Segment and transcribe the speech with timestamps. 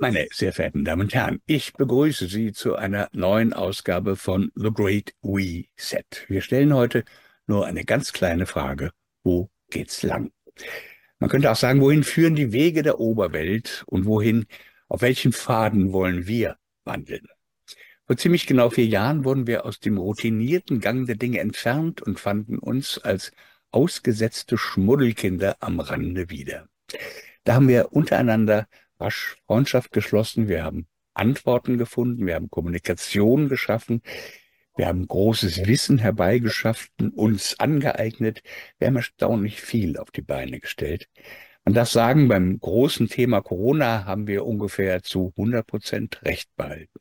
[0.00, 4.70] Meine sehr verehrten Damen und Herren, ich begrüße Sie zu einer neuen Ausgabe von The
[4.72, 6.04] Great Reset.
[6.28, 7.02] Wir stellen heute
[7.48, 8.92] nur eine ganz kleine Frage.
[9.24, 10.30] Wo geht's lang?
[11.18, 14.46] Man könnte auch sagen, wohin führen die Wege der Oberwelt und wohin,
[14.86, 17.26] auf welchen Pfaden wollen wir wandeln?
[18.06, 22.20] Vor ziemlich genau vier Jahren wurden wir aus dem routinierten Gang der Dinge entfernt und
[22.20, 23.32] fanden uns als
[23.72, 26.68] ausgesetzte Schmuddelkinder am Rande wieder.
[27.42, 28.68] Da haben wir untereinander
[29.00, 34.02] rasch Freundschaft geschlossen, wir haben Antworten gefunden, wir haben Kommunikation geschaffen,
[34.76, 38.42] wir haben großes Wissen herbeigeschafft, uns angeeignet,
[38.78, 41.08] wir haben erstaunlich viel auf die Beine gestellt.
[41.64, 47.00] Man darf sagen, beim großen Thema Corona haben wir ungefähr zu 100 Prozent Recht behalten.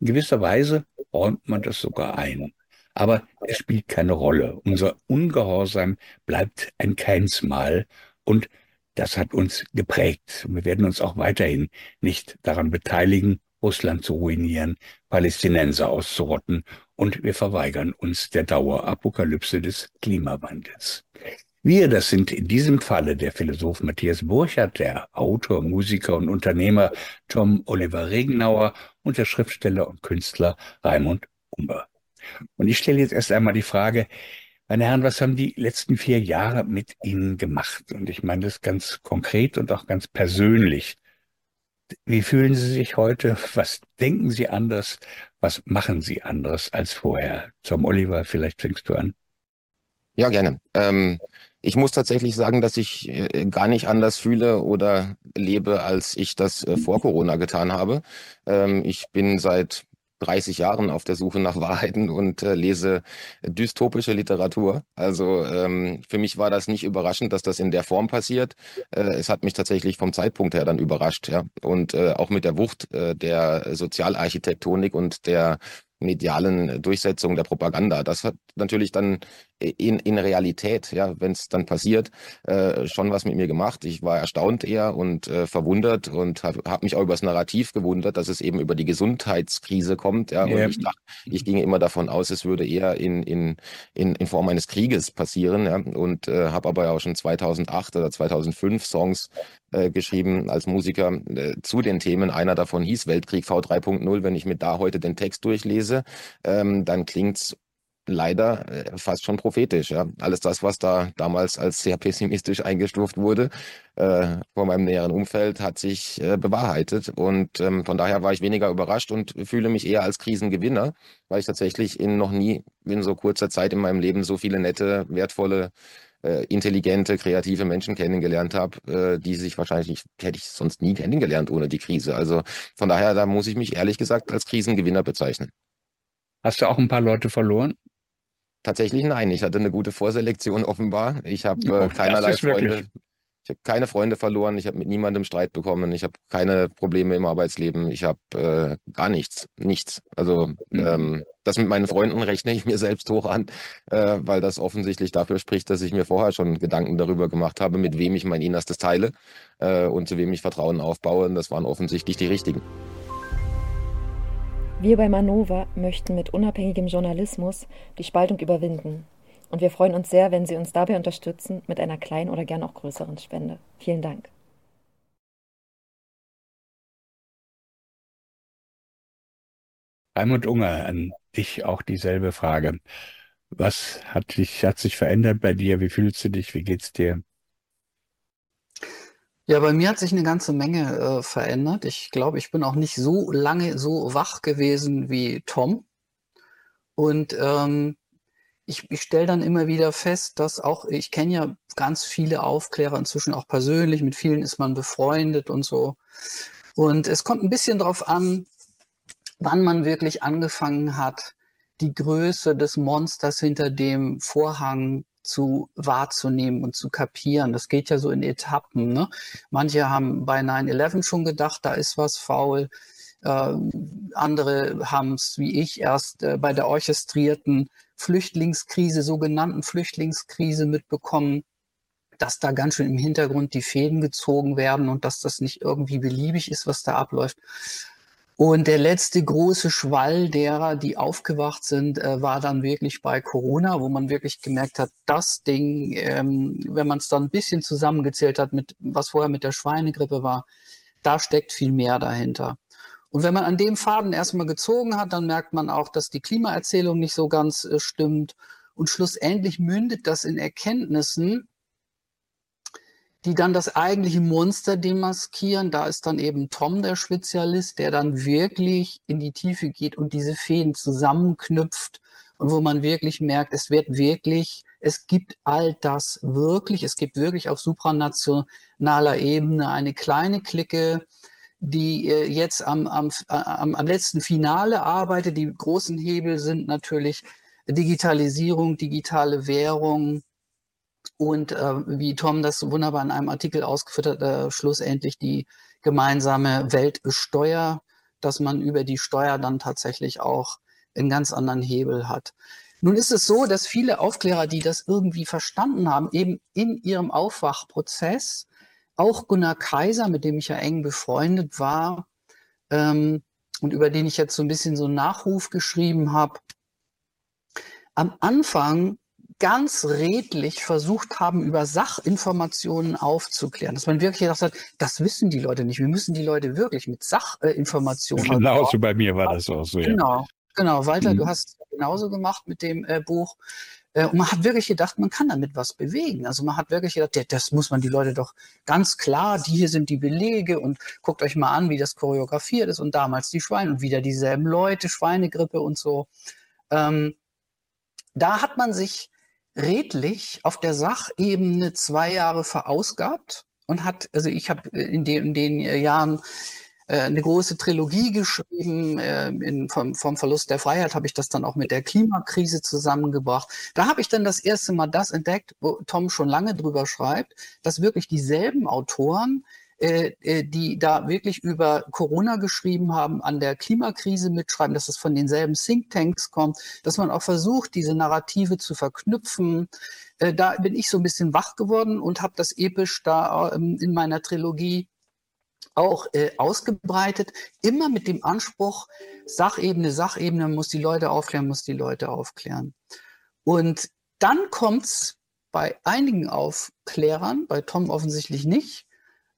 [0.00, 2.52] In gewisser Weise räumt man das sogar ein.
[2.94, 4.60] Aber es spielt keine Rolle.
[4.64, 5.96] Unser Ungehorsam
[6.26, 7.86] bleibt ein Keinsmal
[8.24, 8.48] und
[8.94, 10.44] das hat uns geprägt.
[10.46, 11.68] Und wir werden uns auch weiterhin
[12.00, 14.76] nicht daran beteiligen, Russland zu ruinieren,
[15.08, 16.64] Palästinenser auszurotten
[16.96, 21.04] und wir verweigern uns der Dauerapokalypse des Klimawandels.
[21.64, 26.90] Wir, das sind in diesem Falle der Philosoph Matthias Burchardt, der Autor, Musiker und Unternehmer
[27.28, 31.86] Tom Oliver Regenauer und der Schriftsteller und Künstler Raimund Umber.
[32.56, 34.08] Und ich stelle jetzt erst einmal die Frage,
[34.72, 37.92] meine Herren, was haben die letzten vier Jahre mit Ihnen gemacht?
[37.92, 40.96] Und ich meine das ganz konkret und auch ganz persönlich.
[42.06, 43.36] Wie fühlen Sie sich heute?
[43.52, 44.98] Was denken Sie anders?
[45.42, 47.50] Was machen Sie anders als vorher?
[47.62, 49.12] Zum Oliver, vielleicht fängst du an.
[50.14, 50.58] Ja, gerne.
[50.72, 51.18] Ähm,
[51.60, 56.34] ich muss tatsächlich sagen, dass ich äh, gar nicht anders fühle oder lebe, als ich
[56.34, 58.00] das äh, vor Corona getan habe.
[58.46, 59.84] Ähm, ich bin seit
[60.22, 63.02] 30 Jahren auf der Suche nach Wahrheiten und äh, lese
[63.42, 64.84] dystopische Literatur.
[64.94, 68.54] Also ähm, für mich war das nicht überraschend, dass das in der Form passiert.
[68.90, 71.42] Äh, es hat mich tatsächlich vom Zeitpunkt her dann überrascht, ja.
[71.62, 75.58] Und äh, auch mit der Wucht äh, der Sozialarchitektonik und der
[76.02, 78.02] medialen Durchsetzung der Propaganda.
[78.02, 79.20] Das hat natürlich dann
[79.62, 82.10] in, in Realität, ja, wenn es dann passiert,
[82.44, 83.84] äh, schon was mit mir gemacht.
[83.84, 87.72] Ich war erstaunt eher und äh, verwundert und habe hab mich auch über das Narrativ
[87.72, 90.30] gewundert, dass es eben über die Gesundheitskrise kommt.
[90.30, 90.64] Ja, ja.
[90.64, 93.56] und ich dachte, ich ging immer davon aus, es würde eher in, in,
[93.94, 95.66] in, in Form eines Krieges passieren.
[95.66, 99.28] Ja, und äh, habe aber auch schon 2008 oder 2005 Songs
[99.72, 102.30] äh, geschrieben als Musiker äh, zu den Themen.
[102.30, 104.22] Einer davon hieß Weltkrieg V3.0.
[104.22, 106.04] Wenn ich mir da heute den Text durchlese,
[106.44, 107.56] ähm, dann klingt's
[108.06, 109.90] leider äh, fast schon prophetisch.
[109.90, 110.06] Ja.
[110.20, 113.50] Alles das, was da damals als sehr pessimistisch eingestuft wurde
[113.96, 117.10] äh, von meinem näheren Umfeld, hat sich äh, bewahrheitet.
[117.10, 120.94] Und ähm, von daher war ich weniger überrascht und fühle mich eher als Krisengewinner,
[121.28, 124.58] weil ich tatsächlich in noch nie in so kurzer Zeit in meinem Leben so viele
[124.58, 125.70] nette, wertvolle
[126.22, 130.94] äh, intelligente, kreative Menschen kennengelernt habe, äh, die sich wahrscheinlich nicht, hätte ich sonst nie
[130.94, 132.14] kennengelernt ohne die Krise.
[132.14, 132.42] Also
[132.76, 135.50] von daher, da muss ich mich ehrlich gesagt als Krisengewinner bezeichnen.
[136.44, 137.74] Hast du auch ein paar Leute verloren?
[138.62, 139.30] Tatsächlich nein.
[139.30, 141.20] Ich hatte eine gute Vorselektion offenbar.
[141.24, 142.86] Ich habe äh, keinerlei Freunde.
[143.44, 144.56] Ich habe keine Freunde verloren.
[144.56, 145.90] Ich habe mit niemandem Streit bekommen.
[145.90, 147.90] Ich habe keine Probleme im Arbeitsleben.
[147.90, 150.00] Ich habe äh, gar nichts, nichts.
[150.14, 150.86] Also mhm.
[150.86, 153.46] ähm, das mit meinen Freunden rechne ich mir selbst hoch an,
[153.90, 157.78] äh, weil das offensichtlich dafür spricht, dass ich mir vorher schon Gedanken darüber gemacht habe,
[157.78, 159.10] mit wem ich mein Innerstes teile
[159.58, 161.26] äh, und zu wem ich Vertrauen aufbaue.
[161.26, 162.62] Und das waren offensichtlich die richtigen.
[164.82, 169.06] Wir bei Manova möchten mit unabhängigem Journalismus die Spaltung überwinden.
[169.48, 172.64] Und wir freuen uns sehr, wenn Sie uns dabei unterstützen mit einer kleinen oder gern
[172.64, 173.58] auch größeren Spende.
[173.78, 174.28] Vielen Dank.
[180.16, 182.78] Raimund Unger, an dich auch dieselbe Frage.
[183.50, 185.80] Was hat dich, hat sich verändert bei dir?
[185.80, 186.54] Wie fühlst du dich?
[186.54, 187.22] Wie geht's dir?
[189.46, 191.84] Ja, bei mir hat sich eine ganze Menge äh, verändert.
[191.84, 195.84] Ich glaube, ich bin auch nicht so lange so wach gewesen wie Tom.
[196.94, 197.96] Und ähm,
[198.66, 202.96] ich, ich stelle dann immer wieder fest, dass auch, ich kenne ja ganz viele Aufklärer
[202.98, 205.96] inzwischen auch persönlich, mit vielen ist man befreundet und so.
[206.76, 208.46] Und es kommt ein bisschen darauf an,
[209.40, 211.34] wann man wirklich angefangen hat,
[211.80, 217.52] die Größe des Monsters hinter dem Vorhang zu wahrzunehmen und zu kapieren.
[217.52, 218.92] Das geht ja so in Etappen.
[218.92, 219.08] Ne?
[219.50, 222.68] Manche haben bei 9-11 schon gedacht, da ist was faul.
[223.22, 223.54] Äh,
[224.14, 231.44] andere haben es, wie ich, erst äh, bei der orchestrierten Flüchtlingskrise, sogenannten Flüchtlingskrise mitbekommen,
[232.18, 235.98] dass da ganz schön im Hintergrund die Fäden gezogen werden und dass das nicht irgendwie
[235.98, 237.36] beliebig ist, was da abläuft.
[238.36, 243.78] Und der letzte große Schwall derer, die aufgewacht sind, äh, war dann wirklich bei Corona,
[243.80, 248.38] wo man wirklich gemerkt hat, das Ding, ähm, wenn man es dann ein bisschen zusammengezählt
[248.38, 250.46] hat, mit was vorher mit der Schweinegrippe war,
[251.02, 252.56] da steckt viel mehr dahinter.
[253.10, 256.20] Und wenn man an dem Faden erstmal gezogen hat, dann merkt man auch, dass die
[256.20, 258.34] Klimaerzählung nicht so ganz äh, stimmt.
[258.74, 261.48] Und schlussendlich mündet das in Erkenntnissen,
[263.24, 265.70] die dann das eigentliche Monster demaskieren.
[265.70, 270.12] Da ist dann eben Tom der Spezialist, der dann wirklich in die Tiefe geht und
[270.12, 272.00] diese Fäden zusammenknüpft
[272.38, 277.16] und wo man wirklich merkt, es wird wirklich, es gibt all das wirklich, es gibt
[277.16, 281.06] wirklich auf supranationaler Ebene eine kleine Clique,
[281.60, 285.36] die äh, jetzt am, am, am, am letzten Finale arbeitet.
[285.36, 287.22] Die großen Hebel sind natürlich
[287.68, 290.22] Digitalisierung, digitale Währung,
[291.16, 295.46] und äh, wie Tom das wunderbar in einem Artikel ausgeführt hat, äh, schlussendlich die
[295.82, 297.82] gemeinsame Weltsteuer,
[298.20, 300.58] dass man über die Steuer dann tatsächlich auch
[300.96, 302.34] einen ganz anderen Hebel hat.
[302.80, 307.10] Nun ist es so, dass viele Aufklärer, die das irgendwie verstanden haben, eben in ihrem
[307.10, 308.48] Aufwachprozess,
[308.96, 312.06] auch Gunnar Kaiser, mit dem ich ja eng befreundet war
[312.70, 313.22] ähm,
[313.60, 316.40] und über den ich jetzt so ein bisschen so einen Nachruf geschrieben habe,
[317.94, 318.98] am Anfang
[319.42, 323.74] ganz redlich versucht haben, über Sachinformationen aufzuklären.
[323.74, 325.80] Dass man wirklich gedacht hat, das wissen die Leute nicht.
[325.80, 328.24] Wir müssen die Leute wirklich mit Sachinformationen.
[328.24, 329.80] Äh, genau, so bei mir war das auch so.
[329.80, 330.26] Genau, ja.
[330.54, 330.86] genau.
[330.86, 331.16] Walter, mhm.
[331.16, 333.36] du hast es genauso gemacht mit dem äh, Buch.
[333.94, 336.24] Äh, und man hat wirklich gedacht, man kann damit was bewegen.
[336.24, 338.34] Also man hat wirklich gedacht, ja, das muss man die Leute doch
[338.64, 342.68] ganz klar, die hier sind die Belege und guckt euch mal an, wie das choreografiert
[342.68, 346.06] ist und damals die Schweine und wieder dieselben Leute, Schweinegrippe und so.
[346.70, 347.16] Ähm,
[348.14, 349.11] da hat man sich
[349.56, 355.34] redlich auf der Sachebene zwei Jahre verausgabt und hat, also ich habe in, de, in
[355.34, 356.20] den Jahren
[356.88, 358.98] äh, eine große Trilogie geschrieben.
[358.98, 362.62] Äh, in, vom, vom Verlust der Freiheit habe ich das dann auch mit der Klimakrise
[362.62, 363.48] zusammengebracht.
[363.74, 367.34] Da habe ich dann das erste Mal das entdeckt, wo Tom schon lange drüber schreibt,
[367.62, 373.56] dass wirklich dieselben Autoren äh, äh, die da wirklich über Corona geschrieben haben, an der
[373.56, 378.74] Klimakrise mitschreiben, dass es von denselben Thinktanks kommt, dass man auch versucht, diese Narrative zu
[378.76, 379.68] verknüpfen.
[380.18, 383.76] Äh, da bin ich so ein bisschen wach geworden und habe das episch da ähm,
[383.80, 384.88] in meiner Trilogie
[385.74, 387.32] auch äh, ausgebreitet,
[387.62, 388.86] immer mit dem Anspruch,
[389.26, 392.74] Sachebene, Sachebene, muss die Leute aufklären, muss die Leute aufklären.
[393.44, 393.88] Und
[394.18, 395.16] dann kommt's
[395.50, 398.86] bei einigen Aufklärern, bei Tom offensichtlich nicht,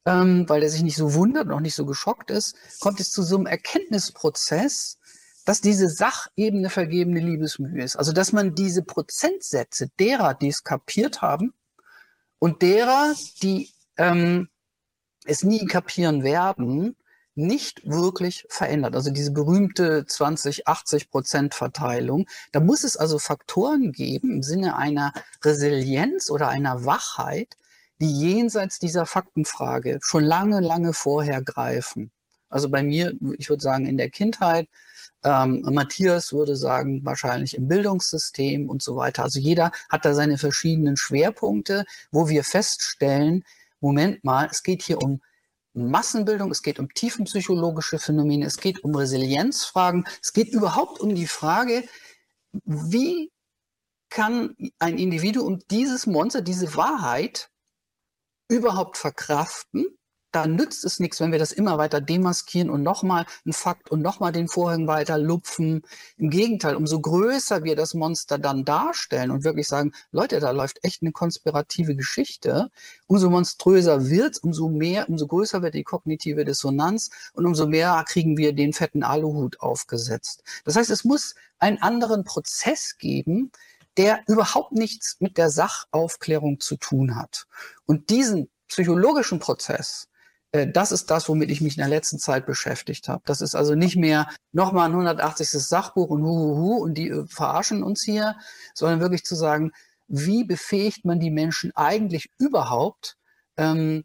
[0.07, 3.11] ähm, weil er sich nicht so wundert und auch nicht so geschockt ist, kommt es
[3.11, 4.99] zu so einem Erkenntnisprozess,
[5.45, 7.97] dass diese Sachebene vergebene Liebesmühe ist.
[7.97, 11.53] Also dass man diese Prozentsätze derer, die es kapiert haben
[12.39, 14.49] und derer, die ähm,
[15.27, 16.97] es nie kapieren werden,
[17.35, 18.95] nicht wirklich verändert.
[18.95, 22.27] Also diese berühmte 20-80 Prozent Verteilung.
[22.53, 25.13] Da muss es also Faktoren geben im Sinne einer
[25.43, 27.57] Resilienz oder einer Wachheit,
[28.01, 32.11] die jenseits dieser Faktenfrage schon lange, lange vorher greifen.
[32.49, 34.69] Also bei mir, ich würde sagen, in der Kindheit,
[35.25, 39.25] ähm, Matthias würde sagen, wahrscheinlich im Bildungssystem und so weiter.
[39.25, 43.45] Also jeder hat da seine verschiedenen Schwerpunkte, wo wir feststellen,
[43.81, 45.21] Moment mal, es geht hier um
[45.73, 51.27] Massenbildung, es geht um tiefenpsychologische Phänomene, es geht um Resilienzfragen, es geht überhaupt um die
[51.27, 51.83] Frage,
[52.65, 53.33] wie
[54.11, 57.51] kann ein Individuum dieses Monster, diese Wahrheit
[58.49, 59.87] überhaupt verkraften,
[60.35, 64.03] dann nützt es nichts, wenn wir das immer weiter demaskieren und nochmal einen Fakt und
[64.03, 65.83] nochmal den Vorhang weiter lupfen.
[66.17, 70.81] Im Gegenteil, umso größer wir das Monster dann darstellen und wirklich sagen, Leute, da läuft
[70.83, 72.71] echt eine konspirative Geschichte,
[73.07, 78.37] umso monströser wird's, umso mehr, umso größer wird die kognitive Dissonanz und umso mehr kriegen
[78.37, 80.43] wir den fetten Aluhut aufgesetzt.
[80.65, 83.53] Das heißt, es muss einen anderen Prozess geben,
[83.97, 87.47] der überhaupt nichts mit der Sachaufklärung zu tun hat.
[87.87, 90.09] Und diesen psychologischen Prozess,
[90.55, 93.23] äh, das ist das, womit ich mich in der letzten Zeit beschäftigt habe.
[93.27, 95.49] Das ist also nicht mehr nochmal ein 180.
[95.51, 98.37] Sachbuch und huhuhu und die äh, verarschen uns hier,
[98.75, 99.73] sondern wirklich zu sagen,
[100.07, 103.17] wie befähigt man die Menschen eigentlich überhaupt
[103.57, 104.05] ähm,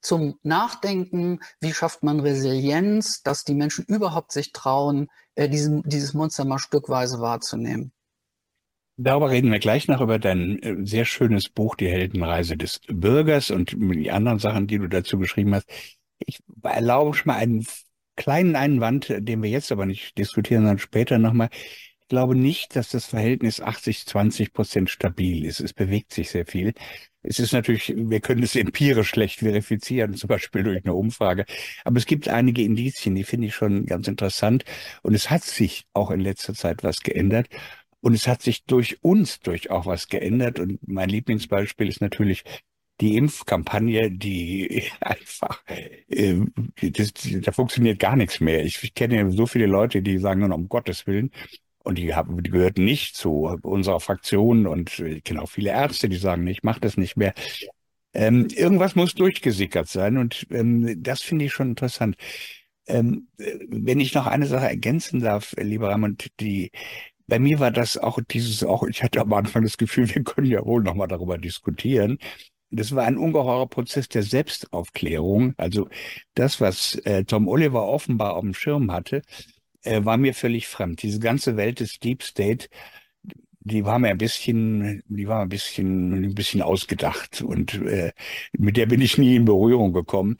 [0.00, 1.40] zum Nachdenken?
[1.60, 6.58] Wie schafft man Resilienz, dass die Menschen überhaupt sich trauen, äh, diesen, dieses Monster mal
[6.58, 7.92] stückweise wahrzunehmen?
[9.04, 13.50] Darüber reden wir gleich noch über dein äh, sehr schönes Buch, Die Heldenreise des Bürgers
[13.50, 15.68] und die anderen Sachen, die du dazu geschrieben hast.
[16.24, 17.66] Ich erlaube schon mal einen
[18.16, 21.48] kleinen Einwand, den wir jetzt aber nicht diskutieren, sondern später nochmal.
[22.00, 25.60] Ich glaube nicht, dass das Verhältnis 80-20 Prozent stabil ist.
[25.60, 26.74] Es bewegt sich sehr viel.
[27.24, 31.46] Es ist natürlich, wir können es empirisch schlecht verifizieren, zum Beispiel durch eine Umfrage.
[31.84, 34.64] Aber es gibt einige Indizien, die finde ich schon ganz interessant.
[35.02, 37.48] Und es hat sich auch in letzter Zeit was geändert.
[38.02, 40.60] Und es hat sich durch uns durch auch was geändert.
[40.60, 42.44] Und mein Lieblingsbeispiel ist natürlich
[43.00, 46.40] die Impfkampagne, die einfach, äh,
[46.82, 48.64] das, da funktioniert gar nichts mehr.
[48.64, 51.30] Ich, ich kenne so viele Leute, die sagen, um Gottes Willen,
[51.84, 56.08] und die, haben, die gehörten nicht zu unserer Fraktion und ich kenne auch viele Ärzte,
[56.08, 57.34] die sagen, ich mache das nicht mehr.
[58.14, 62.16] Ähm, irgendwas muss durchgesickert sein und ähm, das finde ich schon interessant.
[62.86, 66.70] Ähm, wenn ich noch eine Sache ergänzen darf, lieber Ramond, die,
[67.32, 70.46] bei mir war das auch dieses, auch, ich hatte am Anfang das Gefühl, wir können
[70.46, 72.18] ja wohl nochmal darüber diskutieren.
[72.70, 75.54] Das war ein ungeheurer Prozess der Selbstaufklärung.
[75.56, 75.88] Also
[76.34, 79.22] das, was äh, Tom Oliver offenbar auf dem Schirm hatte,
[79.82, 81.02] äh, war mir völlig fremd.
[81.02, 82.68] Diese ganze Welt des Deep State,
[83.60, 88.12] die war mir ein bisschen, die war ein bisschen, ein bisschen ausgedacht und äh,
[88.58, 90.36] mit der bin ich nie in Berührung gekommen.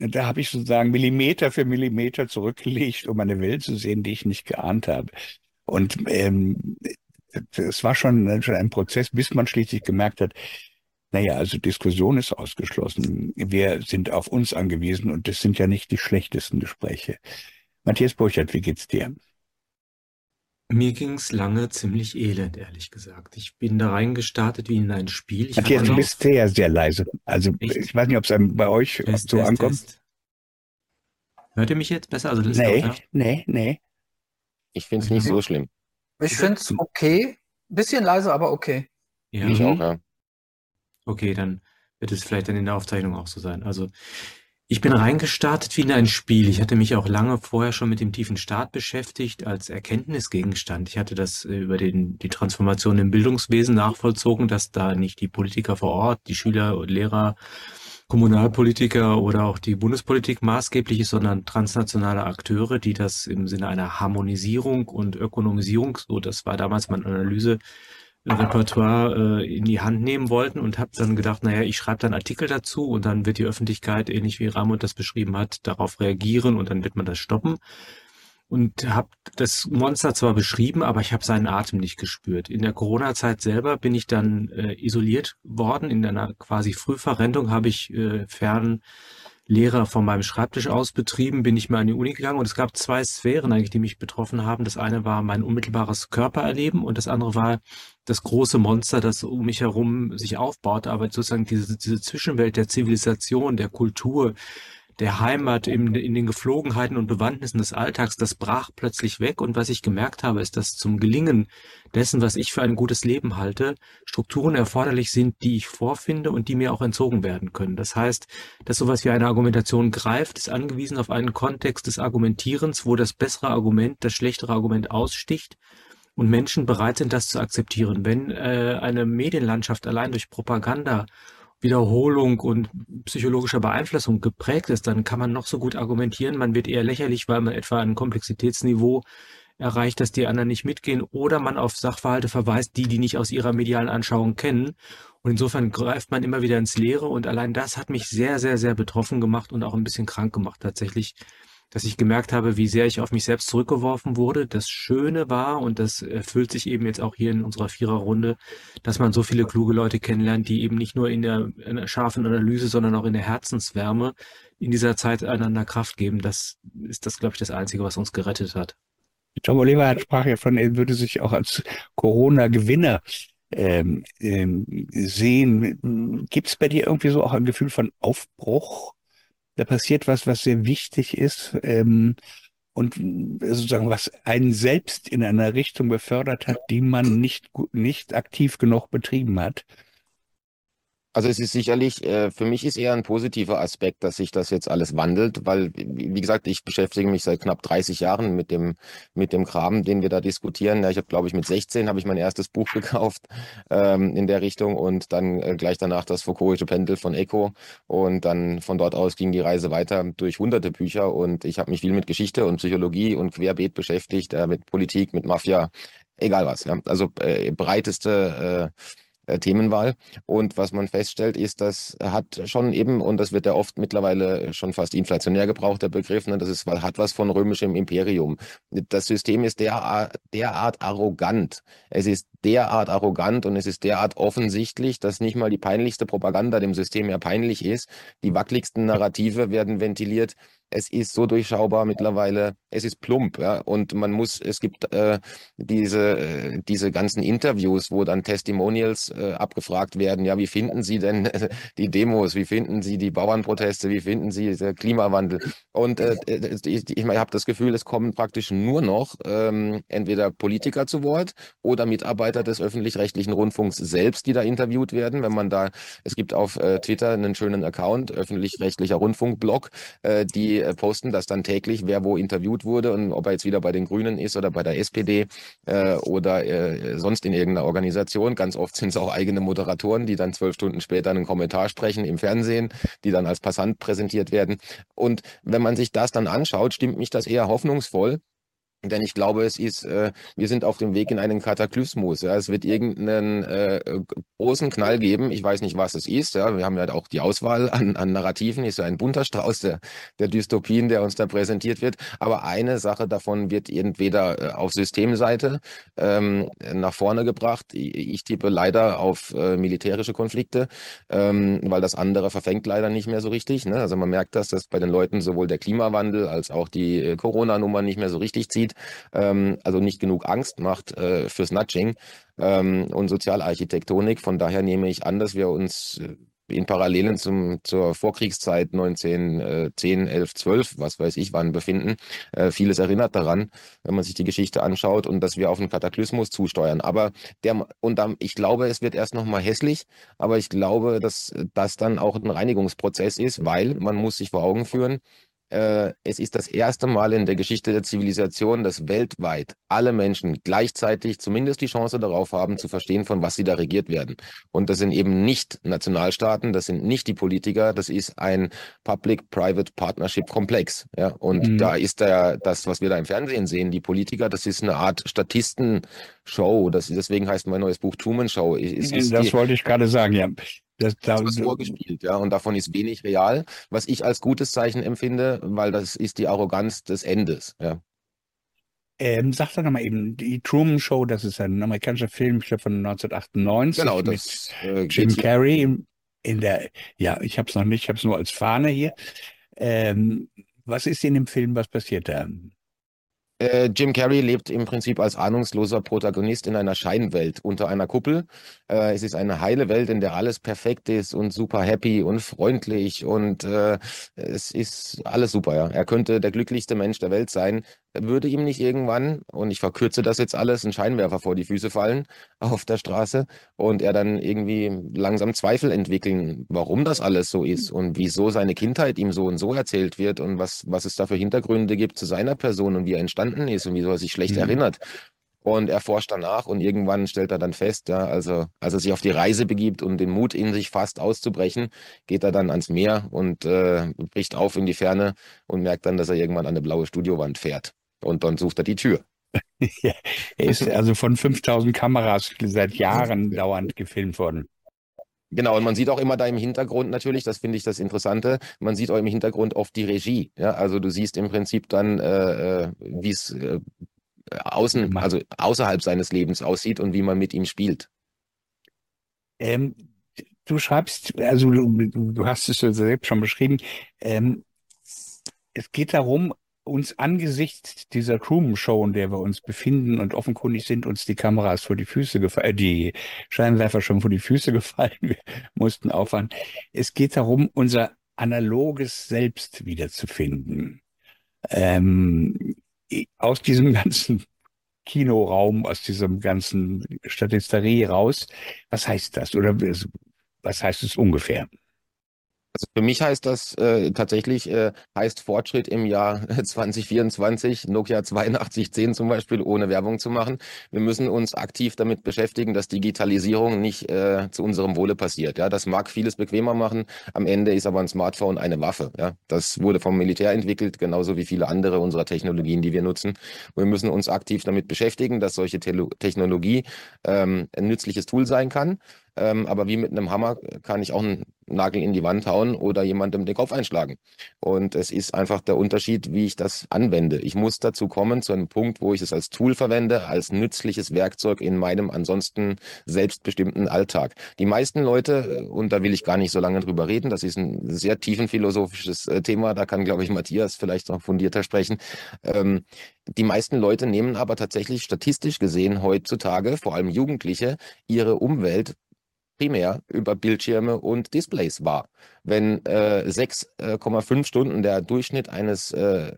[0.00, 4.26] Da habe ich sozusagen Millimeter für Millimeter zurückgelegt, um eine Welt zu sehen, die ich
[4.26, 5.12] nicht geahnt habe.
[5.64, 6.76] Und ähm,
[7.56, 10.34] es war schon, schon ein Prozess, bis man schließlich gemerkt hat,
[11.12, 13.32] naja, also Diskussion ist ausgeschlossen.
[13.36, 17.18] Wir sind auf uns angewiesen und das sind ja nicht die schlechtesten Gespräche.
[17.84, 19.14] Matthias Burchert, wie geht's dir?
[20.68, 23.36] Mir ging's lange ziemlich elend, ehrlich gesagt.
[23.36, 25.50] Ich bin da reingestartet wie in ein Spiel.
[25.50, 27.04] Ich Matthias, du bist sehr, sehr leise.
[27.26, 27.76] Also Echt?
[27.76, 29.80] ich weiß nicht, ob es bei euch Test, so Test, ankommt.
[29.86, 30.02] Test.
[31.54, 32.30] Hört ihr mich jetzt besser?
[32.30, 33.80] Also nee, nee, nee.
[34.72, 35.68] Ich finde es nicht so schlimm.
[36.20, 37.38] Ich finde es okay.
[37.68, 38.88] Bisschen leise, aber okay.
[39.30, 39.48] Ja.
[39.48, 39.98] Ich auch, ja.
[41.04, 41.62] Okay, dann
[41.98, 43.62] wird es vielleicht dann in der Aufzeichnung auch so sein.
[43.62, 43.88] Also
[44.72, 46.48] ich bin reingestartet wie in ein Spiel.
[46.48, 50.88] Ich hatte mich auch lange vorher schon mit dem tiefen Staat beschäftigt als Erkenntnisgegenstand.
[50.88, 55.28] Ich hatte das äh, über den, die Transformation im Bildungswesen nachvollzogen, dass da nicht die
[55.28, 57.36] Politiker vor Ort, die Schüler und Lehrer,
[58.12, 64.00] Kommunalpolitiker oder auch die Bundespolitik maßgeblich ist, sondern transnationale Akteure, die das im Sinne einer
[64.00, 67.58] Harmonisierung und Ökonomisierung, so das war damals meine Analyse,
[68.28, 72.12] Repertoire äh, in die Hand nehmen wollten und habe dann gedacht, naja, ich schreibe dann
[72.12, 76.58] Artikel dazu und dann wird die Öffentlichkeit, ähnlich wie Ramon das beschrieben hat, darauf reagieren
[76.58, 77.56] und dann wird man das stoppen.
[78.52, 82.50] Und habe das Monster zwar beschrieben, aber ich habe seinen Atem nicht gespürt.
[82.50, 85.90] In der Corona-Zeit selber bin ich dann äh, isoliert worden.
[85.90, 88.82] In einer quasi Frühverrentung habe ich äh, fern
[89.46, 92.54] Lehrer von meinem Schreibtisch aus betrieben, bin ich mal an die Uni gegangen und es
[92.54, 94.64] gab zwei Sphären eigentlich, die mich betroffen haben.
[94.64, 97.60] Das eine war mein unmittelbares Körpererleben und das andere war
[98.04, 102.68] das große Monster, das um mich herum sich aufbaut, aber sozusagen diese, diese Zwischenwelt der
[102.68, 104.34] Zivilisation, der Kultur,
[104.98, 109.40] der Heimat in, in den Geflogenheiten und Bewandtnissen des Alltags, das brach plötzlich weg.
[109.40, 111.48] Und was ich gemerkt habe, ist, dass zum Gelingen
[111.94, 116.48] dessen, was ich für ein gutes Leben halte, Strukturen erforderlich sind, die ich vorfinde und
[116.48, 117.76] die mir auch entzogen werden können.
[117.76, 118.26] Das heißt,
[118.64, 123.12] dass sowas wie eine Argumentation greift, ist angewiesen auf einen Kontext des Argumentierens, wo das
[123.12, 125.56] bessere Argument das schlechtere Argument aussticht
[126.14, 128.04] und Menschen bereit sind, das zu akzeptieren.
[128.04, 131.06] Wenn äh, eine Medienlandschaft allein durch Propaganda
[131.62, 132.70] Wiederholung und
[133.04, 137.28] psychologischer Beeinflussung geprägt ist, dann kann man noch so gut argumentieren, man wird eher lächerlich,
[137.28, 139.02] weil man etwa ein Komplexitätsniveau
[139.58, 143.30] erreicht, dass die anderen nicht mitgehen oder man auf Sachverhalte verweist, die die nicht aus
[143.30, 144.72] ihrer medialen Anschauung kennen.
[145.22, 148.58] Und insofern greift man immer wieder ins Leere und allein das hat mich sehr, sehr,
[148.58, 151.14] sehr betroffen gemacht und auch ein bisschen krank gemacht tatsächlich,
[151.72, 154.46] dass ich gemerkt habe, wie sehr ich auf mich selbst zurückgeworfen wurde.
[154.46, 158.36] Das Schöne war, und das erfüllt sich eben jetzt auch hier in unserer Viererrunde,
[158.82, 161.86] dass man so viele kluge Leute kennenlernt, die eben nicht nur in der, in der
[161.86, 164.12] scharfen Analyse, sondern auch in der Herzenswärme
[164.58, 166.20] in dieser Zeit einander Kraft geben.
[166.20, 168.76] Das ist das, glaube ich, das Einzige, was uns gerettet hat.
[169.42, 171.62] Tom Oliver sprach ja von, er würde sich auch als
[171.94, 173.00] Corona-Gewinner
[173.50, 176.26] ähm, ähm, sehen.
[176.28, 178.92] Gibt es bei dir irgendwie so auch ein Gefühl von Aufbruch?
[179.56, 182.16] Da passiert was, was sehr wichtig ist ähm,
[182.72, 188.58] und sozusagen was einen selbst in einer Richtung befördert hat, die man nicht, nicht aktiv
[188.58, 189.64] genug betrieben hat.
[191.14, 194.48] Also es ist sicherlich, äh, für mich ist eher ein positiver Aspekt, dass sich das
[194.48, 198.76] jetzt alles wandelt, weil, wie gesagt, ich beschäftige mich seit knapp 30 Jahren mit dem,
[199.14, 200.82] mit dem Kram, den wir da diskutieren.
[200.82, 203.26] Ja, ich habe, glaube ich, mit 16 habe ich mein erstes Buch gekauft
[203.70, 207.52] ähm, in der Richtung und dann äh, gleich danach das Foucaultische Pendel von Eco
[207.86, 211.70] und dann von dort aus ging die Reise weiter durch hunderte Bücher und ich habe
[211.70, 215.70] mich viel mit Geschichte und Psychologie und Querbeet beschäftigt, äh, mit Politik, mit Mafia,
[216.16, 216.64] egal was.
[216.64, 216.78] Ja.
[216.86, 218.82] Also äh, breiteste äh,
[219.40, 219.94] Themenwahl.
[220.26, 224.52] Und was man feststellt, ist, das hat schon eben, und das wird ja oft mittlerweile
[224.52, 228.36] schon fast inflationär gebraucht, der Begriff, ne, das ist, hat was von römischem Imperium.
[228.70, 231.62] Das System ist derart, derart arrogant.
[231.90, 236.60] Es ist derart arrogant und es ist derart offensichtlich, dass nicht mal die peinlichste Propaganda
[236.60, 237.88] dem System mehr peinlich ist.
[238.24, 240.34] Die wackeligsten Narrative werden ventiliert
[240.72, 243.60] es ist so durchschaubar mittlerweile, es ist plump, ja.
[243.60, 245.18] Und man muss, es gibt äh,
[245.56, 250.98] diese, äh, diese ganzen Interviews, wo dann Testimonials äh, abgefragt werden, ja, wie finden Sie
[250.98, 251.28] denn
[251.78, 255.40] die Demos, wie finden Sie die Bauernproteste, wie finden Sie den Klimawandel?
[255.72, 260.30] Und äh, äh ich, ich habe das Gefühl, es kommen praktisch nur noch ähm, entweder
[260.30, 265.22] Politiker zu Wort oder Mitarbeiter des öffentlich-rechtlichen Rundfunks selbst, die da interviewt werden.
[265.22, 265.70] Wenn man da,
[266.04, 269.70] es gibt auf äh, Twitter einen schönen Account, öffentlich-rechtlicher Rundfunkblog,
[270.02, 273.44] äh, die äh, posten das dann täglich, wer wo interviewt wurde und ob er jetzt
[273.44, 275.26] wieder bei den Grünen ist oder bei der SPD
[275.66, 278.34] äh, oder äh, sonst in irgendeiner Organisation.
[278.34, 282.04] Ganz oft sind es auch eigene Moderatoren, die dann zwölf Stunden später einen Kommentar sprechen
[282.04, 282.70] im Fernsehen,
[283.04, 284.58] die dann als Passant präsentiert werden.
[284.94, 288.20] Und wenn man sich das dann anschaut, stimmt mich das eher hoffnungsvoll,
[288.84, 292.22] denn ich glaube, es ist, äh, wir sind auf dem Weg in einen Kataklysmus.
[292.22, 292.34] Ja.
[292.34, 293.80] Es wird irgendeinen äh,
[294.38, 295.30] großen Knall geben.
[295.30, 296.34] Ich weiß nicht, was es ist.
[296.34, 296.56] Ja.
[296.56, 298.64] Wir haben ja auch die Auswahl an, an Narrativen.
[298.64, 299.78] Ist ja ein bunter Strauß der,
[300.18, 301.94] der Dystopien, der uns da präsentiert wird.
[302.18, 305.60] Aber eine Sache davon wird entweder äh, auf Systemseite
[305.96, 307.66] ähm, nach vorne gebracht.
[307.74, 310.66] Ich, ich tippe leider auf äh, militärische Konflikte,
[311.08, 313.64] ähm, weil das andere verfängt leider nicht mehr so richtig.
[313.64, 313.76] Ne?
[313.76, 317.16] Also man merkt das, dass bei den Leuten sowohl der Klimawandel als auch die äh,
[317.16, 318.71] Corona-Nummer nicht mehr so richtig zieht
[319.12, 321.94] ähm, also nicht genug Angst macht äh, fürs Nudging
[322.38, 324.20] ähm, und Sozialarchitektonik.
[324.20, 326.16] Von daher nehme ich an, dass wir uns äh,
[326.52, 331.96] in Parallelen zum, zur Vorkriegszeit 1910, 11, 12, was weiß ich wann befinden.
[332.32, 333.50] Äh, vieles erinnert daran,
[333.82, 336.80] wenn man sich die Geschichte anschaut und dass wir auf einen Kataklysmus zusteuern.
[336.80, 337.12] Aber
[337.44, 339.84] der, und dann, ich glaube, es wird erst nochmal hässlich,
[340.18, 344.42] aber ich glaube, dass das dann auch ein Reinigungsprozess ist, weil man muss sich vor
[344.42, 345.00] Augen führen,
[345.52, 350.38] äh, es ist das erste Mal in der Geschichte der Zivilisation, dass weltweit alle Menschen
[350.42, 354.16] gleichzeitig zumindest die Chance darauf haben, zu verstehen, von was sie da regiert werden.
[354.50, 358.48] Und das sind eben nicht Nationalstaaten, das sind nicht die Politiker, das ist ein
[358.84, 360.86] Public-Private Partnership-Komplex.
[360.96, 361.08] Ja?
[361.08, 361.58] Und mhm.
[361.58, 364.76] da ist der, das, was wir da im Fernsehen sehen, die Politiker, das ist eine
[364.76, 366.70] Art Statisten-Show.
[366.70, 368.56] Das, deswegen heißt mein neues Buch Truman Show.
[368.56, 370.28] Das die, wollte ich gerade sagen, ja.
[370.82, 374.50] Das, da, das ist vorgespielt, ja, und davon ist wenig real, was ich als gutes
[374.50, 377.80] Zeichen empfinde, weil das ist die Arroganz des Endes, ja.
[378.98, 382.62] Ähm, sag doch nochmal eben, die Truman Show, das ist ein amerikanischer Film ich glaube,
[382.62, 385.86] von 1998 genau, das, mit äh, Jim Carrey in,
[386.22, 388.92] in der, ja, ich habe es noch nicht, ich habe es nur als Fahne hier.
[389.56, 390.28] Ähm,
[390.64, 392.28] was ist in dem Film, was passiert da?
[393.38, 398.24] Äh, Jim Carrey lebt im Prinzip als ahnungsloser Protagonist in einer Scheinwelt unter einer Kuppel.
[398.68, 402.20] Äh, es ist eine heile Welt, in der alles perfekt ist und super happy und
[402.20, 403.78] freundlich und äh,
[404.14, 405.54] es ist alles super.
[405.56, 405.68] Ja.
[405.68, 410.02] Er könnte der glücklichste Mensch der Welt sein, würde ihm nicht irgendwann, und ich verkürze
[410.02, 412.06] das jetzt alles, ein Scheinwerfer vor die Füße fallen
[412.40, 413.26] auf der Straße
[413.56, 418.54] und er dann irgendwie langsam Zweifel entwickeln, warum das alles so ist und wieso seine
[418.54, 421.98] Kindheit ihm so und so erzählt wird und was, was es da für Hintergründe gibt
[421.98, 424.42] zu seiner Person und wie er entstanden ist und wieso er sich schlecht mhm.
[424.42, 424.78] erinnert.
[425.44, 428.92] Und er forscht danach und irgendwann stellt er dann fest, ja, also als er sich
[428.92, 431.68] auf die Reise begibt und den Mut in sich fasst auszubrechen,
[432.06, 435.14] geht er dann ans Meer und äh, bricht auf in die Ferne
[435.48, 437.74] und merkt dann, dass er irgendwann an eine blaue Studiowand fährt.
[438.02, 439.04] Und dann sucht er die Tür.
[439.82, 439.94] ja,
[440.36, 444.48] er ist also von 5000 Kameras seit Jahren dauernd gefilmt worden.
[445.30, 448.38] Genau, und man sieht auch immer da im Hintergrund natürlich, das finde ich das Interessante,
[448.60, 450.30] man sieht auch im Hintergrund oft die Regie.
[450.36, 450.52] Ja?
[450.52, 453.60] Also du siehst im Prinzip dann, äh, äh wie es äh,
[454.30, 457.88] außen, also außerhalb seines Lebens aussieht und wie man mit ihm spielt.
[459.38, 459.74] Ähm,
[460.44, 463.56] du schreibst, also du, du hast es selbst schon beschrieben,
[464.00, 464.44] ähm,
[465.54, 470.86] es geht darum, uns angesichts dieser Truman-Show, in der wir uns befinden und offenkundig sind
[470.86, 472.92] uns die Kameras vor die Füße gefallen, äh, die
[473.30, 475.18] Scheinwerfer schon vor die Füße gefallen, wir
[475.54, 476.30] mussten aufhören.
[476.72, 480.82] Es geht darum, unser analoges Selbst wiederzufinden.
[481.50, 482.56] Ähm,
[483.18, 484.24] aus diesem ganzen
[484.84, 488.26] Kinoraum, aus diesem ganzen Statisterie raus.
[488.70, 489.34] Was heißt das?
[489.34, 489.56] Oder
[490.42, 491.48] was heißt es ungefähr?
[492.54, 498.92] Also für mich heißt das äh, tatsächlich, äh, heißt Fortschritt im Jahr 2024, Nokia 8210
[498.92, 500.36] zum Beispiel, ohne Werbung zu machen.
[500.70, 505.38] Wir müssen uns aktiv damit beschäftigen, dass Digitalisierung nicht äh, zu unserem Wohle passiert.
[505.38, 506.84] Ja, das mag vieles bequemer machen.
[507.14, 508.92] Am Ende ist aber ein Smartphone eine Waffe.
[508.98, 513.14] Ja, das wurde vom Militär entwickelt, genauso wie viele andere unserer Technologien, die wir nutzen.
[513.56, 516.64] Wir müssen uns aktiv damit beschäftigen, dass solche Te Technologie
[517.04, 518.78] ähm, ein nützliches Tool sein kann
[519.16, 522.54] Ähm, aber wie mit einem Hammer kann ich auch einen Nagel in die Wand hauen
[522.54, 523.96] oder jemandem den Kopf einschlagen.
[524.40, 527.18] Und es ist einfach der Unterschied, wie ich das anwende.
[527.18, 530.94] Ich muss dazu kommen, zu einem Punkt, wo ich es als Tool verwende, als nützliches
[530.94, 534.14] Werkzeug in meinem ansonsten selbstbestimmten Alltag.
[534.38, 537.36] Die meisten Leute, und da will ich gar nicht so lange drüber reden, das ist
[537.36, 541.78] ein sehr tiefenphilosophisches äh, Thema, da kann, glaube ich, Matthias vielleicht noch fundierter sprechen.
[542.24, 542.64] Ähm,
[543.06, 548.74] die meisten Leute nehmen aber tatsächlich statistisch gesehen heutzutage, vor allem Jugendliche, ihre Umwelt
[549.38, 551.88] primär über Bildschirme und Displays wahr.
[552.24, 556.12] Wenn äh, 6,5 Stunden der Durchschnitt eines äh,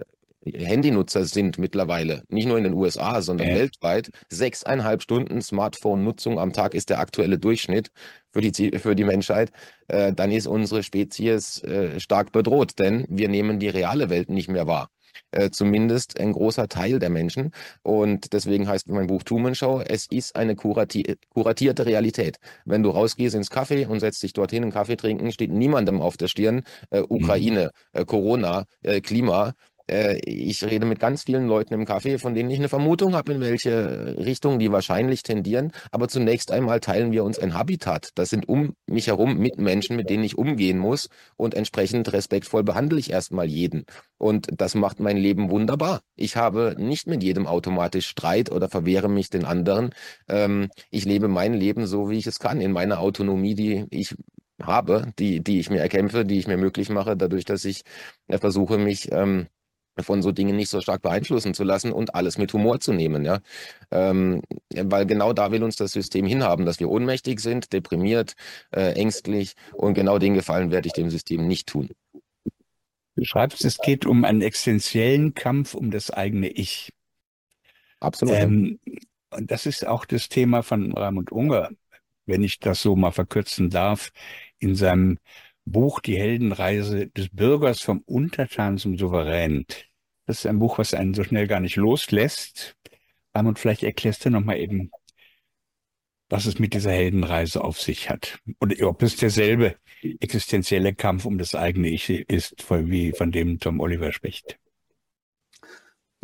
[0.44, 3.54] Handynutzers sind mittlerweile, nicht nur in den USA, sondern äh.
[3.54, 7.90] weltweit, sechseinhalb Stunden Smartphone-Nutzung am Tag ist der aktuelle Durchschnitt
[8.32, 9.52] für die, für die Menschheit,
[9.88, 14.48] äh, dann ist unsere Spezies äh, stark bedroht, denn wir nehmen die reale Welt nicht
[14.48, 14.90] mehr wahr.
[15.30, 17.52] Äh, zumindest ein großer Teil der Menschen.
[17.82, 22.38] Und deswegen heißt mein Buch Truman Show, es ist eine kurati kuratierte Realität.
[22.64, 26.16] Wenn du rausgehst ins Café und setzt dich dorthin, einen Kaffee trinken, steht niemandem auf
[26.16, 28.00] der Stirn äh, Ukraine, mhm.
[28.00, 29.54] äh, Corona, äh, Klima,
[29.90, 33.32] äh, ich rede mit ganz vielen Leuten im Café, von denen ich eine Vermutung habe,
[33.32, 35.72] in welche Richtung die wahrscheinlich tendieren.
[35.90, 38.10] Aber zunächst einmal teilen wir uns ein Habitat.
[38.14, 41.08] Das sind um mich herum Mitmenschen, mit denen ich umgehen muss.
[41.36, 43.84] Und entsprechend respektvoll behandle ich erstmal jeden.
[44.18, 46.00] Und das macht mein Leben wunderbar.
[46.16, 49.90] Ich habe nicht mit jedem automatisch Streit oder verwehre mich den anderen.
[50.28, 54.14] Ähm, ich lebe mein Leben so, wie ich es kann, in meiner Autonomie, die ich
[54.62, 57.82] habe, die, die ich mir erkämpfe, die ich mir möglich mache, dadurch, dass ich
[58.28, 59.46] äh, versuche, mich ähm,
[60.02, 63.24] von so Dingen nicht so stark beeinflussen zu lassen und alles mit Humor zu nehmen,
[63.24, 63.40] ja.
[63.90, 64.42] Ähm,
[64.74, 68.34] weil genau da will uns das System hinhaben, dass wir ohnmächtig sind, deprimiert,
[68.72, 71.90] äh, ängstlich und genau den Gefallen werde ich dem System nicht tun.
[73.16, 76.92] Du schreibst, es geht um einen existenziellen Kampf um das eigene Ich.
[78.00, 78.34] Absolut.
[78.34, 78.80] Ähm,
[79.30, 81.70] und das ist auch das Thema von Raimund Unger,
[82.26, 84.10] wenn ich das so mal verkürzen darf,
[84.58, 85.18] in seinem
[85.64, 89.66] Buch Die Heldenreise des Bürgers vom Untertan zum Souverän.
[90.26, 92.76] Das ist ein Buch, was einen so schnell gar nicht loslässt.
[93.32, 94.90] Und vielleicht erklärst du nochmal eben,
[96.28, 98.38] was es mit dieser Heldenreise auf sich hat.
[98.58, 103.80] Und ob es derselbe existenzielle Kampf um das eigene Ich ist, wie von dem Tom
[103.80, 104.58] Oliver spricht.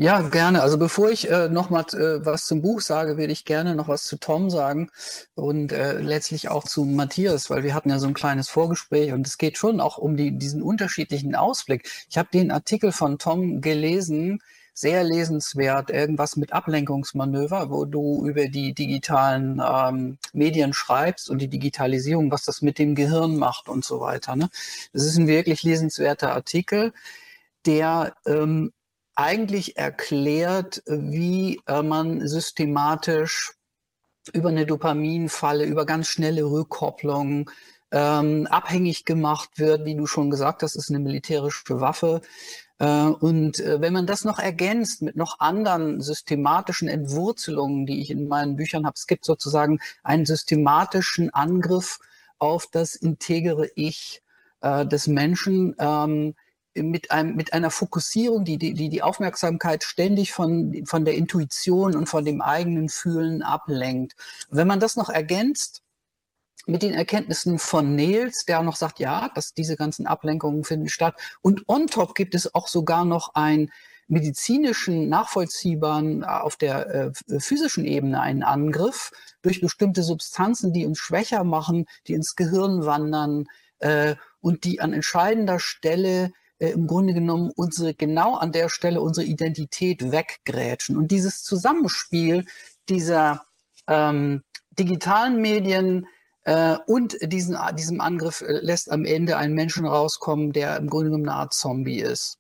[0.02, 0.62] Ja, gerne.
[0.62, 3.86] Also bevor ich äh, noch mal äh, was zum Buch sage, würde ich gerne noch
[3.86, 4.88] was zu Tom sagen
[5.34, 9.26] und äh, letztlich auch zu Matthias, weil wir hatten ja so ein kleines Vorgespräch und
[9.26, 11.86] es geht schon auch um die, diesen unterschiedlichen Ausblick.
[12.08, 14.40] Ich habe den Artikel von Tom gelesen,
[14.72, 21.48] sehr lesenswert, irgendwas mit Ablenkungsmanöver, wo du über die digitalen ähm, Medien schreibst und die
[21.48, 24.34] Digitalisierung, was das mit dem Gehirn macht und so weiter.
[24.34, 24.48] Ne?
[24.94, 26.94] Das ist ein wirklich lesenswerter Artikel,
[27.66, 28.72] der ähm,
[29.20, 33.52] eigentlich erklärt, wie äh, man systematisch
[34.33, 37.50] über eine Dopaminfalle, über ganz schnelle Rückkopplung
[37.92, 42.20] ähm, abhängig gemacht wird, wie du schon gesagt hast, ist eine militärische Waffe.
[42.78, 48.11] Äh, und äh, wenn man das noch ergänzt mit noch anderen systematischen Entwurzelungen, die ich
[48.11, 51.98] in meinen Büchern habe, es gibt sozusagen einen systematischen Angriff
[52.38, 54.22] auf das integere Ich
[54.61, 55.74] äh, des Menschen.
[55.78, 56.35] Ähm,
[56.74, 62.09] mit, einem, mit einer Fokussierung, die, die die Aufmerksamkeit ständig von, von der Intuition und
[62.09, 64.14] von dem eigenen Fühlen ablenkt.
[64.50, 65.83] Wenn man das noch ergänzt
[66.66, 71.14] mit den Erkenntnissen von Nils, der noch sagt, ja, dass diese ganzen Ablenkungen finden statt.
[71.40, 73.70] Und on top gibt es auch sogar noch einen
[74.06, 80.98] medizinischen, nachvollziehbaren, äh, auf der äh, physischen Ebene einen Angriff durch bestimmte Substanzen, die uns
[80.98, 83.46] schwächer machen, die ins Gehirn wandern
[83.78, 86.33] äh, und die an entscheidender Stelle
[86.68, 90.96] im Grunde genommen unsere, genau an der Stelle unsere Identität weggrätschen.
[90.96, 92.44] Und dieses Zusammenspiel
[92.88, 93.44] dieser
[93.87, 94.42] ähm,
[94.79, 96.07] digitalen Medien
[96.44, 101.07] äh, und diesen, diesem Angriff äh, lässt am Ende einen Menschen rauskommen, der im Grunde
[101.07, 102.39] genommen eine Art Zombie ist.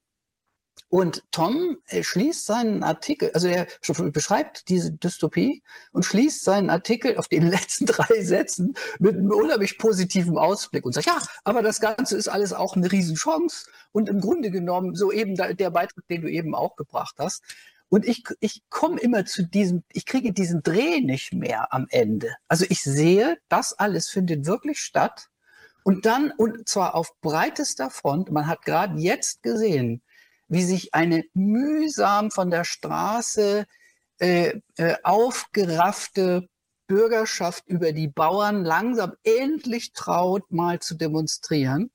[0.90, 3.68] Und Tom schließt seinen Artikel, also er
[4.10, 9.78] beschreibt diese Dystopie und schließt seinen Artikel auf den letzten drei Sätzen mit einem unheimlich
[9.78, 14.20] positiven Ausblick und sagt, ja, aber das Ganze ist alles auch eine Riesenchance und im
[14.20, 17.44] Grunde genommen so eben der Beitrag, den du eben auch gebracht hast.
[17.88, 22.34] Und ich, ich komme immer zu diesem, ich kriege diesen Dreh nicht mehr am Ende.
[22.48, 25.28] Also ich sehe, das alles findet wirklich statt.
[25.84, 30.02] Und dann, und zwar auf breitester Front, man hat gerade jetzt gesehen,
[30.50, 33.66] wie sich eine mühsam von der Straße
[34.18, 36.48] äh, äh, aufgeraffte
[36.88, 41.90] Bürgerschaft über die Bauern langsam endlich traut, mal zu demonstrieren.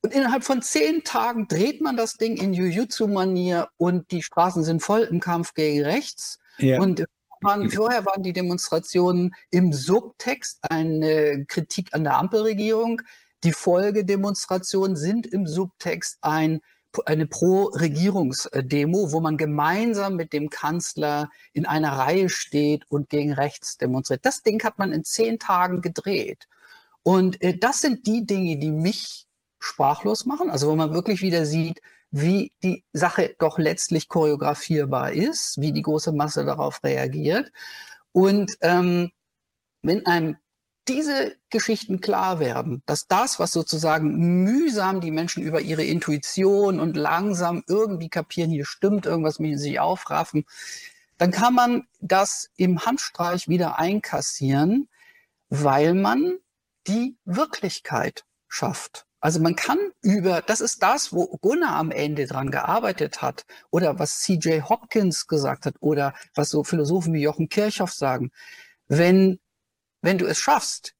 [0.00, 4.82] Und innerhalb von zehn Tagen dreht man das Ding in Jujutsu-Manier und die Straßen sind
[4.82, 6.38] voll im Kampf gegen rechts.
[6.58, 6.80] Ja.
[6.80, 7.04] Und
[7.42, 13.02] waren, vorher waren die Demonstrationen im Subtext eine Kritik an der Ampelregierung.
[13.44, 16.60] Die Folgedemonstrationen sind im Subtext ein
[17.06, 23.78] eine Pro-Regierungsdemo, wo man gemeinsam mit dem Kanzler in einer Reihe steht und gegen rechts
[23.78, 24.24] demonstriert.
[24.24, 26.48] Das Ding hat man in zehn Tagen gedreht.
[27.02, 29.26] Und äh, das sind die Dinge, die mich
[29.58, 30.50] sprachlos machen.
[30.50, 35.82] Also wo man wirklich wieder sieht, wie die Sache doch letztlich choreografierbar ist, wie die
[35.82, 37.50] große Masse darauf reagiert.
[38.12, 39.10] Und ähm,
[39.82, 40.36] wenn einem
[40.88, 46.96] diese Geschichten klar werden, dass das, was sozusagen mühsam die Menschen über ihre Intuition und
[46.96, 50.44] langsam irgendwie kapieren, hier stimmt irgendwas, müssen sie aufraffen,
[51.18, 54.88] dann kann man das im Handstreich wieder einkassieren,
[55.48, 56.38] weil man
[56.88, 59.06] die Wirklichkeit schafft.
[59.20, 64.00] Also man kann über, das ist das, wo Gunnar am Ende dran gearbeitet hat oder
[64.00, 68.32] was CJ Hopkins gesagt hat oder was so Philosophen wie Jochen Kirchhoff sagen.
[68.88, 69.38] Wenn
[70.02, 70.94] wenn du es schaffst,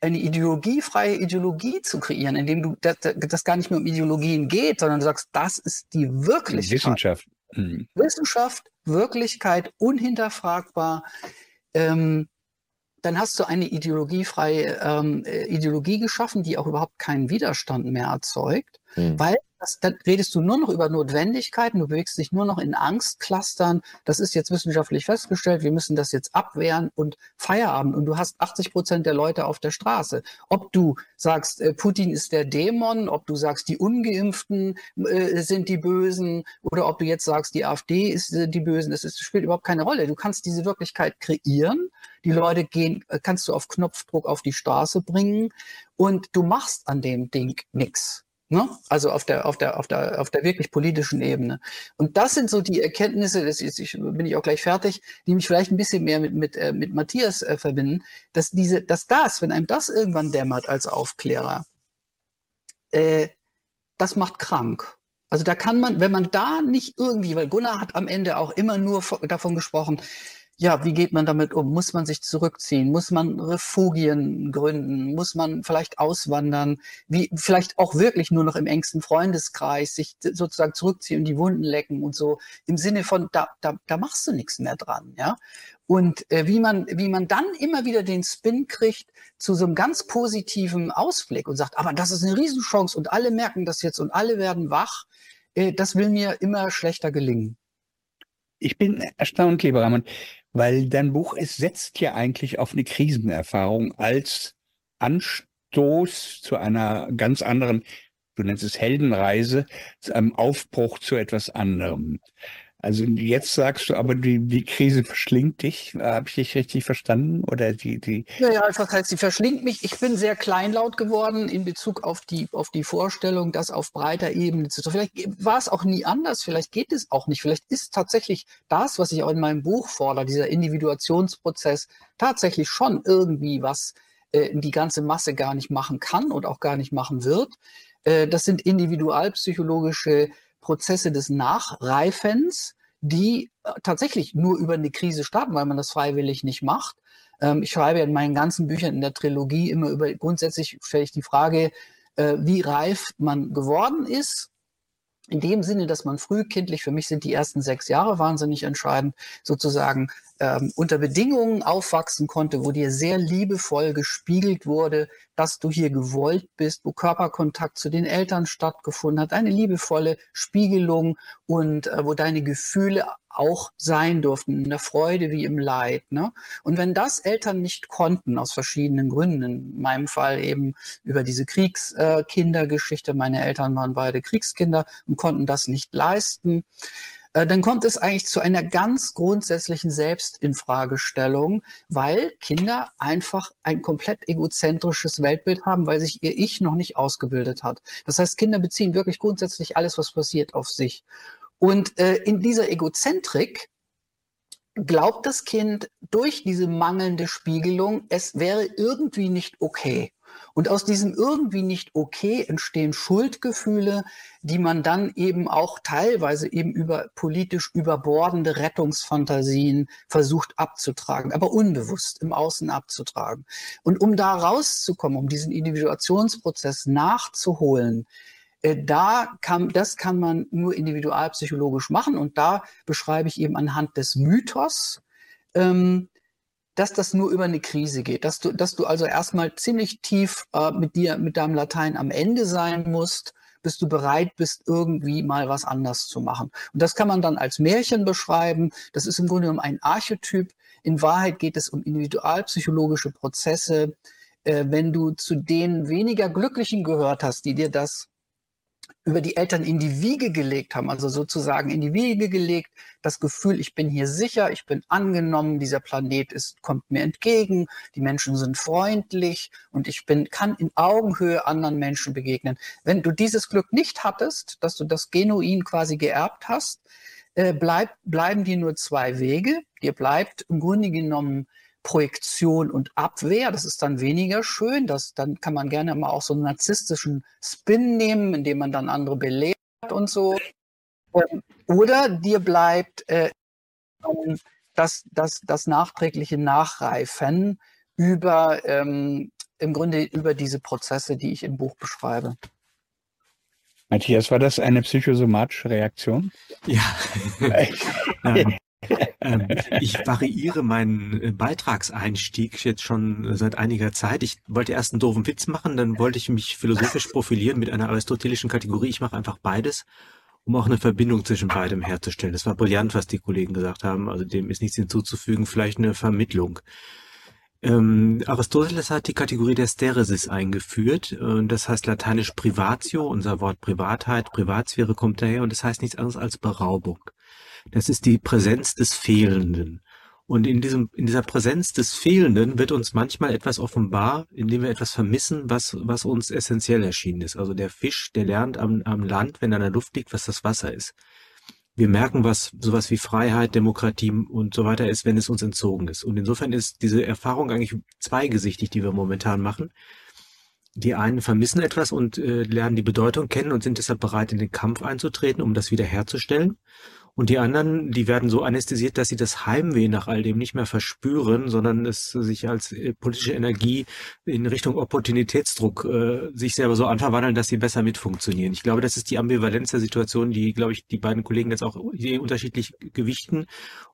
[0.00, 4.80] eine ideologiefreie Ideologie zu kreieren, indem du das, das gar nicht mehr um Ideologien geht,
[4.80, 6.78] sondern du sagst, das ist die Wirklichkeit.
[6.78, 7.26] Wissenschaft.
[7.52, 7.88] Mhm.
[7.94, 11.04] Wissenschaft, Wirklichkeit, unhinterfragbar.
[11.74, 12.28] Ähm,
[13.02, 18.06] dann hast du eine ideologiefreie ähm, äh, Ideologie geschaffen, die auch überhaupt keinen Widerstand mehr
[18.06, 19.18] erzeugt, mhm.
[19.18, 22.74] weil das, dann redest du nur noch über Notwendigkeiten, du bewegst dich nur noch in
[22.74, 23.82] Angstclustern.
[24.06, 27.94] Das ist jetzt wissenschaftlich festgestellt, wir müssen das jetzt abwehren und Feierabend.
[27.94, 30.22] Und du hast 80 Prozent der Leute auf der Straße.
[30.48, 35.68] Ob du sagst, äh, Putin ist der Dämon, ob du sagst, die Ungeimpften äh, sind
[35.68, 39.44] die Bösen oder ob du jetzt sagst, die AfD ist äh, die Bösen, das spielt
[39.44, 40.06] überhaupt keine Rolle.
[40.06, 41.90] Du kannst diese Wirklichkeit kreieren.
[42.24, 45.52] Die Leute gehen, äh, kannst du auf Knopfdruck auf die Straße bringen
[45.96, 48.24] und du machst an dem Ding nichts.
[48.52, 48.68] Ne?
[48.88, 51.60] Also auf der, auf der, auf der, auf der wirklich politischen Ebene.
[51.96, 55.36] Und das sind so die Erkenntnisse, das ist, ich, bin ich auch gleich fertig, die
[55.36, 59.06] mich vielleicht ein bisschen mehr mit, mit, äh, mit Matthias äh, verbinden, dass diese, dass
[59.06, 61.64] das, wenn einem das irgendwann dämmert als Aufklärer,
[62.90, 63.28] äh,
[63.98, 64.96] das macht krank.
[65.30, 68.50] Also da kann man, wenn man da nicht irgendwie, weil Gunnar hat am Ende auch
[68.50, 70.02] immer nur davon gesprochen,
[70.60, 71.72] ja, wie geht man damit um?
[71.72, 72.92] Muss man sich zurückziehen?
[72.92, 75.14] Muss man Refugien gründen?
[75.14, 76.82] Muss man vielleicht auswandern?
[77.08, 81.62] Wie, vielleicht auch wirklich nur noch im engsten Freundeskreis sich sozusagen zurückziehen und die Wunden
[81.62, 85.36] lecken und so im Sinne von, da, da, da machst du nichts mehr dran, ja?
[85.86, 89.74] Und äh, wie man, wie man dann immer wieder den Spin kriegt zu so einem
[89.74, 93.98] ganz positiven Ausblick und sagt, aber das ist eine Riesenchance und alle merken das jetzt
[93.98, 95.06] und alle werden wach,
[95.54, 97.56] äh, das will mir immer schlechter gelingen.
[98.62, 100.04] Ich bin erstaunt, lieber Ramon,
[100.52, 104.54] weil dein Buch, es setzt ja eigentlich auf eine Krisenerfahrung als
[104.98, 107.84] Anstoß zu einer ganz anderen,
[108.36, 109.66] du nennst es Heldenreise,
[110.00, 112.20] zu einem Aufbruch zu etwas anderem.
[112.82, 115.94] Also jetzt sagst du aber, die, die Krise verschlingt dich.
[115.98, 117.44] Habe ich dich richtig verstanden?
[117.44, 118.24] Oder die, die.
[118.38, 119.84] Ja, ja, einfach heißt, sie verschlingt mich.
[119.84, 124.32] Ich bin sehr kleinlaut geworden in Bezug auf die, auf die Vorstellung, das auf breiter
[124.32, 124.92] Ebene zu tun.
[124.92, 127.42] Vielleicht war es auch nie anders, vielleicht geht es auch nicht.
[127.42, 133.02] Vielleicht ist tatsächlich das, was ich auch in meinem Buch fordere, dieser Individuationsprozess, tatsächlich schon
[133.04, 133.94] irgendwie was
[134.32, 137.54] äh, die ganze Masse gar nicht machen kann und auch gar nicht machen wird.
[138.04, 145.54] Äh, das sind individualpsychologische Prozesse des Nachreifens, die äh, tatsächlich nur über eine Krise starten,
[145.54, 146.96] weil man das freiwillig nicht macht.
[147.40, 151.12] Ähm, ich schreibe in meinen ganzen Büchern in der Trilogie immer über, grundsätzlich stelle ich
[151.12, 151.70] die Frage,
[152.16, 154.50] äh, wie reif man geworden ist.
[155.28, 159.14] In dem Sinne, dass man frühkindlich, für mich sind die ersten sechs Jahre wahnsinnig entscheidend,
[159.44, 160.08] sozusagen
[160.40, 166.48] ähm, unter Bedingungen aufwachsen konnte, wo dir sehr liebevoll gespiegelt wurde, dass du hier gewollt
[166.56, 172.42] bist, wo Körperkontakt zu den Eltern stattgefunden hat, eine liebevolle Spiegelung und äh, wo deine
[172.42, 176.02] Gefühle auch sein durften, in der Freude wie im Leid.
[176.10, 176.32] Ne?
[176.64, 180.74] Und wenn das Eltern nicht konnten, aus verschiedenen Gründen, in meinem Fall eben
[181.04, 186.64] über diese Kriegskindergeschichte, meine Eltern waren beide Kriegskinder und konnten das nicht leisten,
[187.32, 194.28] äh, dann kommt es eigentlich zu einer ganz grundsätzlichen Selbstinfragestellung, weil Kinder einfach ein komplett
[194.28, 197.82] egozentrisches Weltbild haben, weil sich ihr Ich noch nicht ausgebildet hat.
[198.04, 201.04] Das heißt, Kinder beziehen wirklich grundsätzlich alles, was passiert, auf sich.
[201.58, 203.68] Und äh, in dieser Egozentrik
[204.74, 210.12] glaubt das Kind durch diese mangelnde Spiegelung, es wäre irgendwie nicht okay.
[210.54, 214.04] Und aus diesem irgendwie nicht okay entstehen Schuldgefühle,
[214.42, 222.22] die man dann eben auch teilweise eben über politisch überbordende Rettungsfantasien versucht abzutragen, aber unbewusst
[222.22, 223.44] im Außen abzutragen.
[223.82, 228.06] Und um da rauszukommen, um diesen Individuationsprozess nachzuholen,
[228.62, 232.16] äh, da kann, das kann man nur individualpsychologisch machen.
[232.16, 235.02] Und da beschreibe ich eben anhand des Mythos,
[235.54, 236.08] ähm,
[236.74, 240.46] dass das nur über eine Krise geht, dass du, dass du also erstmal ziemlich tief
[240.52, 245.22] äh, mit dir, mit deinem Latein am Ende sein musst, bis du bereit bist, irgendwie
[245.22, 246.50] mal was anders zu machen.
[246.72, 248.70] Und das kann man dann als Märchen beschreiben.
[248.92, 250.52] Das ist im Grunde genommen ein Archetyp.
[250.82, 253.92] In Wahrheit geht es um individualpsychologische Prozesse.
[254.44, 258.08] Äh, wenn du zu den weniger Glücklichen gehört hast, die dir das
[259.10, 262.70] über die Eltern in die Wiege gelegt haben, also sozusagen in die Wiege gelegt,
[263.02, 267.66] das Gefühl, ich bin hier sicher, ich bin angenommen, dieser Planet ist, kommt mir entgegen,
[267.96, 272.56] die Menschen sind freundlich und ich bin, kann in Augenhöhe anderen Menschen begegnen.
[272.84, 276.80] Wenn du dieses Glück nicht hattest, dass du das Genuin quasi geerbt hast,
[277.34, 279.60] äh, bleib, bleiben dir nur zwei Wege.
[279.82, 281.48] Dir bleibt im Grunde genommen
[281.82, 283.50] Projektion und Abwehr.
[283.50, 284.86] Das ist dann weniger schön.
[284.86, 288.88] Das, dann kann man gerne mal auch so einen narzisstischen Spin nehmen, indem man dann
[288.88, 289.56] andere belehrt
[289.90, 290.38] und so.
[291.14, 293.30] Ähm, oder dir bleibt äh,
[294.74, 297.58] das, das, das nachträgliche Nachreifen
[297.96, 302.36] über ähm, im Grunde über diese Prozesse, die ich im Buch beschreibe.
[303.90, 306.32] Matthias, war das eine psychosomatische Reaktion?
[306.66, 306.96] Ja.
[309.20, 309.46] ähm,
[309.80, 314.22] ich variiere meinen äh, Beitragseinstieg jetzt schon seit einiger Zeit.
[314.22, 317.88] Ich wollte erst einen doofen Witz machen, dann wollte ich mich philosophisch profilieren mit einer
[317.90, 318.88] aristotelischen Kategorie.
[318.88, 319.84] Ich mache einfach beides,
[320.44, 322.32] um auch eine Verbindung zwischen beidem herzustellen.
[322.32, 324.08] Das war brillant, was die Kollegen gesagt haben.
[324.08, 326.60] Also dem ist nichts hinzuzufügen, vielleicht eine Vermittlung.
[327.62, 331.12] Ähm, Aristoteles hat die Kategorie der Steresis eingeführt.
[331.12, 333.06] Äh, das heißt lateinisch Privatio.
[333.06, 337.00] Unser Wort Privatheit, Privatsphäre kommt daher und das heißt nichts anderes als Beraubung.
[337.70, 339.80] Das ist die Präsenz des Fehlenden.
[340.30, 344.70] Und in diesem, in dieser Präsenz des Fehlenden wird uns manchmal etwas offenbar, indem wir
[344.70, 347.36] etwas vermissen, was, was uns essentiell erschienen ist.
[347.36, 350.26] Also der Fisch, der lernt am, am Land, wenn er in der Luft liegt, was
[350.26, 350.94] das Wasser ist.
[351.74, 355.88] Wir merken, was sowas wie Freiheit, Demokratie und so weiter ist, wenn es uns entzogen
[355.88, 356.04] ist.
[356.04, 359.72] Und insofern ist diese Erfahrung eigentlich zweigesichtig, die wir momentan machen.
[360.76, 364.38] Die einen vermissen etwas und äh, lernen die Bedeutung kennen und sind deshalb bereit, in
[364.38, 366.58] den Kampf einzutreten, um das wiederherzustellen.
[367.14, 370.54] Und die anderen, die werden so anästhesiert, dass sie das Heimweh nach all dem nicht
[370.54, 373.86] mehr verspüren, sondern es sich als äh, politische Energie
[374.24, 378.52] in Richtung Opportunitätsdruck äh, sich selber so anverwandeln, dass sie besser mitfunktionieren.
[378.52, 381.62] Ich glaube, das ist die Ambivalenz der Situation, die, glaube ich, die beiden Kollegen jetzt
[381.62, 383.46] auch unterschiedlich gewichten.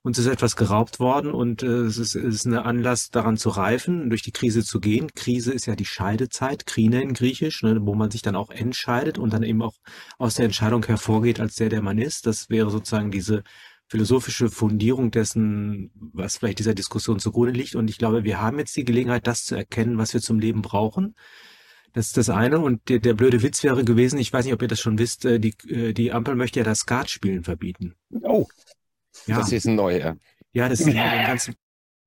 [0.02, 3.48] Uns ist etwas geraubt worden und äh, es, ist, es ist ein Anlass, daran zu
[3.48, 5.09] reifen, durch die Krise zu gehen.
[5.14, 9.18] Krise ist ja die Scheidezeit, Krine in Griechisch, ne, wo man sich dann auch entscheidet
[9.18, 9.74] und dann eben auch
[10.18, 12.26] aus der Entscheidung hervorgeht als der, der man ist.
[12.26, 13.42] Das wäre sozusagen sozusagen diese
[13.88, 17.76] philosophische Fundierung dessen, was vielleicht dieser Diskussion zugrunde liegt.
[17.76, 20.62] Und ich glaube, wir haben jetzt die Gelegenheit, das zu erkennen, was wir zum Leben
[20.62, 21.14] brauchen.
[21.92, 22.58] Das ist das eine.
[22.58, 25.24] Und der, der blöde Witz wäre gewesen, ich weiß nicht, ob ihr das schon wisst,
[25.24, 27.94] äh, die, äh, die Ampel möchte ja das Skatspielen verbieten.
[28.22, 28.46] Oh,
[29.26, 29.38] ja.
[29.38, 30.16] das ist neu, ja.
[30.52, 31.50] Ja, das ist eine ganz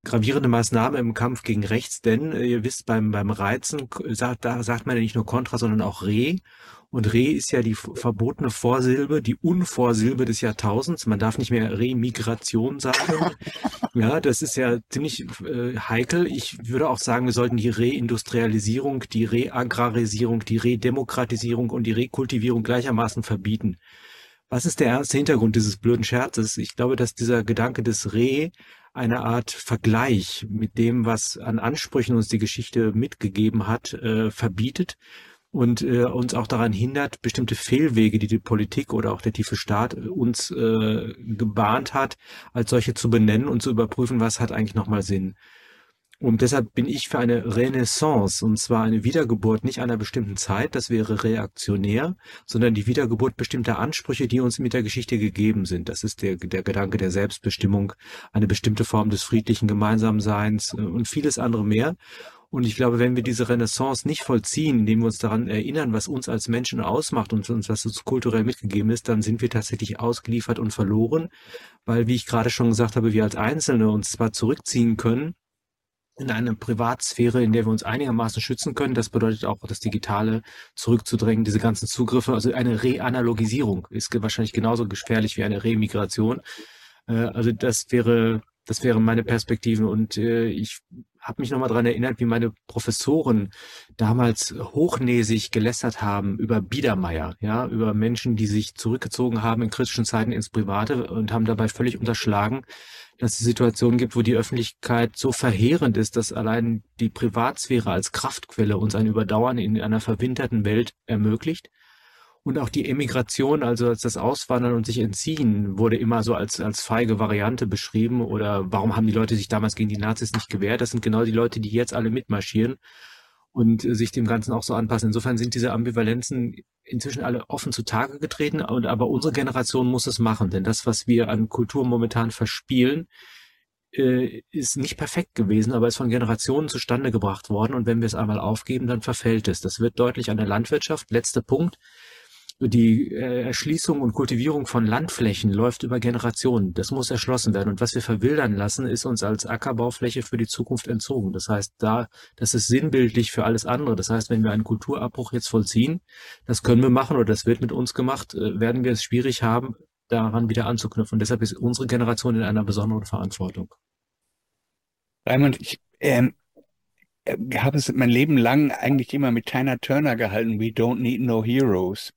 [0.03, 4.63] gravierende Maßnahme im Kampf gegen rechts, denn äh, ihr wisst, beim, beim Reizen sagt, da
[4.63, 6.37] sagt man ja nicht nur Contra, sondern auch Re.
[6.91, 11.05] Und Re ist ja die verbotene Vorsilbe, die Unvorsilbe des Jahrtausends.
[11.05, 12.97] Man darf nicht mehr Remigration sagen.
[13.93, 16.25] ja, das ist ja ziemlich äh, heikel.
[16.25, 22.63] Ich würde auch sagen, wir sollten die Reindustrialisierung, die Reagrarisierung, die Redemokratisierung und die Rekultivierung
[22.63, 23.77] gleichermaßen verbieten.
[24.49, 26.57] Was ist der erste Hintergrund dieses blöden Scherzes?
[26.57, 28.49] Ich glaube, dass dieser Gedanke des Re
[28.93, 34.95] eine Art Vergleich mit dem, was an Ansprüchen uns die Geschichte mitgegeben hat, äh, verbietet
[35.51, 39.55] und äh, uns auch daran hindert, bestimmte Fehlwege, die die Politik oder auch der tiefe
[39.55, 42.17] Staat äh, uns äh, gebahnt hat,
[42.53, 45.35] als solche zu benennen und zu überprüfen, was hat eigentlich nochmal Sinn.
[46.21, 50.75] Und deshalb bin ich für eine Renaissance, und zwar eine Wiedergeburt nicht einer bestimmten Zeit,
[50.75, 55.87] das wäre reaktionär, sondern die Wiedergeburt bestimmter Ansprüche, die uns mit der Geschichte gegeben sind.
[55.87, 57.93] Das ist der, der Gedanke der Selbstbestimmung,
[58.33, 61.95] eine bestimmte Form des friedlichen Gemeinsamseins äh, und vieles andere mehr.
[62.49, 66.09] Und ich glaube, wenn wir diese Renaissance nicht vollziehen, indem wir uns daran erinnern, was
[66.09, 70.01] uns als Menschen ausmacht und uns, was uns kulturell mitgegeben ist, dann sind wir tatsächlich
[70.01, 71.29] ausgeliefert und verloren,
[71.85, 75.35] weil, wie ich gerade schon gesagt habe, wir als Einzelne uns zwar zurückziehen können,
[76.19, 78.93] in eine Privatsphäre, in der wir uns einigermaßen schützen können.
[78.93, 80.41] Das bedeutet auch, das Digitale
[80.75, 82.33] zurückzudrängen, diese ganzen Zugriffe.
[82.33, 86.41] Also eine Reanalogisierung ist wahrscheinlich genauso gefährlich wie eine Remigration.
[87.07, 89.87] Äh, also das wäre, das wäre meine Perspektive.
[89.87, 90.79] Und äh, ich
[91.21, 93.51] habe mich nochmal dran erinnert, wie meine Professoren
[93.97, 100.05] damals hochnäsig gelästert haben über Biedermeier, ja, über Menschen, die sich zurückgezogen haben in kritischen
[100.05, 102.63] Zeiten ins Private und haben dabei völlig unterschlagen,
[103.19, 108.11] dass es Situationen gibt, wo die Öffentlichkeit so verheerend ist, dass allein die Privatsphäre als
[108.13, 111.69] Kraftquelle uns ein Überdauern in einer verwinterten Welt ermöglicht
[112.43, 116.61] Und auch die Emigration, also als das Auswandern und sich entziehen, wurde immer so als,
[116.61, 118.21] als feige Variante beschrieben.
[118.21, 120.79] Oder warum haben die Leute sich damals gegen die Nazis nicht gewehrt?
[120.81, 122.77] Das sind genau die Leute, die jetzt alle mitmarschieren
[123.51, 125.07] und sich dem Ganzen auch so anpassen.
[125.07, 128.61] Insofern sind diese Ambivalenzen inzwischen alle offen zutage getreten.
[128.61, 133.07] Aber unsere Generation muss es machen, denn das, was wir an Kultur momentan verspielen,
[133.91, 137.73] äh, ist nicht perfekt gewesen, aber ist von Generationen zustande gebracht worden.
[137.73, 139.61] Und wenn wir es einmal aufgeben, dann verfällt es.
[139.61, 141.09] Das wird deutlich an der Landwirtschaft.
[141.11, 141.77] Letzter Punkt.
[142.61, 146.73] Die äh, Erschließung und Kultivierung von Landflächen läuft über Generationen.
[146.73, 147.69] Das muss erschlossen werden.
[147.69, 151.31] Und was wir verwildern lassen, ist uns als Ackerbaufläche für die Zukunft entzogen.
[151.31, 153.95] Das heißt, da, das ist sinnbildlich für alles andere.
[153.95, 156.01] Das heißt, wenn wir einen Kulturabbruch jetzt vollziehen,
[156.45, 159.41] das können wir machen oder das wird mit uns gemacht, äh, werden wir es schwierig
[159.41, 159.75] haben,
[160.09, 161.15] daran wieder anzuknüpfen.
[161.15, 163.73] Und deshalb ist unsere Generation in einer besonderen Verantwortung.
[165.25, 166.31] Raimund, ich ähm, äh,
[167.57, 171.43] habe es mein Leben lang eigentlich immer mit Tina Turner gehalten, We don't need no
[171.43, 172.13] heroes.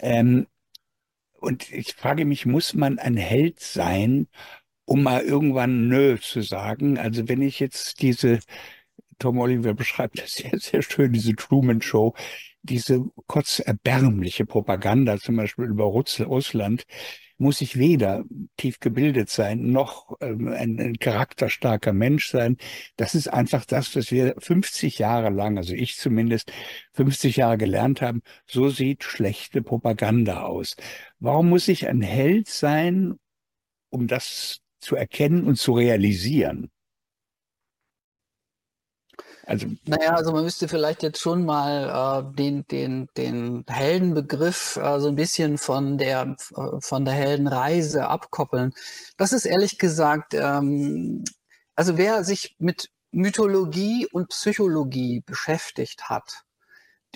[0.00, 0.46] Ähm,
[1.34, 4.28] und ich frage mich, muss man ein Held sein,
[4.84, 6.98] um mal irgendwann Nö zu sagen?
[6.98, 8.40] Also wenn ich jetzt diese,
[9.18, 12.14] Tom Oliver beschreibt das sehr, sehr schön, diese Truman Show,
[12.62, 16.86] diese kurz erbärmliche Propaganda, zum Beispiel über Russland,
[17.38, 18.24] muss ich weder
[18.56, 22.56] tief gebildet sein, noch ähm, ein, ein charakterstarker Mensch sein.
[22.96, 26.52] Das ist einfach das, was wir 50 Jahre lang, also ich zumindest
[26.92, 28.22] 50 Jahre gelernt haben.
[28.46, 30.76] So sieht schlechte Propaganda aus.
[31.18, 33.18] Warum muss ich ein Held sein,
[33.90, 36.70] um das zu erkennen und zu realisieren?
[39.46, 44.98] Also, naja, also man müsste vielleicht jetzt schon mal äh, den, den, den Heldenbegriff äh,
[44.98, 46.34] so ein bisschen von der,
[46.80, 48.74] von der Heldenreise abkoppeln.
[49.16, 51.24] Das ist ehrlich gesagt, ähm,
[51.76, 56.42] also wer sich mit Mythologie und Psychologie beschäftigt hat,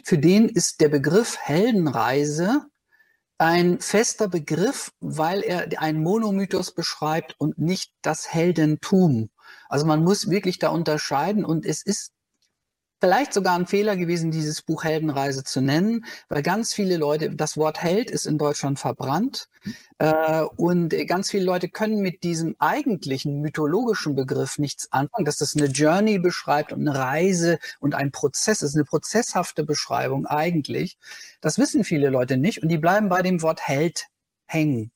[0.05, 2.66] für den ist der Begriff Heldenreise
[3.39, 9.31] ein fester Begriff, weil er einen Monomythos beschreibt und nicht das Heldentum.
[9.68, 12.12] Also man muss wirklich da unterscheiden und es ist
[13.01, 17.57] vielleicht sogar ein Fehler gewesen, dieses Buch Heldenreise zu nennen, weil ganz viele Leute, das
[17.57, 19.48] Wort Held ist in Deutschland verbrannt
[19.98, 25.57] äh, und ganz viele Leute können mit diesem eigentlichen mythologischen Begriff nichts anfangen, dass das
[25.57, 30.98] eine Journey beschreibt und eine Reise und ein Prozess ist, eine prozesshafte Beschreibung eigentlich.
[31.40, 34.07] Das wissen viele Leute nicht und die bleiben bei dem Wort Held
[34.46, 34.92] hängen.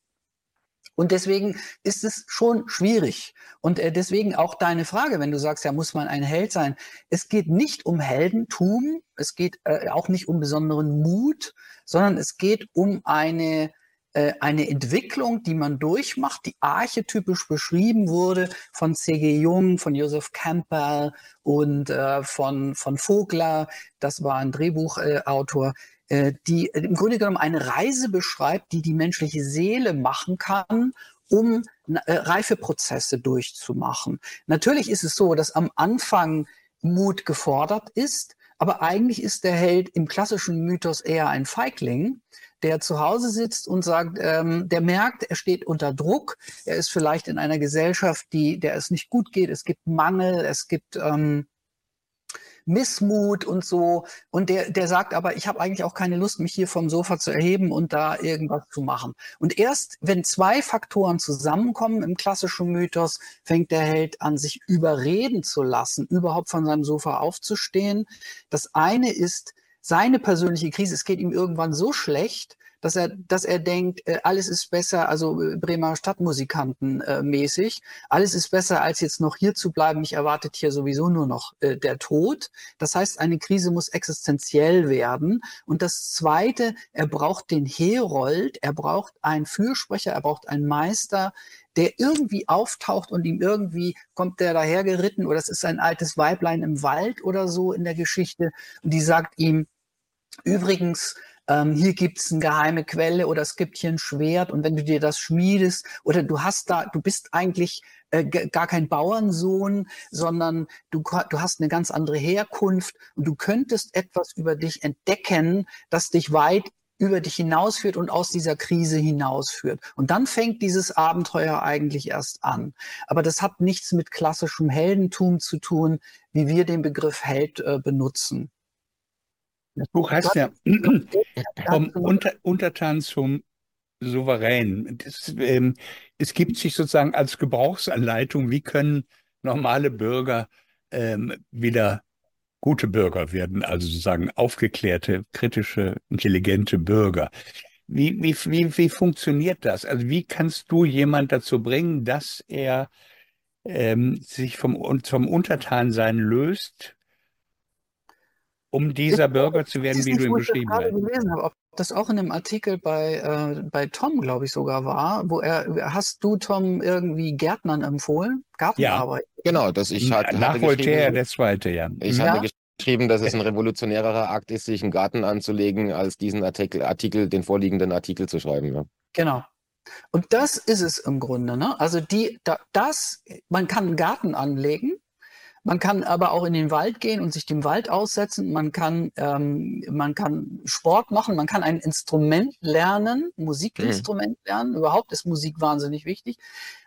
[0.95, 3.35] Und deswegen ist es schon schwierig.
[3.61, 6.77] Und äh, deswegen auch deine Frage, wenn du sagst, ja, muss man ein Held sein.
[7.11, 12.37] Es geht nicht um Heldentum, es geht äh, auch nicht um besonderen Mut, sondern es
[12.37, 13.73] geht um eine,
[14.13, 19.39] äh, eine Entwicklung, die man durchmacht, die archetypisch beschrieben wurde von C.G.
[19.41, 23.67] Jung, von Joseph Campbell und äh, von, von Vogler.
[23.99, 25.69] Das war ein Drehbuchautor.
[25.71, 25.73] Äh,
[26.47, 30.93] die im Grunde genommen eine Reise beschreibt, die die menschliche Seele machen kann,
[31.29, 34.21] um äh, Reifeprozesse durchzumachen.
[34.47, 36.47] Natürlich ist es so, dass am Anfang
[36.83, 42.21] Mut gefordert ist, aber eigentlich ist der Held im klassischen Mythos eher ein Feigling,
[42.63, 46.91] der zu Hause sitzt und sagt, ähm, der merkt, er steht unter Druck, er ist
[46.91, 50.97] vielleicht in einer Gesellschaft, die, der es nicht gut geht, es gibt Mangel, es gibt
[50.97, 51.47] ähm,
[52.67, 54.05] Missmut und so.
[54.31, 57.19] Und der, der sagt aber, ich habe eigentlich auch keine Lust, mich hier vom Sofa
[57.19, 59.15] zu erheben und da irgendwas zu machen.
[59.39, 65.43] Und erst wenn zwei Faktoren zusammenkommen im klassischen Mythos, fängt der Held an, sich überreden
[65.43, 68.07] zu lassen, überhaupt von seinem Sofa aufzustehen.
[68.51, 70.95] Das eine ist seine persönliche Krise.
[70.95, 75.09] Es geht ihm irgendwann so schlecht, dass er, dass er denkt, äh, alles ist besser,
[75.09, 77.81] also äh, Bremer Stadtmusikanten äh, mäßig,
[78.11, 80.01] alles ist besser, als jetzt noch hier zu bleiben.
[80.01, 82.51] Mich erwartet hier sowieso nur noch der Tod.
[82.77, 85.41] Das heißt, eine Krise muss existenziell werden.
[85.65, 91.33] Und das Zweite, er braucht den Herold, er braucht einen Fürsprecher, er braucht einen Meister,
[91.77, 96.63] der irgendwie auftaucht und ihm irgendwie kommt der dahergeritten oder es ist ein altes Weiblein
[96.63, 98.51] im Wald oder so in der Geschichte
[98.83, 99.67] und die sagt ihm,
[100.43, 101.17] übrigens,
[101.49, 104.77] ähm, hier gibt es eine geheime Quelle oder es gibt hier ein Schwert und wenn
[104.77, 109.89] du dir das schmiedest oder du hast da, du bist eigentlich äh, gar kein Bauernsohn,
[110.11, 115.67] sondern du, du hast eine ganz andere Herkunft und du könntest etwas über dich entdecken,
[115.91, 119.81] das dich weit über dich hinausführt und aus dieser Krise hinausführt.
[119.97, 122.73] Und dann fängt dieses Abenteuer eigentlich erst an.
[123.09, 125.99] Aber das hat nichts mit klassischem Heldentum zu tun,
[126.33, 128.51] wie wir den Begriff Held äh, benutzen.
[129.75, 130.51] Das Buch heißt ja
[131.67, 133.43] vom Unter Untertan zum
[134.01, 134.99] Souverän.
[134.99, 135.75] Das, ähm,
[136.19, 139.05] es gibt sich sozusagen als Gebrauchsanleitung, wie können
[139.43, 140.49] normale Bürger
[140.91, 142.03] ähm, wieder
[142.61, 147.31] gute Bürger werden, also sozusagen aufgeklärte, kritische, intelligente Bürger.
[147.87, 149.85] Wie, wie, wie, wie funktioniert das?
[149.85, 152.89] Also wie kannst du jemand dazu bringen, dass er
[153.67, 156.97] ähm, sich vom, vom Untertansein löst,
[158.75, 160.91] um dieser Bürger zu werden, wie du ihn beschrieben hast?
[160.91, 164.85] gelesen habe, ob das auch in einem Artikel bei, äh, bei Tom, glaube ich, sogar
[164.85, 168.45] war, wo er, hast du Tom irgendwie Gärtnern empfohlen?
[168.59, 169.27] Gartenarbeit?
[169.37, 171.89] Ja, genau, das ich hatte, Nach Voltaire, der zweite, ja.
[172.01, 172.33] Ich ja?
[172.33, 176.83] hatte geschrieben, dass es ein revolutionärerer Akt ist, sich einen Garten anzulegen, als diesen Artikel,
[176.83, 178.75] Artikel den vorliegenden Artikel zu schreiben.
[178.75, 178.85] Ja.
[179.13, 179.45] Genau.
[180.11, 181.57] Und das ist es im Grunde.
[181.57, 181.79] Ne?
[181.79, 184.97] Also die, da, das, man kann einen Garten anlegen,
[185.67, 188.53] man kann aber auch in den Wald gehen und sich dem Wald aussetzen.
[188.53, 191.37] Man kann, ähm, man kann Sport machen.
[191.37, 194.45] Man kann ein Instrument lernen, Musikinstrument mhm.
[194.45, 194.75] lernen.
[194.75, 196.37] Überhaupt ist Musik wahnsinnig wichtig.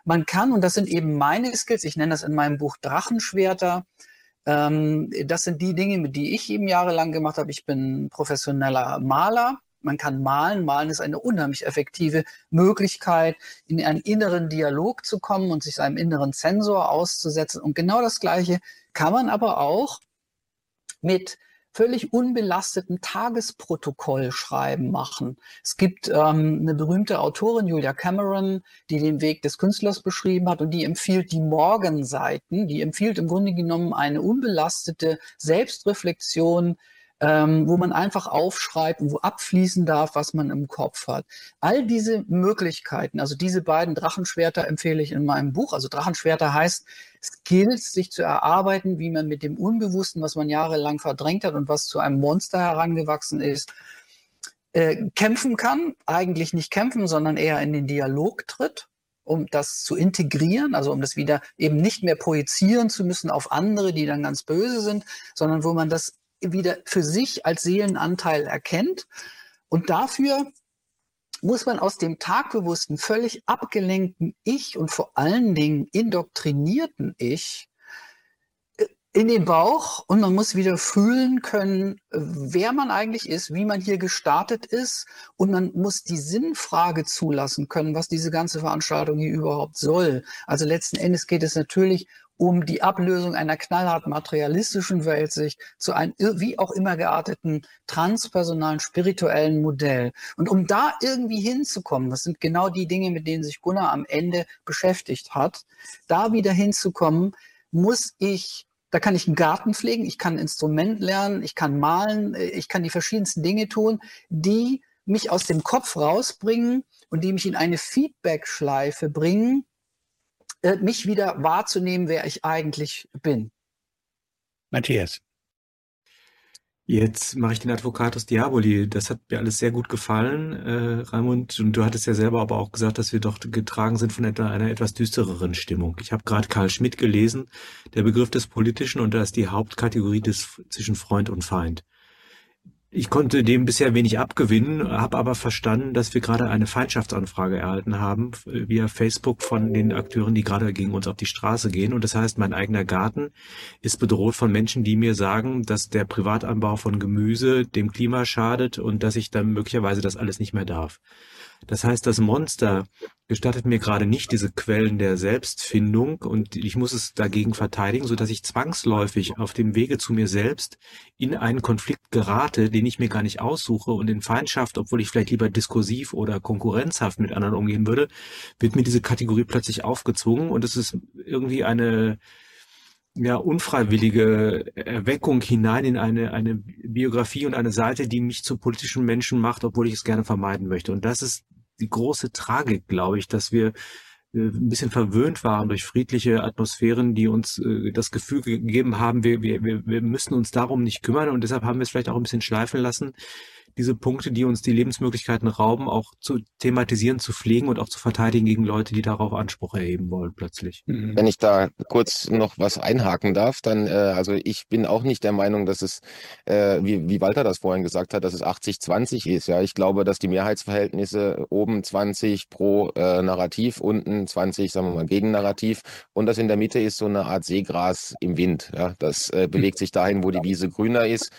[0.04, 3.84] Man kann, und das sind eben meine Skills, ich nenne das in meinem Buch Drachenschwerter,
[4.46, 7.50] ähm, das sind die Dinge, mit die ich eben jahrelang gemacht habe.
[7.50, 9.58] Ich bin professioneller Maler.
[9.88, 10.66] Man kann malen.
[10.66, 13.36] Malen ist eine unheimlich effektive Möglichkeit,
[13.66, 17.62] in einen inneren Dialog zu kommen und sich seinem inneren Sensor auszusetzen.
[17.62, 18.58] Und genau das Gleiche
[18.92, 20.00] kann man aber auch
[21.00, 21.38] mit
[21.72, 25.38] völlig unbelasteten Tagesprotokoll schreiben machen.
[25.64, 30.60] Es gibt ähm, eine berühmte Autorin, Julia Cameron, die den Weg des Künstlers beschrieben hat
[30.60, 36.76] und die empfiehlt die Morgenseiten, die empfiehlt im Grunde genommen eine unbelastete Selbstreflexion
[37.20, 41.26] ähm, wo man einfach aufschreibt wo abfließen darf, was man im Kopf hat.
[41.60, 45.72] All diese Möglichkeiten, also diese beiden Drachenschwerter empfehle ich in meinem Buch.
[45.72, 46.84] Also Drachenschwerter heißt
[47.22, 51.68] Skills, sich zu erarbeiten, wie man mit dem Unbewussten, was man jahrelang verdrängt hat und
[51.68, 53.72] was zu einem Monster herangewachsen ist,
[54.72, 55.94] äh, kämpfen kann.
[56.06, 58.88] Eigentlich nicht kämpfen, sondern eher in den Dialog tritt
[59.28, 63.52] um das zu integrieren, also um das wieder eben nicht mehr projizieren zu müssen auf
[63.52, 65.04] andere, die dann ganz böse sind,
[65.34, 69.06] sondern wo man das wieder für sich als Seelenanteil erkennt.
[69.68, 70.50] Und dafür
[71.42, 77.68] muss man aus dem tagbewussten, völlig abgelenkten Ich und vor allen Dingen indoktrinierten Ich
[78.76, 83.64] äh, in den Bauch und man muss wieder fühlen können, wer man eigentlich ist, wie
[83.64, 89.18] man hier gestartet ist und man muss die Sinnfrage zulassen können, was diese ganze Veranstaltung
[89.18, 90.24] hier überhaupt soll.
[90.46, 92.08] Also letzten Endes geht es natürlich
[92.38, 99.60] um die Ablösung einer knallhart materialistischen Weltsicht zu einem wie auch immer gearteten transpersonalen spirituellen
[99.60, 100.12] Modell.
[100.36, 104.06] Und um da irgendwie hinzukommen, das sind genau die Dinge, mit denen sich Gunnar am
[104.08, 105.64] Ende beschäftigt hat,
[106.06, 107.34] da wieder hinzukommen,
[107.70, 111.78] muss ich da kann ich einen Garten pflegen, ich kann ein Instrument lernen, ich kann
[111.78, 117.34] malen, ich kann die verschiedensten Dinge tun, die mich aus dem Kopf rausbringen und die
[117.34, 119.64] mich in eine Feedback-Schleife bringen,
[120.62, 123.50] äh, mich wieder wahrzunehmen, wer ich eigentlich bin.
[124.70, 125.20] Matthias.
[126.90, 128.88] Jetzt mache ich den Advocatus Diaboli.
[128.88, 131.60] Das hat mir alles sehr gut gefallen, äh, Raimund.
[131.60, 134.48] Und du hattest ja selber aber auch gesagt, dass wir doch getragen sind von etwa
[134.48, 135.98] einer etwas düstereren Stimmung.
[136.00, 137.50] Ich habe gerade Karl Schmidt gelesen,
[137.92, 141.84] der Begriff des Politischen und da ist die Hauptkategorie des zwischen Freund und Feind.
[142.90, 148.00] Ich konnte dem bisher wenig abgewinnen, habe aber verstanden, dass wir gerade eine Feindschaftsanfrage erhalten
[148.00, 151.92] haben via Facebook von den Akteuren, die gerade gegen uns auf die Straße gehen.
[151.92, 153.32] Und das heißt, mein eigener Garten
[153.82, 158.78] ist bedroht von Menschen, die mir sagen, dass der Privatanbau von Gemüse dem Klima schadet
[158.78, 160.98] und dass ich dann möglicherweise das alles nicht mehr darf.
[161.66, 162.86] Das heißt, das Monster
[163.26, 168.14] gestattet mir gerade nicht diese Quellen der Selbstfindung und ich muss es dagegen verteidigen, so
[168.14, 170.78] dass ich zwangsläufig auf dem Wege zu mir selbst
[171.18, 175.10] in einen Konflikt gerate, den ich mir gar nicht aussuche und in Feindschaft, obwohl ich
[175.10, 178.08] vielleicht lieber diskursiv oder konkurrenzhaft mit anderen umgehen würde,
[178.58, 182.18] wird mir diese Kategorie plötzlich aufgezwungen und es ist irgendwie eine
[183.18, 189.04] ja, unfreiwillige Erweckung hinein in eine, eine Biografie und eine Seite, die mich zu politischen
[189.04, 190.92] Menschen macht, obwohl ich es gerne vermeiden möchte.
[190.92, 191.44] Und das ist
[191.80, 193.72] die große Tragik, glaube ich, dass wir
[194.32, 199.24] äh, ein bisschen verwöhnt waren durch friedliche Atmosphären, die uns äh, das Gefühl gegeben haben,
[199.24, 202.16] wir, wir, wir müssen uns darum nicht kümmern und deshalb haben wir es vielleicht auch
[202.16, 203.12] ein bisschen schleifen lassen,
[203.76, 207.98] diese Punkte, die uns die Lebensmöglichkeiten rauben, auch zu thematisieren, zu pflegen und auch zu
[207.98, 210.82] verteidigen gegen Leute, die darauf Anspruch erheben wollen plötzlich.
[210.86, 211.16] Mhm.
[211.16, 215.24] Wenn ich da kurz noch was einhaken darf, dann, äh, also ich bin auch nicht
[215.24, 216.00] der Meinung, dass es,
[216.46, 219.48] äh, wie, wie Walter das vorhin gesagt hat, dass es 80-20 ist.
[219.48, 224.94] Ja, ich glaube, dass die Mehrheitsverhältnisse oben 20 pro äh, Narrativ, unten 20, sagen wir
[224.94, 228.70] mal, gegen Narrativ und das in der Mitte ist so eine Art Seegras im Wind.
[228.74, 231.30] Ja, das äh, bewegt sich dahin, wo die Wiese grüner ist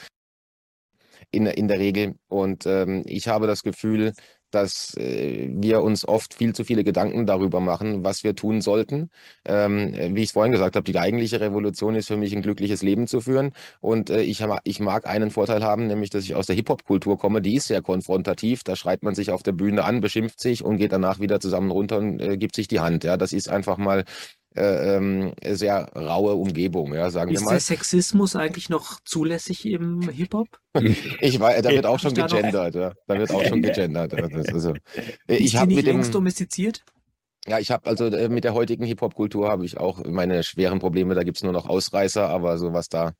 [1.32, 2.15] in, in der Regel.
[2.27, 4.13] Und ähm, ich habe das Gefühl,
[4.51, 9.09] dass äh, wir uns oft viel zu viele Gedanken darüber machen, was wir tun sollten.
[9.45, 12.82] Ähm, wie ich es vorhin gesagt habe, die eigentliche Revolution ist für mich ein glückliches
[12.82, 13.51] Leben zu führen.
[13.80, 17.41] Und äh, ich, ich mag einen Vorteil haben, nämlich, dass ich aus der Hip-Hop-Kultur komme.
[17.41, 18.63] Die ist sehr konfrontativ.
[18.63, 21.71] Da schreit man sich auf der Bühne an, beschimpft sich und geht danach wieder zusammen
[21.71, 23.03] runter und äh, gibt sich die Hand.
[23.03, 24.03] Ja, das ist einfach mal
[24.56, 27.58] ähm, sehr raue Umgebung, ja, sagen ist wir mal.
[27.58, 30.47] Ist der Sexismus eigentlich noch zulässig im Hip-Hop?
[31.22, 32.93] ich weiß, da wird auch schon gegendert, ja.
[33.08, 34.14] Da wird auch schon gegendert.
[34.14, 34.74] Also,
[35.28, 36.84] ich habe mit dem domestiziert?
[37.47, 41.16] Ja, ich habe also äh, mit der heutigen Hip-Hop-Kultur habe ich auch meine schweren Probleme.
[41.16, 43.14] Da gibt's nur noch Ausreißer, aber so was da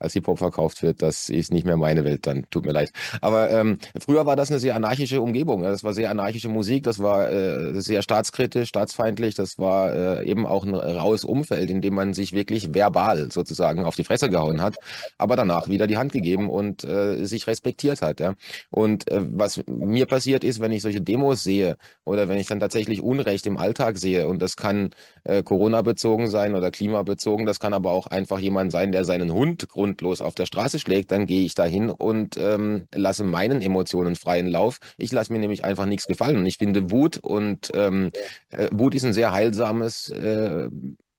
[0.00, 2.90] als Hip-Hop verkauft wird, das ist nicht mehr meine Welt, dann tut mir leid.
[3.20, 5.62] Aber ähm, früher war das eine sehr anarchische Umgebung.
[5.62, 10.46] Das war sehr anarchische Musik, das war äh, sehr staatskritisch, staatsfeindlich, das war äh, eben
[10.46, 14.62] auch ein raues Umfeld, in dem man sich wirklich verbal sozusagen auf die Fresse gehauen
[14.62, 14.76] hat,
[15.18, 18.20] aber danach wieder die Hand gegeben und äh, sich respektiert hat.
[18.20, 18.34] Ja?
[18.70, 22.60] Und äh, was mir passiert ist, wenn ich solche Demos sehe oder wenn ich dann
[22.60, 24.90] tatsächlich Unrecht im Alltag sehe, und das kann
[25.24, 29.68] äh, Corona-bezogen sein oder klimabezogen, das kann aber auch einfach jemand sein, der seinen Hund
[29.68, 34.16] grund grundlos auf der Straße schlägt, dann gehe ich dahin und ähm, lasse meinen Emotionen
[34.16, 34.78] freien Lauf.
[34.96, 36.36] Ich lasse mir nämlich einfach nichts gefallen.
[36.36, 38.10] Und ich finde Wut und ähm,
[38.50, 40.68] äh, Wut ist ein sehr heilsames äh,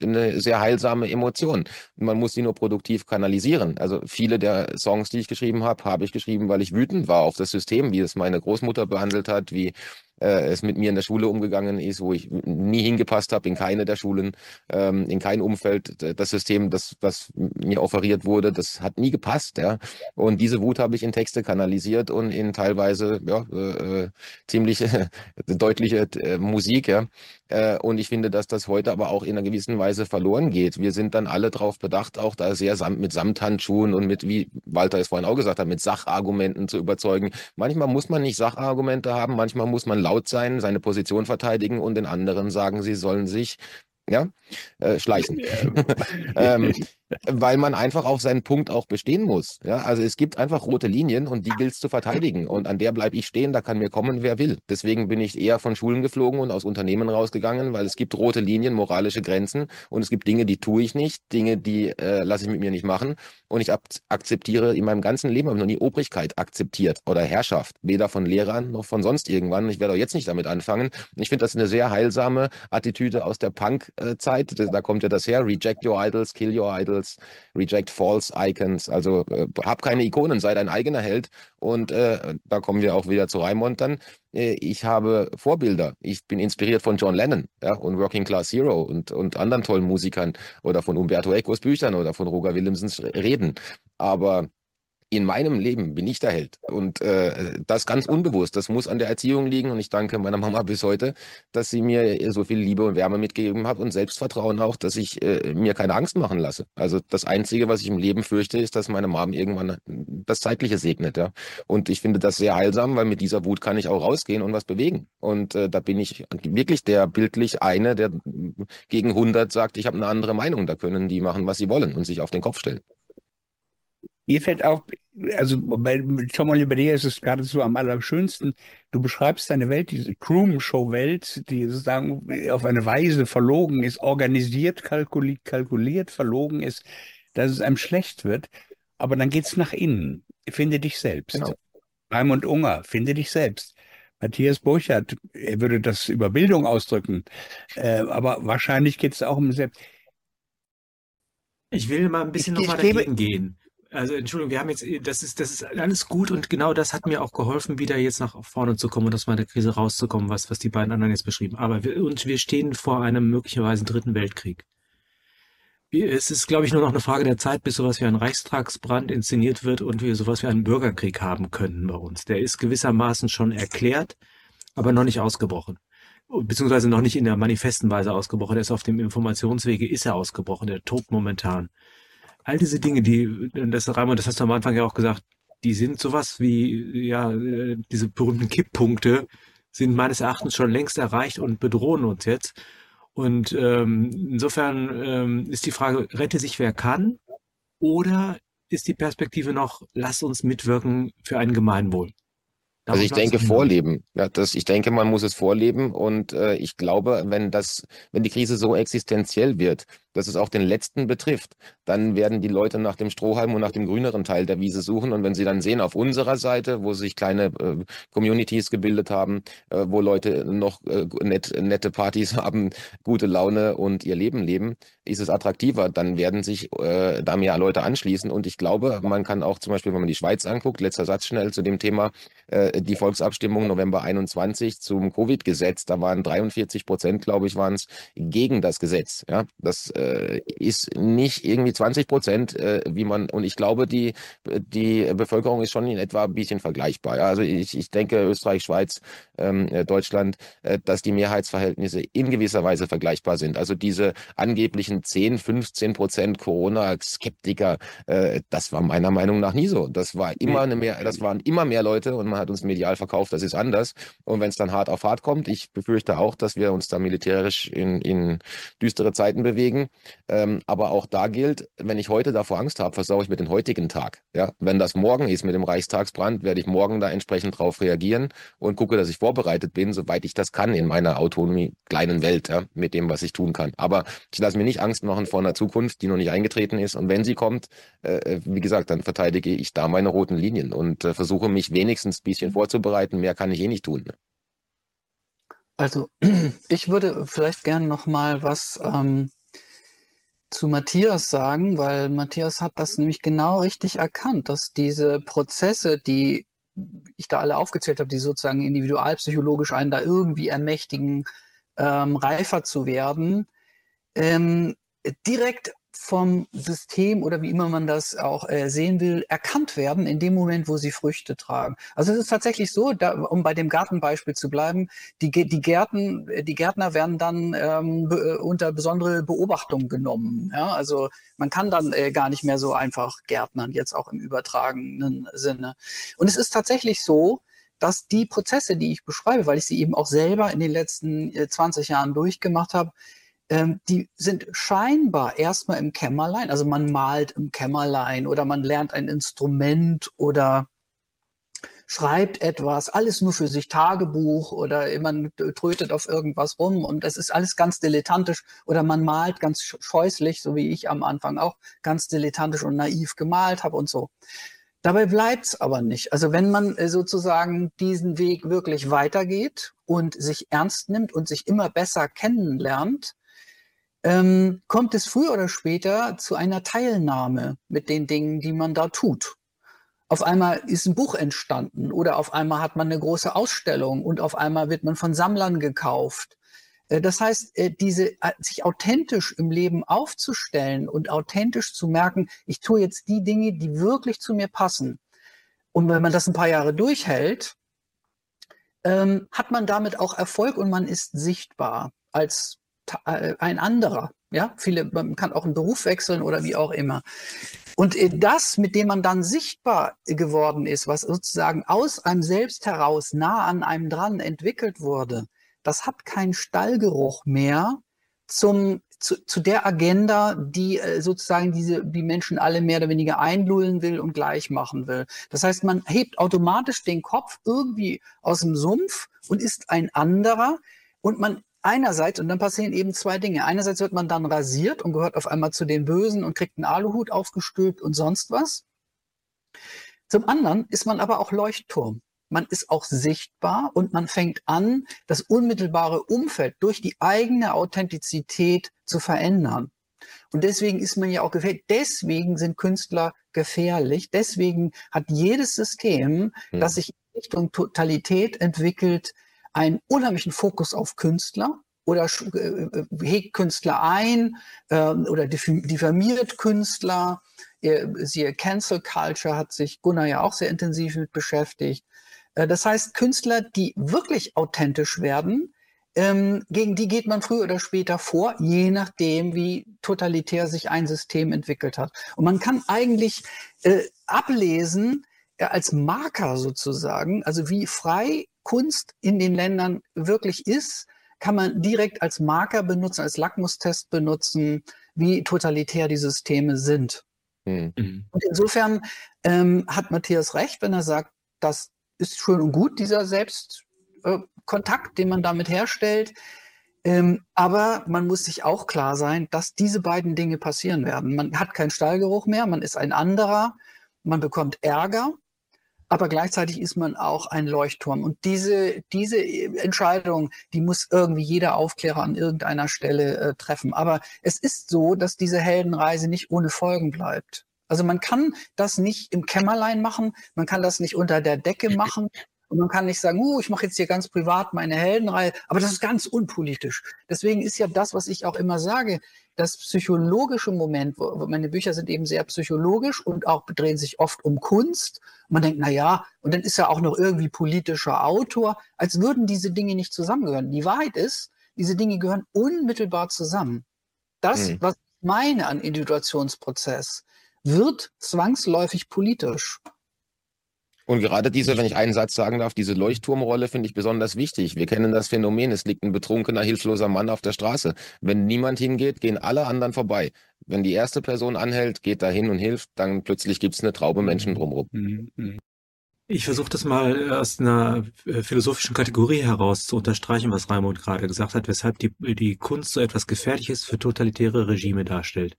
[0.04, 1.66] eine sehr heilsame Emotion.
[1.96, 3.78] Man muss sie nur produktiv kanalisieren.
[3.78, 7.22] Also viele der Songs, die ich geschrieben habe, habe ich geschrieben, weil ich wütend war
[7.22, 9.74] auf das System, wie es meine Großmutter behandelt hat, wie
[10.22, 13.56] äh, es mit mir in der Schule umgegangen ist, wo ich nie hingepasst habe in
[13.56, 14.32] keine der Schulen,
[14.70, 16.02] ähm, in kein Umfeld.
[16.20, 19.58] Das System, das was mir offeriert wurde, das hat nie gepasst.
[19.58, 19.78] Ja.
[20.16, 24.10] Und diese Wut habe ich in Texte kanalisiert und in teilweise ja, äh,
[24.48, 24.84] ziemlich
[25.48, 26.88] deutliche äh, Musik.
[26.88, 27.08] Ja.
[27.52, 30.80] Äh, und ich finde, dass das heute aber auch in einer gewissen Weise verloren geht.
[30.80, 35.00] Wir sind dann alle darauf bedacht, auch da sehr mit Samthandschuhen und mit, wie Walter
[35.00, 37.32] es vorhin auch gesagt hat, mit Sachargumenten zu überzeugen.
[37.56, 41.96] Manchmal muss man nicht Sachargumente haben, manchmal muss man laut sein, seine Position verteidigen und
[41.96, 43.58] den anderen sagen, sie sollen sich
[44.10, 44.28] ja,
[44.80, 45.42] äh, schleichen.
[46.36, 46.74] ähm,
[47.28, 49.60] weil man einfach auf seinen Punkt auch bestehen muss.
[49.64, 52.48] Ja, also es gibt einfach rote Linien und die gilt es zu verteidigen.
[52.48, 54.58] Und an der bleibe ich stehen, da kann mir kommen, wer will.
[54.70, 58.40] Deswegen bin ich eher von Schulen geflogen und aus Unternehmen rausgegangen, weil es gibt rote
[58.40, 62.46] Linien, moralische Grenzen und es gibt Dinge, die tue ich nicht, Dinge, die äh, lasse
[62.46, 63.16] ich mit mir nicht machen.
[63.48, 63.72] Und ich
[64.10, 68.72] akzeptiere in meinem ganzen Leben, habe noch nie Obrigkeit akzeptiert oder Herrschaft, weder von Lehrern
[68.72, 69.70] noch von sonst irgendwann.
[69.70, 70.90] Ich werde auch jetzt nicht damit anfangen.
[71.16, 74.54] Ich finde das eine sehr heilsame Attitüde aus der Punk-Zeit.
[74.58, 77.18] Da kommt ja das her, reject your idols, kill your idols Icons,
[77.56, 78.90] Reject False Icons.
[78.90, 81.30] Also äh, hab keine Ikonen, sei dein eigener Held.
[81.60, 83.98] Und äh, da kommen wir auch wieder zu Raimond dann.
[84.34, 85.94] Äh, ich habe Vorbilder.
[86.02, 89.84] Ich bin inspiriert von John Lennon ja, und Working Class Hero und, und anderen tollen
[89.84, 90.34] Musikern
[90.64, 93.56] oder von Umberto Ecos Büchern oder von Roger Willemsens Reden.
[93.98, 94.48] Aber
[95.12, 96.58] in meinem Leben bin ich der Held.
[96.62, 98.56] Und äh, das ganz unbewusst.
[98.56, 99.70] Das muss an der Erziehung liegen.
[99.70, 101.14] Und ich danke meiner Mama bis heute,
[101.52, 105.22] dass sie mir so viel Liebe und Wärme mitgegeben hat und Selbstvertrauen auch, dass ich
[105.22, 106.66] äh, mir keine Angst machen lasse.
[106.76, 110.78] Also das Einzige, was ich im Leben fürchte, ist, dass meine Mom irgendwann das Zeitliche
[110.78, 111.18] segnet.
[111.18, 111.34] Ja.
[111.68, 114.54] Und ich finde das sehr heilsam, weil mit dieser Wut kann ich auch rausgehen und
[114.54, 115.08] was bewegen.
[115.20, 118.12] Und äh, da bin ich wirklich der bildlich eine, der
[118.88, 120.68] gegen 100 sagt, ich habe eine andere Meinung.
[120.68, 122.80] Da können die machen, was sie wollen und sich auf den Kopf stellen.
[124.28, 124.86] Mir fällt auch,
[125.36, 126.02] also bei
[126.32, 128.54] Tom Oliver ist es gerade so am allerschönsten.
[128.92, 135.44] Du beschreibst deine Welt, diese Truman-Show-Welt, die sozusagen auf eine Weise verlogen ist, organisiert, kalkuliert,
[135.44, 136.84] kalkuliert, verlogen ist,
[137.34, 138.50] dass es einem schlecht wird.
[138.98, 140.24] Aber dann geht's nach innen.
[140.50, 141.34] Finde dich selbst.
[141.34, 141.54] Genau.
[142.12, 143.76] Raimund Unger, finde dich selbst.
[144.20, 147.26] Matthias Burchardt, er würde das über Bildung ausdrücken.
[147.76, 149.82] Äh, aber wahrscheinlich geht es auch um selbst.
[151.72, 153.58] Ich will mal ein bisschen nochmal dagegen gehen.
[153.94, 157.06] Also Entschuldigung, wir haben jetzt, das ist, das ist alles gut und genau das hat
[157.06, 160.50] mir auch geholfen, wieder jetzt nach vorne zu kommen und aus meiner Krise rauszukommen, was,
[160.50, 161.58] was die beiden anderen jetzt beschrieben.
[161.58, 164.64] Aber wir, und wir stehen vor einem möglicherweise dritten Weltkrieg.
[165.92, 169.12] Es ist, glaube ich, nur noch eine Frage der Zeit, bis sowas wie ein Reichstagsbrand
[169.12, 172.24] inszeniert wird und wir sowas wie einen Bürgerkrieg haben können bei uns.
[172.24, 174.16] Der ist gewissermaßen schon erklärt,
[174.74, 175.80] aber noch nicht ausgebrochen.
[176.30, 178.56] Beziehungsweise noch nicht in der manifesten Weise ausgebrochen.
[178.56, 180.68] Er ist auf dem Informationswege, ist er ausgebrochen.
[180.68, 181.68] Der tobt momentan
[182.44, 185.24] all diese Dinge, die, das Raimund, das hast du am Anfang ja auch gesagt,
[185.64, 187.32] die sind sowas wie, ja,
[187.92, 189.28] diese berühmten Kipppunkte
[189.72, 192.54] sind meines Erachtens schon längst erreicht und bedrohen uns jetzt.
[193.14, 197.20] Und ähm, insofern ähm, ist die Frage, rette sich wer kann
[197.80, 198.38] oder
[198.70, 202.12] ist die Perspektive noch, lass uns mitwirken für ein Gemeinwohl?
[202.86, 204.04] Also ich denke vorleben.
[204.16, 208.24] Ja, das, ich denke, man muss es vorleben und äh, ich glaube, wenn das, wenn
[208.24, 211.56] die Krise so existenziell wird, dass es auch den letzten betrifft,
[211.86, 215.14] dann werden die Leute nach dem Strohhalm und nach dem grüneren Teil der Wiese suchen.
[215.14, 219.44] Und wenn sie dann sehen, auf unserer Seite, wo sich kleine äh, Communities gebildet haben,
[219.70, 222.70] äh, wo Leute noch äh, net, nette Partys haben,
[223.04, 227.58] gute Laune und ihr Leben leben, ist es attraktiver, dann werden sich äh, da mehr
[227.58, 228.30] Leute anschließen.
[228.32, 231.26] Und ich glaube, man kann auch zum Beispiel, wenn man die Schweiz anguckt, letzter Satz
[231.26, 232.12] schnell zu dem Thema,
[232.48, 237.88] äh, die Volksabstimmung November 21 zum Covid-Gesetz, da waren 43 Prozent, glaube ich, waren es
[238.16, 239.26] gegen das Gesetz.
[239.30, 240.01] Ja, das äh,
[240.46, 244.14] ist nicht irgendwie 20 Prozent, äh, wie man, und ich glaube, die,
[244.46, 247.18] die Bevölkerung ist schon in etwa ein bisschen vergleichbar.
[247.18, 247.28] Ja?
[247.28, 249.02] Also ich, ich denke, Österreich, Schweiz,
[249.38, 253.58] ähm, äh, Deutschland, äh, dass die Mehrheitsverhältnisse in gewisser Weise vergleichbar sind.
[253.58, 257.78] Also diese angeblichen 10, 15 Prozent Corona-Skeptiker,
[258.08, 259.88] äh, das war meiner Meinung nach nie so.
[259.88, 262.96] Das war immer eine mehr, das waren immer mehr Leute und man hat uns medial
[262.96, 263.94] verkauft, das ist anders.
[264.24, 267.00] Und wenn es dann hart auf hart kommt, ich befürchte auch, dass wir uns da
[267.00, 268.40] militärisch in, in
[268.82, 269.90] düstere Zeiten bewegen.
[270.28, 273.50] Ähm, aber auch da gilt, wenn ich heute davor Angst habe, versaue ich mir den
[273.50, 274.24] heutigen Tag.
[274.36, 278.30] Ja, wenn das morgen ist mit dem Reichstagsbrand, werde ich morgen da entsprechend drauf reagieren
[278.60, 282.50] und gucke, dass ich vorbereitet bin, soweit ich das kann in meiner Autonomie kleinen Welt,
[282.50, 283.72] ja, mit dem, was ich tun kann.
[283.78, 286.96] Aber ich lasse mir nicht Angst machen vor einer Zukunft, die noch nicht eingetreten ist.
[286.96, 287.68] Und wenn sie kommt,
[288.02, 292.20] äh, wie gesagt, dann verteidige ich da meine roten Linien und äh, versuche mich wenigstens
[292.20, 293.20] ein bisschen vorzubereiten.
[293.20, 294.04] Mehr kann ich eh nicht tun.
[294.06, 294.14] Ne?
[295.78, 296.10] Also
[296.70, 299.30] ich würde vielleicht gerne noch mal was ähm,
[300.52, 306.46] zu Matthias sagen, weil Matthias hat das nämlich genau richtig erkannt, dass diese Prozesse, die
[307.18, 311.26] ich da alle aufgezählt habe, die sozusagen individualpsychologisch einen da irgendwie ermächtigen,
[311.78, 313.48] ähm, reifer zu werden,
[314.16, 314.76] ähm,
[315.26, 320.20] direkt vom System oder wie immer man das auch äh, sehen will, erkannt werden in
[320.20, 321.76] dem Moment, wo sie Früchte tragen.
[321.96, 324.90] Also es ist tatsächlich so, da, um bei dem Gartenbeispiel zu bleiben,
[325.22, 330.52] die, die Gärten, die Gärtner werden dann ähm, be, unter besondere Beobachtung genommen.
[330.54, 330.70] Ja?
[330.70, 335.28] Also man kann dann äh, gar nicht mehr so einfach Gärtnern, jetzt auch im übertragenen
[335.34, 335.76] Sinne.
[336.18, 337.42] Und es ist tatsächlich so,
[337.80, 341.36] dass die Prozesse, die ich beschreibe, weil ich sie eben auch selber in den letzten
[341.36, 342.92] äh, 20 Jahren durchgemacht habe,
[343.52, 348.94] ähm, die sind scheinbar erstmal im Kämmerlein, also man malt im Kämmerlein oder man lernt
[348.94, 350.68] ein Instrument oder
[351.86, 357.18] schreibt etwas, alles nur für sich Tagebuch oder man trötet auf irgendwas rum und es
[357.18, 361.58] ist alles ganz dilettantisch oder man malt ganz scheußlich, so wie ich am Anfang auch
[361.82, 364.10] ganz dilettantisch und naiv gemalt habe und so.
[364.82, 366.14] Dabei bleibt's aber nicht.
[366.14, 371.46] Also wenn man äh, sozusagen diesen Weg wirklich weitergeht und sich ernst nimmt und sich
[371.48, 373.16] immer besser kennenlernt,
[374.04, 378.88] ähm, kommt es früher oder später zu einer Teilnahme mit den Dingen, die man da
[378.88, 379.36] tut.
[380.10, 384.20] Auf einmal ist ein Buch entstanden oder auf einmal hat man eine große Ausstellung und
[384.20, 386.38] auf einmal wird man von Sammlern gekauft.
[386.90, 392.30] Äh, das heißt, äh, diese, äh, sich authentisch im Leben aufzustellen und authentisch zu merken,
[392.46, 395.00] ich tue jetzt die Dinge, die wirklich zu mir passen.
[395.72, 397.56] Und wenn man das ein paar Jahre durchhält,
[398.84, 402.61] ähm, hat man damit auch Erfolg und man ist sichtbar als
[403.06, 404.12] ein anderer.
[404.32, 407.02] Ja, viele, man kann auch einen Beruf wechseln oder wie auch immer.
[407.76, 412.66] Und äh, das, mit dem man dann sichtbar geworden ist, was sozusagen aus einem selbst
[412.66, 415.26] heraus nah an einem dran entwickelt wurde,
[415.64, 417.78] das hat keinen Stallgeruch mehr
[418.28, 423.20] zum, zu, zu der Agenda, die äh, sozusagen diese, die Menschen alle mehr oder weniger
[423.20, 425.06] einlullen will und gleich machen will.
[425.30, 430.58] Das heißt, man hebt automatisch den Kopf irgendwie aus dem Sumpf und ist ein anderer
[431.02, 433.46] und man einerseits, und dann passieren eben zwei Dinge.
[433.46, 436.66] Einerseits wird man dann rasiert und gehört auf einmal zu den Bösen und kriegt einen
[436.66, 438.64] Aluhut aufgestülpt und sonst was.
[440.08, 442.02] Zum anderen ist man aber auch Leuchtturm.
[442.30, 448.72] Man ist auch sichtbar und man fängt an, das unmittelbare Umfeld durch die eigene Authentizität
[448.86, 449.72] zu verändern.
[450.34, 451.66] Und deswegen ist man ja auch gefährlich.
[451.70, 454.10] Deswegen sind Künstler gefährlich.
[454.10, 456.60] Deswegen hat jedes System, hm.
[456.60, 459.12] das sich in Richtung Totalität entwickelt,
[459.54, 464.38] einen unheimlichen Fokus auf Künstler oder äh, äh, hegt Künstler ein
[464.70, 467.22] äh, oder diffamiert Künstler.
[467.62, 471.86] Siehe Cancel Culture hat sich Gunnar ja auch sehr intensiv mit beschäftigt.
[472.36, 475.54] Äh, das heißt, Künstler, die wirklich authentisch werden,
[475.94, 480.88] ähm, gegen die geht man früher oder später vor, je nachdem, wie totalitär sich ein
[480.88, 481.92] System entwickelt hat.
[482.16, 483.24] Und man kann eigentlich
[484.08, 485.06] ablesen,
[485.38, 490.88] als Marker sozusagen, also wie frei Kunst in den Ländern wirklich ist,
[491.20, 494.64] kann man direkt als Marker benutzen, als Lackmustest benutzen,
[494.96, 497.06] wie totalitär die Systeme sind.
[497.46, 497.74] Mhm.
[497.78, 498.06] mhm.
[498.12, 498.82] Und insofern
[499.24, 504.96] ähm, hat Matthias recht, wenn er sagt, das ist schön und gut, dieser Selbstkontakt, äh,
[504.96, 506.14] den man damit herstellt.
[506.84, 511.16] Ähm, aber man muss sich auch klar sein, dass diese beiden Dinge passieren werden.
[511.16, 513.56] Man hat keinen Stallgeruch mehr, man ist ein anderer,
[514.04, 515.14] man bekommt Ärger,
[515.92, 518.04] aber gleichzeitig ist man auch ein Leuchtturm.
[518.04, 523.74] Und diese, diese Entscheidung, die muss irgendwie jeder Aufklärer an irgendeiner Stelle äh, treffen.
[523.74, 527.46] Aber es ist so, dass diese Heldenreise nicht ohne Folgen bleibt.
[527.68, 531.70] Also man kann das nicht im Kämmerlein machen, man kann das nicht unter der Decke
[531.76, 532.08] machen,
[532.52, 535.62] und man kann nicht sagen, uh, ich mache jetzt hier ganz privat meine Heldenreihe, aber
[535.62, 536.84] das ist ganz unpolitisch.
[537.10, 539.00] Deswegen ist ja das, was ich auch immer sage,
[539.38, 544.26] das psychologische Moment, wo, meine Bücher sind eben sehr psychologisch und auch drehen sich oft
[544.26, 545.00] um Kunst.
[545.30, 549.00] Und man denkt, na ja, und dann ist er auch noch irgendwie politischer Autor, als
[549.00, 550.52] würden diese Dinge nicht zusammengehören.
[550.52, 553.64] Die Wahrheit ist, diese Dinge gehören unmittelbar zusammen.
[554.20, 554.58] Das, mhm.
[554.60, 557.06] was ich meine an Individuationsprozess,
[557.46, 559.62] wird zwangsläufig politisch.
[560.92, 564.58] Und gerade diese, wenn ich einen Satz sagen darf, diese Leuchtturmrolle finde ich besonders wichtig.
[564.58, 567.76] Wir kennen das Phänomen, es liegt ein betrunkener, hilfloser Mann auf der Straße.
[568.02, 570.12] Wenn niemand hingeht, gehen alle anderen vorbei.
[570.46, 573.72] Wenn die erste Person anhält, geht da hin und hilft, dann plötzlich gibt es eine
[573.72, 574.68] Traube Menschen drumherum.
[574.74, 575.40] Mhm, mhm.
[576.10, 581.08] Ich versuche das mal aus einer äh, philosophischen Kategorie heraus zu unterstreichen, was Raimund gerade
[581.08, 585.38] gesagt hat, weshalb die, die Kunst so etwas Gefährliches für totalitäre Regime darstellt.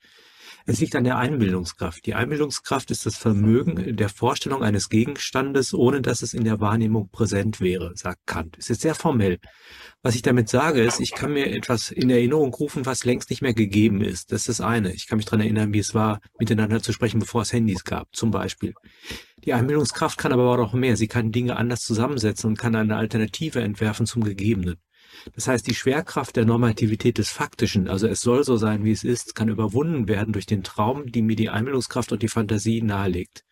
[0.67, 2.07] Es liegt an der Einbildungskraft.
[2.07, 7.09] Die Einbildungskraft ist das Vermögen der Vorstellung eines Gegenstandes, ohne dass es in der Wahrnehmung
[7.11, 8.57] präsent wäre, sagt Kant.
[8.59, 9.39] Es ist sehr formell.
[10.03, 13.43] Was ich damit sage, ist, ich kann mir etwas in Erinnerung rufen, was längst nicht
[13.43, 14.33] mehr gegeben ist.
[14.33, 14.93] Das ist das eine.
[14.93, 18.15] Ich kann mich daran erinnern, wie es war, miteinander zu sprechen, bevor es Handys gab,
[18.15, 18.75] zum Beispiel.
[19.45, 20.97] Die Einbildungskraft kann aber auch noch mehr.
[20.97, 24.77] Sie kann Dinge anders zusammensetzen und kann eine Alternative entwerfen zum Gegebenen.
[25.35, 29.05] Das heißt, die Schwerkraft der Normativität des Faktischen, also es soll so sein, wie es
[29.05, 33.45] ist, kann überwunden werden durch den Traum, die mir die Einbildungskraft und die Fantasie nahelegt.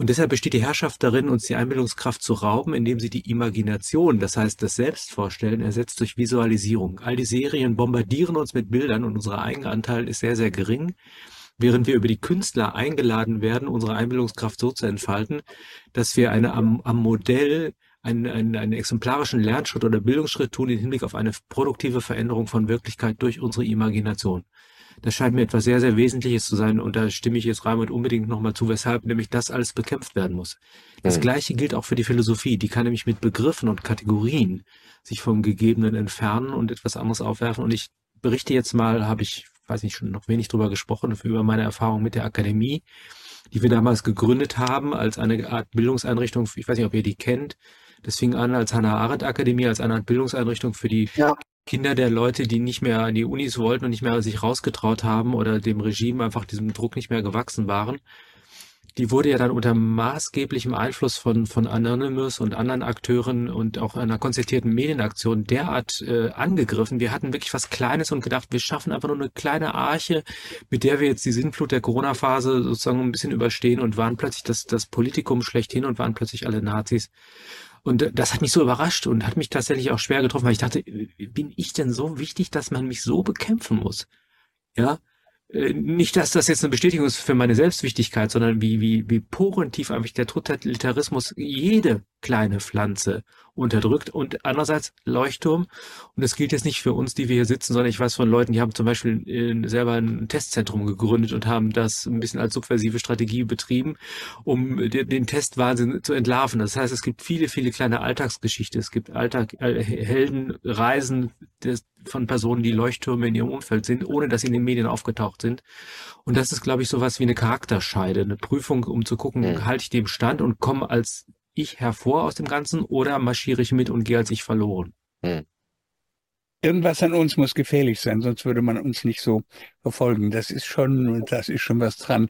[0.00, 4.20] Und deshalb besteht die Herrschaft darin, uns die Einbildungskraft zu rauben, indem sie die Imagination,
[4.20, 7.00] das heißt das Selbstvorstellen, ersetzt durch Visualisierung.
[7.00, 10.94] All die Serien bombardieren uns mit Bildern und unser Eigenanteil ist sehr, sehr gering,
[11.58, 15.42] während wir über die Künstler eingeladen werden, unsere Einbildungskraft so zu entfalten,
[15.92, 20.78] dass wir eine am, am Modell einen, einen, einen exemplarischen Lernschritt oder Bildungsschritt tun im
[20.78, 24.44] Hinblick auf eine produktive Veränderung von Wirklichkeit durch unsere Imagination.
[25.02, 27.90] Das scheint mir etwas sehr, sehr Wesentliches zu sein und da stimme ich jetzt Raimund
[27.90, 30.56] unbedingt nochmal zu, weshalb nämlich das alles bekämpft werden muss.
[31.02, 31.20] Das mhm.
[31.22, 32.58] Gleiche gilt auch für die Philosophie.
[32.58, 34.64] Die kann nämlich mit Begriffen und Kategorien
[35.02, 37.62] sich vom Gegebenen entfernen und etwas anderes aufwerfen.
[37.62, 37.88] Und ich
[38.20, 42.02] berichte jetzt mal, habe ich, weiß nicht, schon noch wenig drüber gesprochen, über meine Erfahrung
[42.02, 42.82] mit der Akademie,
[43.52, 46.48] die wir damals gegründet haben als eine Art Bildungseinrichtung.
[46.56, 47.56] Ich weiß nicht, ob ihr die kennt
[48.02, 51.34] das fing an als Hannah Arendt Akademie, als eine Art Bildungseinrichtung für die ja.
[51.66, 55.04] Kinder der Leute, die nicht mehr an die Unis wollten und nicht mehr sich rausgetraut
[55.04, 57.98] haben oder dem Regime einfach diesem Druck nicht mehr gewachsen waren
[58.96, 63.96] die wurde ja dann unter maßgeblichem Einfluss von, von Anonymous und anderen Akteuren und auch
[63.96, 66.98] einer konzertierten Medienaktion derart äh, angegriffen.
[66.98, 70.24] Wir hatten wirklich was Kleines und gedacht, wir schaffen einfach nur eine kleine Arche,
[70.70, 74.44] mit der wir jetzt die Sinnflut der Corona-Phase sozusagen ein bisschen überstehen und waren plötzlich
[74.44, 77.10] das, das Politikum schlechthin und waren plötzlich alle Nazis.
[77.82, 80.58] Und das hat mich so überrascht und hat mich tatsächlich auch schwer getroffen, weil ich
[80.58, 84.08] dachte, bin ich denn so wichtig, dass man mich so bekämpfen muss?
[84.76, 84.96] Ja, äh,
[85.50, 89.90] nicht, dass das jetzt eine Bestätigung ist für meine Selbstwichtigkeit, sondern wie, wie, wie porentief
[89.90, 93.22] einfach der Totalitarismus jede kleine Pflanze
[93.58, 95.66] unterdrückt und andererseits Leuchtturm.
[96.14, 98.30] Und das gilt jetzt nicht für uns, die wir hier sitzen, sondern ich weiß von
[98.30, 102.40] Leuten, die haben zum Beispiel äh, selber ein Testzentrum gegründet und haben das ein bisschen
[102.40, 103.96] als subversive Strategie betrieben,
[104.44, 106.60] um den, den Testwahnsinn zu entlarven.
[106.60, 108.78] Das heißt, es gibt viele, viele kleine Alltagsgeschichten.
[108.78, 114.28] Es gibt Alltag, äh, Heldenreisen des, von Personen, die Leuchttürme in ihrem Umfeld sind, ohne
[114.28, 115.62] dass sie in den Medien aufgetaucht sind.
[116.24, 119.82] Und das ist, glaube ich, sowas wie eine Charakterscheide, eine Prüfung, um zu gucken, halte
[119.82, 121.26] ich dem Stand und komme als
[121.60, 124.94] ich hervor aus dem Ganzen oder marschiere ich mit und gehe als ich verloren?
[125.22, 125.44] Hm.
[126.60, 129.42] Irgendwas an uns muss gefährlich sein, sonst würde man uns nicht so
[129.82, 130.30] verfolgen.
[130.30, 132.28] Das ist schon, das ist schon was dran.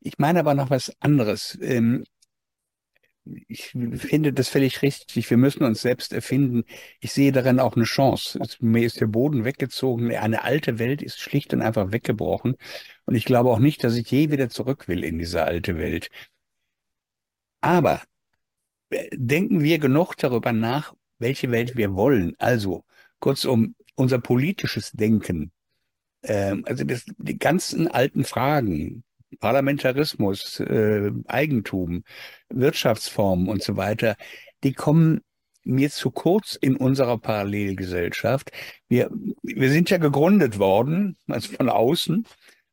[0.00, 1.58] Ich meine aber noch was anderes.
[1.62, 2.04] Ähm,
[3.48, 5.30] ich finde das völlig richtig.
[5.30, 6.64] Wir müssen uns selbst erfinden.
[7.00, 8.38] Ich sehe darin auch eine Chance.
[8.60, 10.14] Mir ist der Boden weggezogen.
[10.14, 12.56] Eine alte Welt ist schlicht und einfach weggebrochen.
[13.06, 16.08] Und ich glaube auch nicht, dass ich je wieder zurück will in diese alte Welt.
[17.62, 18.02] Aber
[19.12, 22.34] denken wir genug darüber nach, welche Welt wir wollen.
[22.38, 22.84] Also
[23.18, 25.52] kurzum, unser politisches Denken,
[26.22, 29.04] äh, also das, die ganzen alten Fragen,
[29.38, 32.04] Parlamentarismus, äh, Eigentum,
[32.48, 34.16] Wirtschaftsformen und so weiter,
[34.64, 35.20] die kommen
[35.62, 38.50] mir zu kurz in unserer Parallelgesellschaft.
[38.88, 39.10] Wir,
[39.42, 42.26] wir sind ja gegründet worden, also von außen,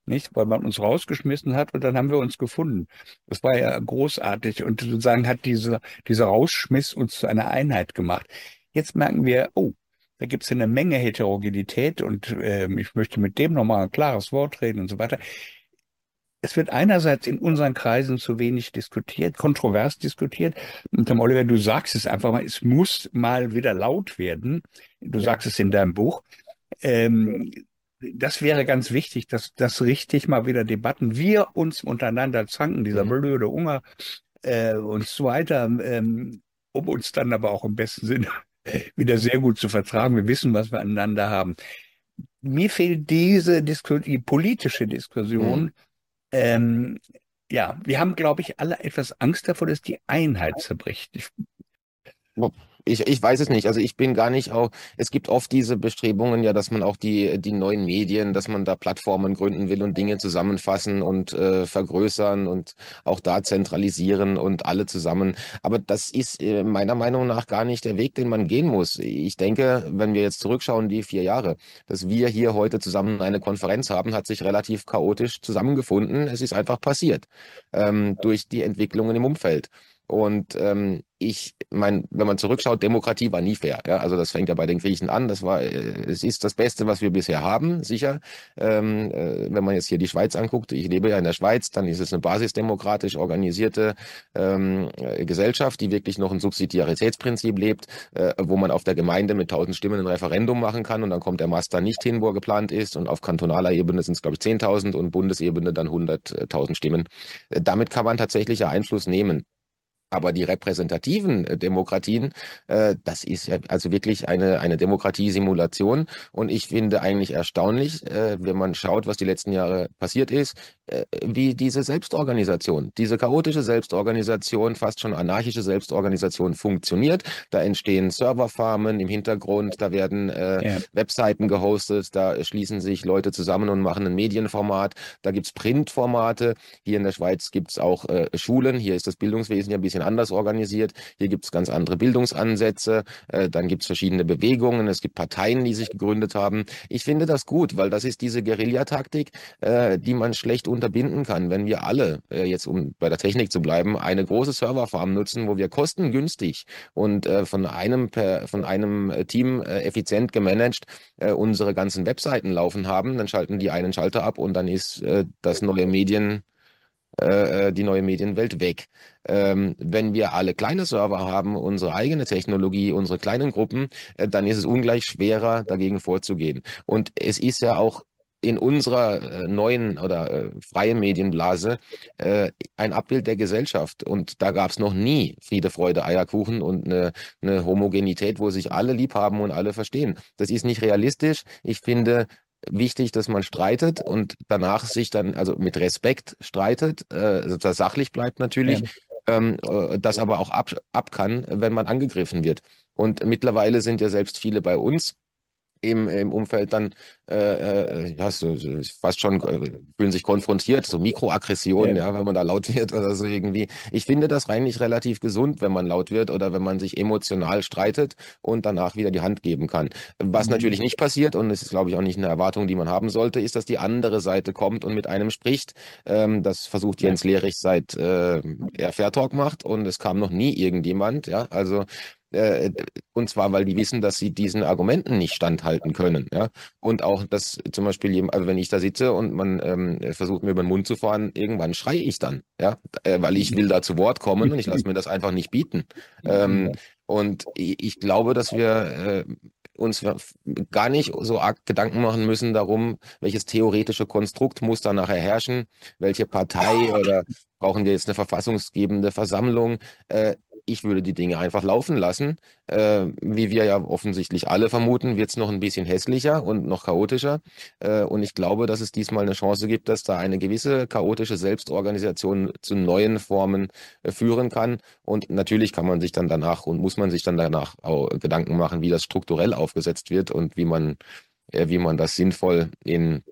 [0.08, 0.30] nicht?
[0.36, 2.88] Weil man uns rausgeschmissen hat und dann haben wir uns gefunden.
[3.28, 8.28] Das war ja großartig und sozusagen hat diese, dieser Rausschmiss uns zu einer Einheit gemacht.
[8.74, 9.74] Jetzt merken wir, oh,
[10.20, 14.32] Da gibt es eine Menge Heterogenität und äh, ich möchte mit dem nochmal ein klares
[14.32, 15.20] Wort reden und so weiter.
[16.42, 20.56] Es wird einerseits in unseren Kreisen zu wenig diskutiert, kontrovers diskutiert.
[20.92, 24.62] Und Tom Oliver, du sagst es einfach mal, es muss mal wieder laut werden.
[25.02, 25.26] Du ja.
[25.26, 26.24] sagst es in deinem Buch.
[26.82, 27.52] Ähm,
[28.00, 33.06] das wäre ganz wichtig, dass das richtig mal wieder Debatten wir uns untereinander zanken, dieser
[33.06, 33.10] mhm.
[33.10, 33.82] blöde Hunger
[34.44, 36.42] äh, und so weiter, ähm,
[36.72, 38.28] um uns dann aber auch im besten Sinne
[38.96, 40.16] wieder sehr gut zu vertragen.
[40.16, 41.56] Wir wissen, was wir aneinander haben.
[42.42, 45.64] Mir fehlt diese Diskussion, die politische Diskussion.
[45.64, 45.74] Mhm.
[46.32, 47.00] Ähm,
[47.52, 51.16] ja, wir haben, glaube ich, alle etwas Angst davor, dass die Einheit zerbricht.
[51.16, 51.30] Ich,
[52.88, 53.68] ich, ich weiß es nicht.
[53.68, 56.98] Also ich bin gar nicht auch, es gibt oft diese Bestrebungen ja, dass man auch
[56.98, 61.66] die, die neuen Medien, dass man da Plattformen gründen will und Dinge zusammenfassen und äh,
[61.66, 65.36] vergrößern und auch da zentralisieren und alle zusammen.
[65.62, 68.98] Aber das ist äh, meiner Meinung nach gar nicht der Weg, den man gehen muss.
[69.00, 71.58] Ich denke, wenn wir jetzt zurückschauen, die vier Jahre,
[71.88, 76.28] dass wir hier heute zusammen eine Konferenz haben, hat sich relativ chaotisch zusammengefunden.
[76.28, 77.26] Es ist einfach passiert
[77.74, 79.70] ähm, durch die Entwicklungen im Umfeld.
[80.08, 83.82] Und ähm, ich meine, wenn man zurückschaut, Demokratie war nie fair.
[83.86, 83.98] Ja?
[83.98, 85.28] Also das fängt ja bei den Griechen an.
[85.28, 88.20] Das war, äh, es ist das Beste, was wir bisher haben, sicher.
[88.56, 91.72] Ähm, äh, wenn man jetzt hier die Schweiz anguckt, ich lebe ja in der Schweiz,
[91.72, 93.96] dann ist es eine basisdemokratisch organisierte
[94.36, 99.34] ähm, äh, Gesellschaft, die wirklich noch ein Subsidiaritätsprinzip lebt, äh, wo man auf der Gemeinde
[99.34, 102.28] mit tausend Stimmen ein Referendum machen kann und dann kommt der Master nicht hin, wo
[102.28, 102.96] er geplant ist.
[102.96, 107.08] Und auf kantonaler Ebene sind es, glaube ich, 10.000 und Bundesebene dann 100.000 Stimmen.
[107.50, 109.44] Äh, damit kann man tatsächlich Einfluss nehmen.
[110.10, 112.34] Aber die repräsentativen äh, Demokratien,
[112.68, 116.08] äh, das ist ja also wirklich eine, eine Demokratiesimulation.
[116.32, 120.56] Und ich finde eigentlich erstaunlich, äh, wenn man schaut, was die letzten Jahre passiert ist,
[120.88, 127.24] äh, wie diese Selbstorganisation, diese chaotische Selbstorganisation, fast schon anarchische Selbstorganisation funktioniert.
[127.50, 130.78] Da entstehen Serverfarmen im Hintergrund, da werden ja.
[130.94, 136.56] Webseiten gehostet, da schließen sich Leute zusammen und machen ein Medienformat, da gibt's Printformate.
[136.84, 139.97] Hier in der Schweiz gibt's auch äh, Schulen, hier ist das Bildungswesen ja ein bisschen
[139.98, 140.92] bisschen anders organisiert.
[141.18, 143.04] Hier gibt es ganz andere Bildungsansätze.
[143.28, 144.88] Äh, dann gibt es verschiedene Bewegungen.
[144.88, 146.66] Es gibt Parteien, die sich gegründet haben.
[146.90, 149.32] Ich finde das gut, weil das ist diese Guerillataktik,
[149.62, 151.50] äh, die man schlecht unterbinden kann.
[151.50, 155.48] Wenn wir alle, äh, jetzt um bei der Technik zu bleiben, eine große Serverfarm nutzen,
[155.48, 160.86] wo wir kostengünstig und äh, von einem per, von einem äh, Team äh, effizient gemanagt
[161.20, 165.04] unsere ganzen Webseiten laufen haben, dann schalten die einen Schalter ab und dann ist
[165.42, 166.44] das neue Medien
[167.22, 168.86] äh, äh, die neue Medienwelt weg.
[169.28, 174.46] Ähm, wenn wir alle kleine Server haben, unsere eigene Technologie, unsere kleinen Gruppen, äh, dann
[174.46, 176.62] ist es ungleich schwerer, dagegen vorzugehen.
[176.86, 178.04] Und es ist ja auch
[178.42, 181.80] in unserer äh, neuen oder freien Medienblase
[182.18, 184.04] äh, ein Abbild der Gesellschaft.
[184.04, 188.72] Und da gab es noch nie Friede, Freude, Eierkuchen und eine, eine Homogenität, wo sich
[188.72, 190.20] alle lieb haben und alle verstehen.
[190.38, 191.42] Das ist nicht realistisch.
[191.64, 192.28] Ich finde,
[192.70, 198.12] wichtig, dass man streitet und danach sich dann, also mit Respekt streitet, äh, dass sachlich
[198.12, 199.38] bleibt natürlich, ja.
[199.38, 202.62] ähm, äh, das aber auch ab, ab kann, wenn man angegriffen wird.
[202.96, 205.16] Und mittlerweile sind ja selbst viele bei uns,
[205.82, 206.94] im, im Umfeld dann
[207.30, 208.70] äh, äh, ja, so, so,
[209.02, 212.08] fast schon äh, fühlen sich konfrontiert, so Mikroaggressionen, ja.
[212.08, 212.14] ja.
[212.14, 213.68] wenn man da laut wird oder so irgendwie.
[213.92, 217.64] Ich finde das eigentlich relativ gesund, wenn man laut wird oder wenn man sich emotional
[217.64, 219.90] streitet und danach wieder die Hand geben kann.
[220.20, 220.54] Was mhm.
[220.54, 223.10] natürlich nicht passiert und es ist, glaube ich, auch nicht eine Erwartung, die man haben
[223.10, 225.74] sollte, ist, dass die andere Seite kommt und mit einem spricht.
[226.06, 228.42] Ähm, das versucht Jens Lehrich seit äh,
[228.78, 231.28] er Fair Talk macht und es kam noch nie irgendjemand.
[231.28, 231.84] Ja, also
[232.32, 232.72] äh,
[233.14, 236.28] und zwar, weil die wissen, dass sie diesen Argumenten nicht standhalten können.
[236.34, 236.50] Ja?
[236.80, 240.52] Und auch, dass zum Beispiel, also wenn ich da sitze und man ähm, versucht mir
[240.52, 243.82] über den Mund zu fahren, irgendwann schreie ich dann, ja, äh, weil ich will da
[243.82, 245.86] zu Wort kommen und ich lasse mir das einfach nicht bieten.
[246.26, 246.74] Ähm,
[247.06, 249.36] und ich glaube, dass wir äh,
[249.78, 250.06] uns
[250.72, 255.66] gar nicht so arg Gedanken machen müssen darum, welches theoretische Konstrukt muss da nachher herrschen,
[256.00, 257.24] welche Partei oder
[257.60, 259.78] brauchen wir jetzt eine verfassungsgebende Versammlung.
[260.10, 260.36] Äh,
[260.68, 262.38] ich würde die Dinge einfach laufen lassen.
[262.68, 266.86] Äh, wie wir ja offensichtlich alle vermuten, wird es noch ein bisschen hässlicher und noch
[266.86, 267.40] chaotischer.
[267.80, 271.38] Äh, und ich glaube, dass es diesmal eine Chance gibt, dass da eine gewisse chaotische
[271.38, 273.70] Selbstorganisation zu neuen Formen
[274.04, 274.80] äh, führen kann.
[275.04, 278.58] Und natürlich kann man sich dann danach und muss man sich dann danach auch Gedanken
[278.58, 280.98] machen, wie das strukturell aufgesetzt wird und wie man,
[281.54, 283.24] äh, wie man das sinnvoll in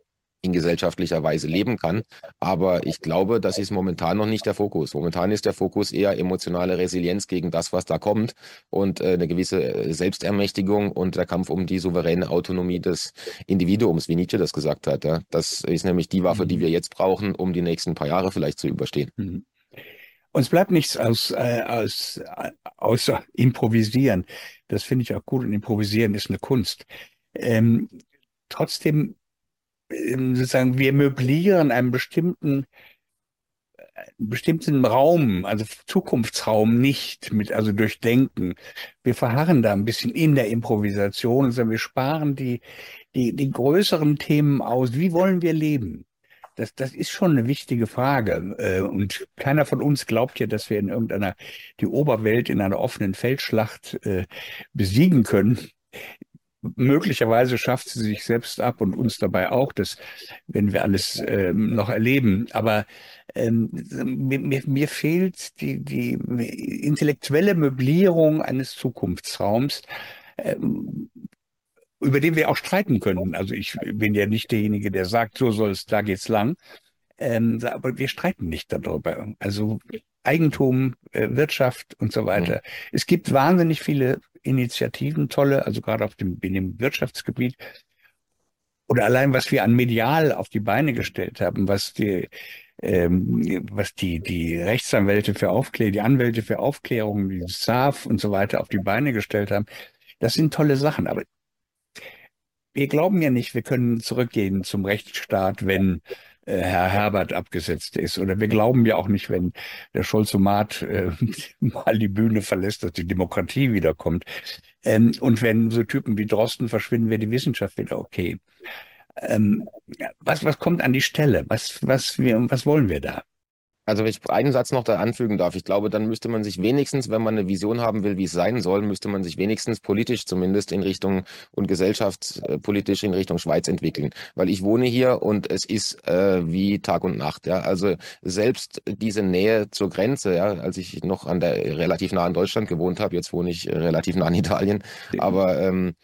[0.46, 2.04] in gesellschaftlicher Weise leben kann.
[2.40, 4.94] Aber ich glaube, das ist momentan noch nicht der Fokus.
[4.94, 8.34] Momentan ist der Fokus eher emotionale Resilienz gegen das, was da kommt
[8.70, 13.12] und äh, eine gewisse äh, Selbstermächtigung und der Kampf um die souveräne Autonomie des
[13.48, 15.04] Individuums, wie Nietzsche das gesagt hat.
[15.04, 15.20] Ja.
[15.30, 16.62] Das ist nämlich die Waffe, die mhm.
[16.62, 19.10] wir jetzt brauchen, um die nächsten paar Jahre vielleicht zu überstehen.
[19.18, 19.46] Mhm.
[20.36, 24.26] Uns bleibt nichts aus, äh, aus, äh, außer improvisieren.
[24.68, 26.86] Das finde ich auch gut und improvisieren ist eine Kunst.
[27.34, 27.88] Ähm,
[28.50, 29.16] trotzdem,
[29.90, 32.66] sozusagen, wir möblieren einen bestimmten
[34.18, 38.56] bestimmten Raum, also Zukunftsraum nicht mit, also durch Denken.
[39.04, 42.62] Wir verharren da ein bisschen in der Improvisation, sondern wir sparen die,
[43.16, 44.94] die, die größeren Themen aus.
[44.96, 46.06] Wie wollen wir leben?
[46.56, 48.56] Das, das ist schon eine wichtige Frage.
[48.58, 51.36] Äh, und keiner von uns glaubt ja, dass wir in irgendeiner,
[51.80, 54.26] die Oberwelt in einer offenen Feldschlacht äh,
[54.74, 55.70] besiegen können
[56.76, 59.98] möglicherweise schafft sie sich selbst ab und uns dabei auch, das,
[60.48, 62.48] wenn wir alles ähm, noch erleben.
[62.52, 62.86] Aber
[63.36, 69.82] ähm, mir, mir fehlt die, die intellektuelle Möblierung eines Zukunftsraums,
[70.38, 71.10] ähm,
[72.00, 73.36] über den wir auch streiten können.
[73.36, 76.56] Also ich bin ja nicht derjenige, der sagt, so soll es, da geht's lang.
[77.18, 79.34] Ähm, aber wir streiten nicht darüber.
[79.40, 79.80] Also
[80.26, 82.56] Eigentum, äh, Wirtschaft und so weiter.
[82.56, 82.90] Mhm.
[82.92, 87.56] Es gibt wahnsinnig viele Initiativen, tolle, also gerade auf dem, in dem Wirtschaftsgebiet.
[88.88, 92.30] Oder allein, was wir an Medial auf die Beine gestellt haben, was die,
[92.82, 98.32] ähm, was die, die Rechtsanwälte für Aufklärung, die Anwälte für Aufklärung, die SAF und so
[98.32, 99.66] weiter auf die Beine gestellt haben.
[100.20, 101.08] Das sind tolle Sachen.
[101.08, 101.24] Aber
[102.74, 106.02] wir glauben ja nicht, wir können zurückgehen zum Rechtsstaat, wenn
[106.46, 108.18] äh, Herr Herbert abgesetzt ist.
[108.18, 109.54] Oder wir glauben ja auch nicht, wenn
[109.94, 111.12] der Scholzomat äh,
[111.60, 114.26] mal die Bühne verlässt, dass die Demokratie wiederkommt.
[114.84, 118.40] Ähm, und wenn so Typen wie Drosten verschwinden, wäre die Wissenschaft wieder okay.
[119.18, 119.68] Ähm,
[120.20, 121.46] was, was kommt an die Stelle?
[121.48, 123.24] Was, was, wir, was wollen wir da?
[123.86, 126.62] Also wenn ich einen Satz noch da anfügen darf, ich glaube, dann müsste man sich
[126.62, 129.80] wenigstens, wenn man eine Vision haben will, wie es sein soll, müsste man sich wenigstens
[129.80, 134.10] politisch zumindest in Richtung und gesellschaftspolitisch in Richtung Schweiz entwickeln.
[134.36, 137.46] Weil ich wohne hier und es ist äh, wie Tag und Nacht.
[137.46, 142.26] Ja, also selbst diese Nähe zur Grenze, ja, als ich noch an der relativ nah
[142.26, 144.84] an Deutschland gewohnt habe, jetzt wohne ich relativ nah an Italien,
[145.18, 145.96] aber ähm,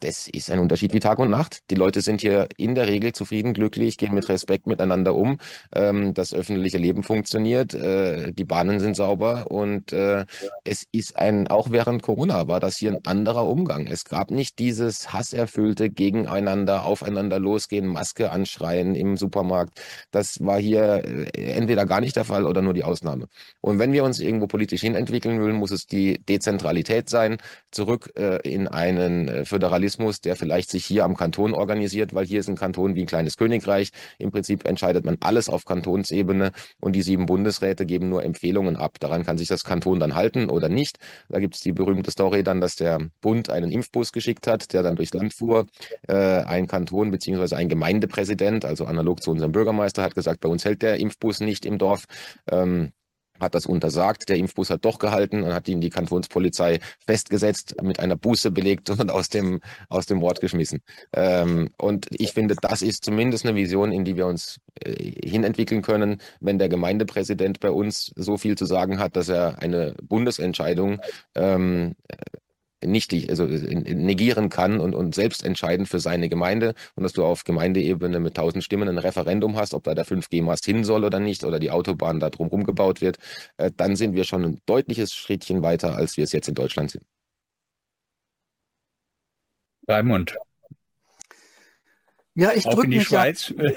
[0.00, 1.60] das ist ein Unterschied wie Tag und Nacht.
[1.70, 5.38] Die Leute sind hier in der Regel zufrieden, glücklich, gehen mit Respekt miteinander um.
[5.74, 10.24] Ähm, das öffentliche Leben funktioniert, äh, die Bahnen sind sauber und äh,
[10.64, 13.86] es ist ein, auch während Corona war das hier ein anderer Umgang.
[13.86, 19.80] Es gab nicht dieses hasserfüllte Gegeneinander, aufeinander losgehen, Maske anschreien im Supermarkt.
[20.10, 23.26] Das war hier äh, entweder gar nicht der Fall oder nur die Ausnahme.
[23.60, 27.38] Und wenn wir uns irgendwo politisch hinentwickeln wollen, muss es die Dezentralität sein,
[27.70, 28.10] zurück
[28.44, 32.94] in einen Föderalismus, der vielleicht sich hier am Kanton organisiert, weil hier ist ein Kanton
[32.94, 33.88] wie ein kleines Königreich.
[34.18, 39.00] Im Prinzip entscheidet man alles auf Kantonsebene und die sieben Bundesräte geben nur Empfehlungen ab.
[39.00, 40.98] Daran kann sich das Kanton dann halten oder nicht.
[41.30, 44.82] Da gibt es die berühmte Story dann, dass der Bund einen Impfbus geschickt hat, der
[44.82, 45.66] dann durchs Land fuhr.
[46.06, 50.66] Äh, ein Kanton beziehungsweise ein Gemeindepräsident, also analog zu unserem Bürgermeister, hat gesagt, bei uns
[50.66, 52.04] hält der Impfbus nicht im Dorf.
[52.50, 52.92] Ähm,
[53.40, 54.28] hat das untersagt.
[54.28, 58.90] Der Impfbus hat doch gehalten und hat ihn die Kantonspolizei festgesetzt, mit einer Buße belegt
[58.90, 60.80] und aus dem, aus dem Wort geschmissen.
[61.12, 64.92] Ähm, und ich finde, das ist zumindest eine Vision, in die wir uns äh,
[65.28, 69.94] hinentwickeln können, wenn der Gemeindepräsident bei uns so viel zu sagen hat, dass er eine
[70.02, 71.00] Bundesentscheidung
[71.34, 71.94] ähm,
[72.86, 77.44] nicht also negieren kann und, und selbst entscheiden für seine Gemeinde und dass du auf
[77.44, 81.44] Gemeindeebene mit tausend Stimmen ein Referendum hast, ob da der 5G-Mast hin soll oder nicht
[81.44, 83.18] oder die Autobahn da drumherum gebaut wird,
[83.56, 86.90] äh, dann sind wir schon ein deutliches Schrittchen weiter, als wir es jetzt in Deutschland
[86.90, 87.04] sind.
[89.88, 90.36] Raimund.
[92.34, 93.52] Ja, ich drücke mich Schweiz.
[93.56, 93.70] Ja,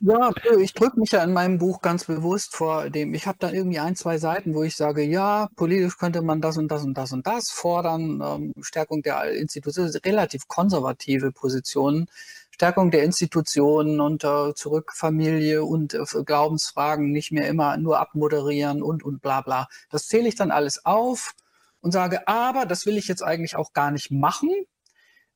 [0.00, 3.50] ja, ich drücke mich ja in meinem Buch ganz bewusst vor dem, ich habe da
[3.50, 6.94] irgendwie ein, zwei Seiten, wo ich sage, ja, politisch könnte man das und das und
[6.94, 12.06] das und das fordern, ähm, Stärkung der Institutionen, relativ konservative Positionen,
[12.50, 18.82] Stärkung der Institutionen und äh, zurück Familie und äh, Glaubensfragen nicht mehr immer nur abmoderieren
[18.82, 19.68] und und bla bla.
[19.90, 21.34] Das zähle ich dann alles auf
[21.80, 24.50] und sage, aber das will ich jetzt eigentlich auch gar nicht machen,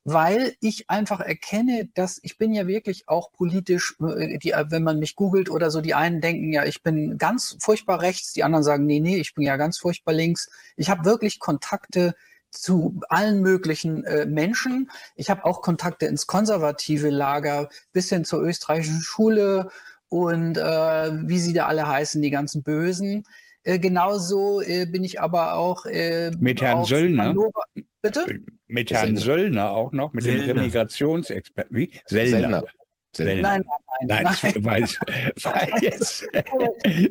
[0.04, 4.82] weil ich einfach erkenne, dass ich bin ja wirklich auch politisch, äh, die, äh, wenn
[4.82, 8.44] man mich googelt oder so, die einen denken ja, ich bin ganz furchtbar rechts, die
[8.44, 10.48] anderen sagen, nee, nee, ich bin ja ganz furchtbar links.
[10.76, 12.14] Ich habe wirklich Kontakte
[12.50, 14.90] zu allen möglichen äh, Menschen.
[15.14, 19.70] Ich habe auch Kontakte ins konservative Lager bis hin zur österreichischen Schule
[20.08, 23.24] und äh, wie sie da alle heißen, die ganzen Bösen.
[23.62, 27.24] Äh, genauso äh, bin ich aber auch äh, mit Herrn Söllner.
[27.26, 27.64] Hannover.
[28.02, 28.40] Bitte?
[28.66, 30.46] Mit Herrn Söllner auch noch, mit Sellner.
[30.46, 31.76] dem Remigrationsexperten.
[31.76, 32.00] Wie?
[32.06, 32.64] Sellner.
[33.14, 33.42] Sellner.
[33.42, 33.64] Nein,
[34.06, 34.36] nein, nein.
[34.42, 34.64] nein.
[34.64, 34.98] Weiß,
[35.42, 36.26] weiß.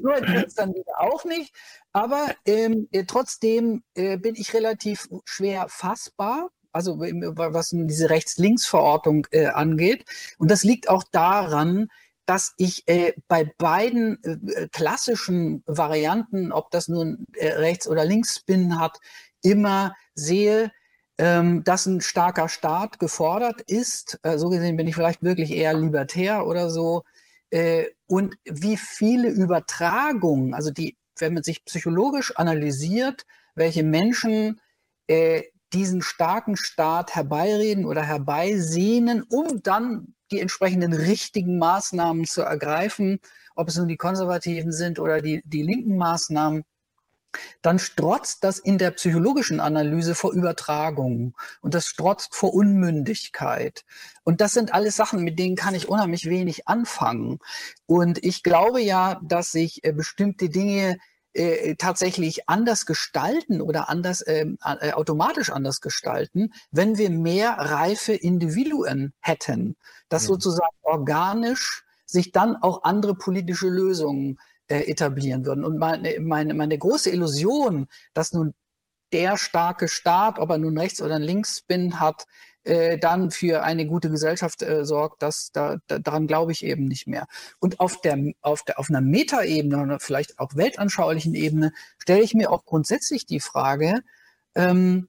[0.01, 1.53] so jetzt dann wieder auch nicht.
[1.91, 9.47] Aber ähm, äh, trotzdem äh, bin ich relativ schwer fassbar also was diese Rechts-Links-Verortung äh,
[9.47, 10.05] angeht.
[10.37, 11.89] Und das liegt auch daran,
[12.25, 18.79] dass ich äh, bei beiden äh, klassischen Varianten, ob das nun äh, Rechts- oder Linksspin
[18.79, 18.99] hat,
[19.41, 20.71] immer sehe,
[21.19, 24.19] ähm, dass ein starker Staat gefordert ist.
[24.23, 27.03] Äh, so gesehen bin ich vielleicht wirklich eher libertär oder so.
[27.49, 34.61] Äh, und wie viele Übertragungen, also die, wenn man sich psychologisch analysiert, welche Menschen
[35.07, 35.43] äh,
[35.73, 43.19] diesen starken Staat herbeireden oder herbeisehnen, um dann die entsprechenden richtigen Maßnahmen zu ergreifen,
[43.55, 46.63] ob es nun die konservativen sind oder die, die linken Maßnahmen,
[47.61, 53.85] dann strotzt das in der psychologischen Analyse vor Übertragungen und das strotzt vor Unmündigkeit.
[54.23, 57.39] Und das sind alles Sachen, mit denen kann ich unheimlich wenig anfangen.
[57.85, 60.97] Und ich glaube ja, dass sich äh, bestimmte Dinge
[61.33, 68.13] äh, tatsächlich anders gestalten oder anders ähm, äh, automatisch anders gestalten, wenn wir mehr reife
[68.13, 69.75] Individuen hätten,
[70.09, 70.27] dass mhm.
[70.27, 74.39] sozusagen organisch sich dann auch andere politische Lösungen
[74.69, 75.65] äh, etablieren würden.
[75.65, 78.53] Und meine, meine, meine große Illusion, dass nun
[79.11, 82.25] der starke Staat, ob er nun rechts oder links bin, hat,
[82.63, 86.85] äh, dann für eine gute Gesellschaft äh, sorgt, das, da, da, daran glaube ich eben
[86.85, 87.25] nicht mehr.
[87.59, 92.33] Und auf, der, auf, der, auf einer Metaebene oder vielleicht auch weltanschaulichen Ebene stelle ich
[92.33, 94.01] mir auch grundsätzlich die Frage,
[94.55, 95.07] ähm,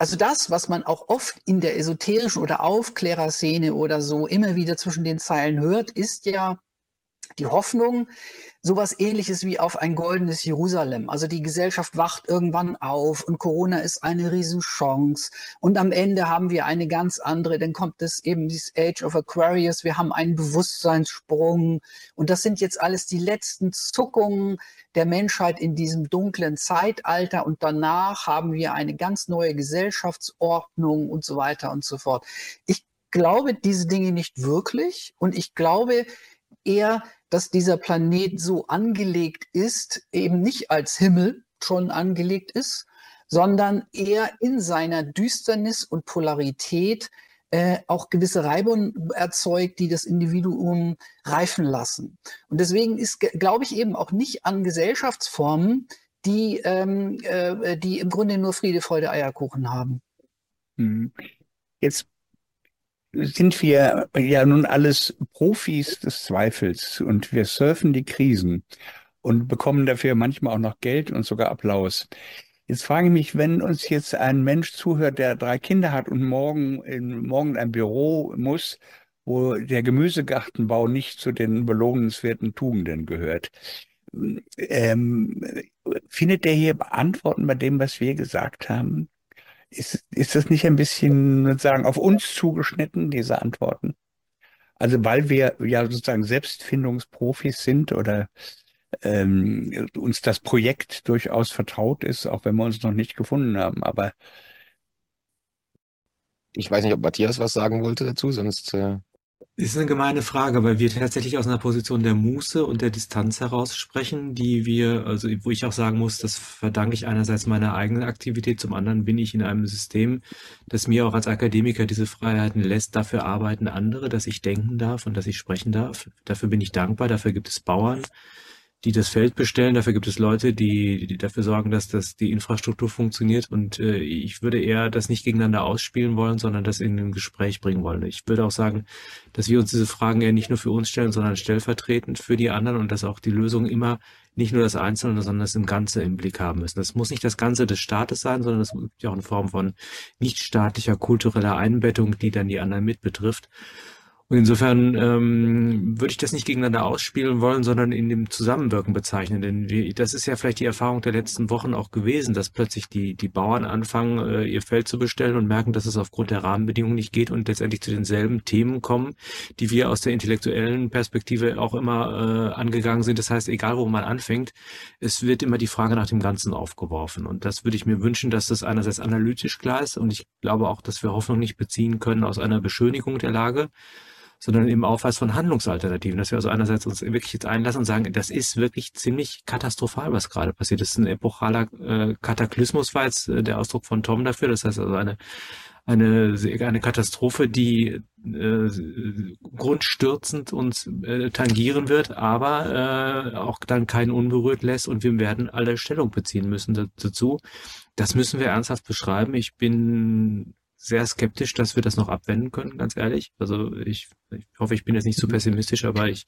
[0.00, 4.76] also das, was man auch oft in der esoterischen oder Aufklärerszene oder so immer wieder
[4.76, 6.60] zwischen den Zeilen hört, ist ja
[7.38, 8.08] die Hoffnung,
[8.62, 11.08] sowas ähnliches wie auf ein goldenes Jerusalem.
[11.08, 15.30] Also die Gesellschaft wacht irgendwann auf und Corona ist eine Riesenchance.
[15.60, 19.14] Und am Ende haben wir eine ganz andere, dann kommt es eben dieses Age of
[19.14, 21.80] Aquarius, wir haben einen Bewusstseinssprung.
[22.14, 24.58] Und das sind jetzt alles die letzten Zuckungen
[24.94, 27.46] der Menschheit in diesem dunklen Zeitalter.
[27.46, 32.26] Und danach haben wir eine ganz neue Gesellschaftsordnung und so weiter und so fort.
[32.66, 35.14] Ich glaube diese Dinge nicht wirklich.
[35.18, 36.06] Und ich glaube,
[36.64, 42.86] eher, dass dieser Planet so angelegt ist, eben nicht als Himmel schon angelegt ist,
[43.26, 47.10] sondern eher in seiner Düsternis und Polarität
[47.50, 52.18] äh, auch gewisse Reibungen erzeugt, die das Individuum reifen lassen.
[52.48, 55.88] Und deswegen ist, glaube ich, eben auch nicht an Gesellschaftsformen,
[56.24, 60.02] die, ähm, äh, die im Grunde nur Friede, Freude, Eierkuchen haben.
[60.76, 61.12] Hm.
[61.80, 62.06] Jetzt
[63.12, 68.64] sind wir ja nun alles Profis des Zweifels und wir surfen die Krisen
[69.20, 72.08] und bekommen dafür manchmal auch noch Geld und sogar Applaus.
[72.66, 76.22] Jetzt frage ich mich, wenn uns jetzt ein Mensch zuhört, der drei Kinder hat und
[76.22, 78.78] morgen in morgen ein Büro muss,
[79.24, 83.50] wo der Gemüsegartenbau nicht zu den belohnenswerten Tugenden gehört.
[84.58, 85.42] Ähm,
[86.08, 89.08] findet der hier Antworten bei dem, was wir gesagt haben?
[89.70, 93.96] Ist, ist das nicht ein bisschen sozusagen auf uns zugeschnitten, diese Antworten?
[94.76, 98.28] Also weil wir ja sozusagen Selbstfindungsprofis sind oder
[99.02, 103.82] ähm, uns das Projekt durchaus vertraut ist, auch wenn wir uns noch nicht gefunden haben.
[103.84, 104.12] Aber
[106.54, 108.98] ich weiß nicht, ob Matthias was sagen wollte dazu, sonst äh,
[109.56, 113.40] ist eine gemeine Frage, weil wir tatsächlich aus einer Position der Muße und der Distanz
[113.40, 117.74] heraus sprechen, die wir, also wo ich auch sagen muss, das verdanke ich einerseits meiner
[117.74, 120.22] eigenen Aktivität, zum anderen bin ich in einem System,
[120.66, 125.06] das mir auch als Akademiker diese Freiheiten lässt, dafür arbeiten andere, dass ich denken darf
[125.06, 126.08] und dass ich sprechen darf.
[126.24, 128.02] Dafür bin ich dankbar, dafür gibt es Bauern,
[128.84, 129.74] die das Feld bestellen.
[129.74, 133.50] Dafür gibt es Leute, die, die dafür sorgen, dass das die Infrastruktur funktioniert.
[133.50, 137.60] Und äh, ich würde eher das nicht gegeneinander ausspielen wollen, sondern das in ein Gespräch
[137.60, 138.04] bringen wollen.
[138.04, 138.84] Ich würde auch sagen,
[139.32, 142.50] dass wir uns diese Fragen eher nicht nur für uns stellen, sondern stellvertretend für die
[142.50, 143.98] anderen und dass auch die Lösung immer
[144.36, 146.78] nicht nur das Einzelne, sondern das im Ganze im Blick haben müssen.
[146.78, 149.48] Das muss nicht das Ganze des Staates sein, sondern das gibt ja auch eine Form
[149.48, 149.74] von
[150.20, 153.48] nichtstaatlicher kultureller Einbettung, die dann die anderen mit betrifft.
[154.30, 159.40] Und insofern ähm, würde ich das nicht gegeneinander ausspielen wollen, sondern in dem Zusammenwirken bezeichnen.
[159.40, 162.90] Denn wir, das ist ja vielleicht die Erfahrung der letzten Wochen auch gewesen, dass plötzlich
[162.90, 166.44] die, die Bauern anfangen, äh, ihr Feld zu bestellen und merken, dass es aufgrund der
[166.44, 169.14] Rahmenbedingungen nicht geht und letztendlich zu denselben Themen kommen,
[169.60, 173.18] die wir aus der intellektuellen Perspektive auch immer äh, angegangen sind.
[173.18, 174.52] Das heißt, egal wo man anfängt,
[175.00, 177.24] es wird immer die Frage nach dem Ganzen aufgeworfen.
[177.24, 180.68] Und das würde ich mir wünschen, dass das einerseits analytisch klar ist und ich glaube
[180.68, 183.70] auch, dass wir Hoffnung nicht beziehen können aus einer Beschönigung der Lage,
[184.38, 188.12] sondern eben Aufweis von Handlungsalternativen, dass wir also einerseits uns wirklich jetzt einlassen und sagen,
[188.12, 190.80] das ist wirklich ziemlich katastrophal, was gerade passiert.
[190.80, 194.48] Das ist ein epochaler äh, Kataklysmus, war jetzt äh, der Ausdruck von Tom dafür.
[194.48, 195.18] Das heißt also eine
[195.88, 198.68] eine, eine Katastrophe, die äh,
[199.56, 205.48] grundstürzend uns äh, tangieren wird, aber äh, auch dann keinen unberührt lässt und wir werden
[205.48, 207.38] alle Stellung beziehen müssen dazu.
[207.96, 209.32] Das müssen wir ernsthaft beschreiben.
[209.32, 213.32] Ich bin sehr skeptisch, dass wir das noch abwenden können, ganz ehrlich.
[213.38, 216.24] Also ich, ich hoffe, ich bin jetzt nicht zu so pessimistisch, aber ich,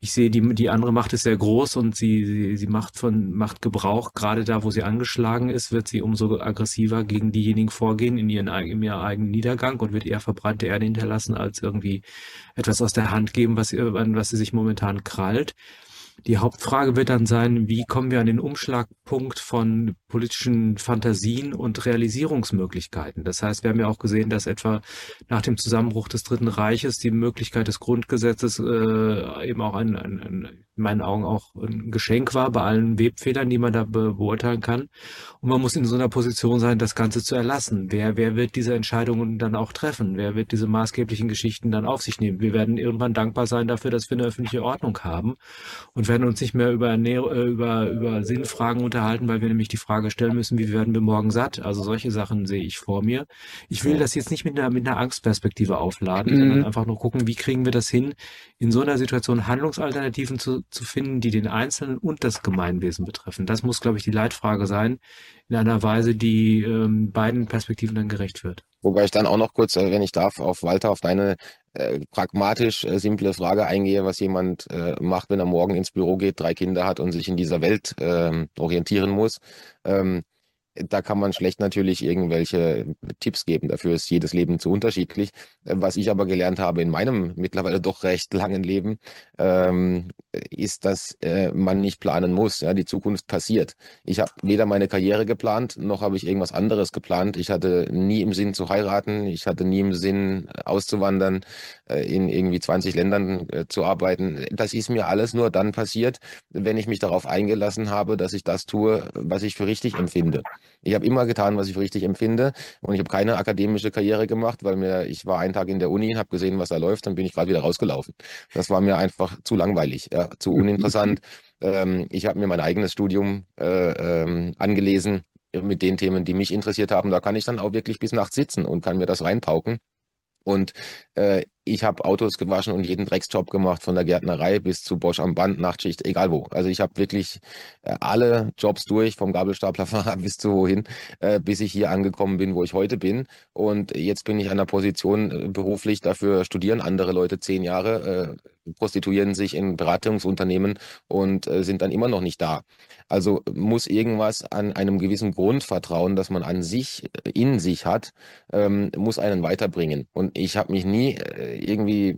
[0.00, 3.32] ich sehe, die, die andere Macht ist sehr groß und sie, sie, sie macht von,
[3.32, 4.14] macht Gebrauch.
[4.14, 8.48] Gerade da, wo sie angeschlagen ist, wird sie umso aggressiver gegen diejenigen vorgehen in ihren,
[8.48, 12.02] in ihren eigenen Niedergang und wird eher verbrannte Erde hinterlassen, als irgendwie
[12.56, 15.54] etwas aus der Hand geben, was, was sie sich momentan krallt.
[16.26, 21.84] Die Hauptfrage wird dann sein, wie kommen wir an den Umschlagpunkt von politischen Fantasien und
[21.84, 23.24] Realisierungsmöglichkeiten.
[23.24, 24.80] Das heißt, wir haben ja auch gesehen, dass etwa
[25.28, 30.20] nach dem Zusammenbruch des Dritten Reiches die Möglichkeit des Grundgesetzes äh, eben auch ein, ein,
[30.20, 34.14] ein in meinen Augen auch ein Geschenk war bei allen Webfedern, die man da be
[34.14, 34.88] beurteilen kann.
[35.40, 37.88] Und man muss in so einer Position sein, das Ganze zu erlassen.
[37.90, 40.16] Wer, wer wird diese Entscheidungen dann auch treffen?
[40.16, 42.40] Wer wird diese maßgeblichen Geschichten dann auf sich nehmen?
[42.40, 45.34] Wir werden irgendwann dankbar sein dafür, dass wir eine öffentliche Ordnung haben
[45.94, 49.76] und werden uns nicht mehr über, äh, über, über Sinnfragen unterhalten, weil wir nämlich die
[49.76, 51.60] Frage stellen müssen, wie werden wir morgen satt?
[51.60, 53.26] Also solche Sachen sehe ich vor mir.
[53.68, 56.38] Ich will das jetzt nicht mit einer, mit einer Angstperspektive aufladen, mhm.
[56.38, 58.14] sondern einfach nur gucken, wie kriegen wir das hin,
[58.58, 63.46] in so einer Situation Handlungsalternativen zu, zu finden, die den Einzelnen und das Gemeinwesen betreffen.
[63.46, 64.98] Das muss, glaube ich, die Leitfrage sein,
[65.48, 68.64] in einer Weise, die ähm, beiden Perspektiven dann gerecht wird.
[68.82, 71.36] Wobei ich dann auch noch kurz, äh, wenn ich darf, auf Walter, auf deine
[71.72, 76.16] äh, pragmatisch äh, simple Frage eingehe, was jemand äh, macht, wenn er morgen ins Büro
[76.16, 79.38] geht, drei Kinder hat und sich in dieser Welt ähm, orientieren muss.
[79.84, 80.22] Ähm,
[80.88, 83.68] da kann man schlecht natürlich irgendwelche Tipps geben.
[83.68, 85.30] Dafür ist jedes Leben zu unterschiedlich.
[85.64, 88.98] Was ich aber gelernt habe in meinem mittlerweile doch recht langen Leben,
[89.38, 90.10] ähm,
[90.50, 92.60] ist, dass äh, man nicht planen muss.
[92.60, 93.74] Ja, die Zukunft passiert.
[94.04, 97.36] Ich habe weder meine Karriere geplant, noch habe ich irgendwas anderes geplant.
[97.36, 99.26] Ich hatte nie im Sinn zu heiraten.
[99.26, 101.40] Ich hatte nie im Sinn auszuwandern,
[101.88, 104.44] äh, in irgendwie 20 Ländern äh, zu arbeiten.
[104.52, 106.18] Das ist mir alles nur dann passiert,
[106.50, 110.42] wenn ich mich darauf eingelassen habe, dass ich das tue, was ich für richtig empfinde.
[110.82, 114.26] Ich habe immer getan, was ich für richtig empfinde und ich habe keine akademische Karriere
[114.26, 117.06] gemacht, weil mir ich war einen Tag in der Uni, habe gesehen, was da läuft,
[117.06, 118.14] dann bin ich gerade wieder rausgelaufen.
[118.54, 121.20] Das war mir einfach zu langweilig, ja, zu uninteressant.
[121.60, 125.22] ähm, ich habe mir mein eigenes Studium äh, ähm, angelesen
[125.52, 127.10] mit den Themen, die mich interessiert haben.
[127.10, 129.78] Da kann ich dann auch wirklich bis nachts sitzen und kann mir das reinpauken.
[130.44, 130.72] Und
[131.14, 135.20] äh, ich habe Autos gewaschen und jeden Drecksjob gemacht, von der Gärtnerei bis zu Bosch
[135.20, 136.46] am Band, Nachtschicht, egal wo.
[136.50, 137.40] Also ich habe wirklich
[137.82, 140.84] äh, alle Jobs durch, vom Gabelstaplerfahrer bis zu wohin,
[141.20, 143.26] äh, bis ich hier angekommen bin, wo ich heute bin.
[143.52, 148.36] Und jetzt bin ich an der Position äh, beruflich, dafür studieren andere Leute zehn Jahre,
[148.78, 152.62] prostituieren sich in Beratungsunternehmen und sind dann immer noch nicht da.
[153.08, 158.12] Also muss irgendwas an einem gewissen Grundvertrauen, das man an sich, in sich hat,
[158.52, 160.06] ähm, muss einen weiterbringen.
[160.12, 161.14] Und ich habe mich nie
[161.58, 162.16] irgendwie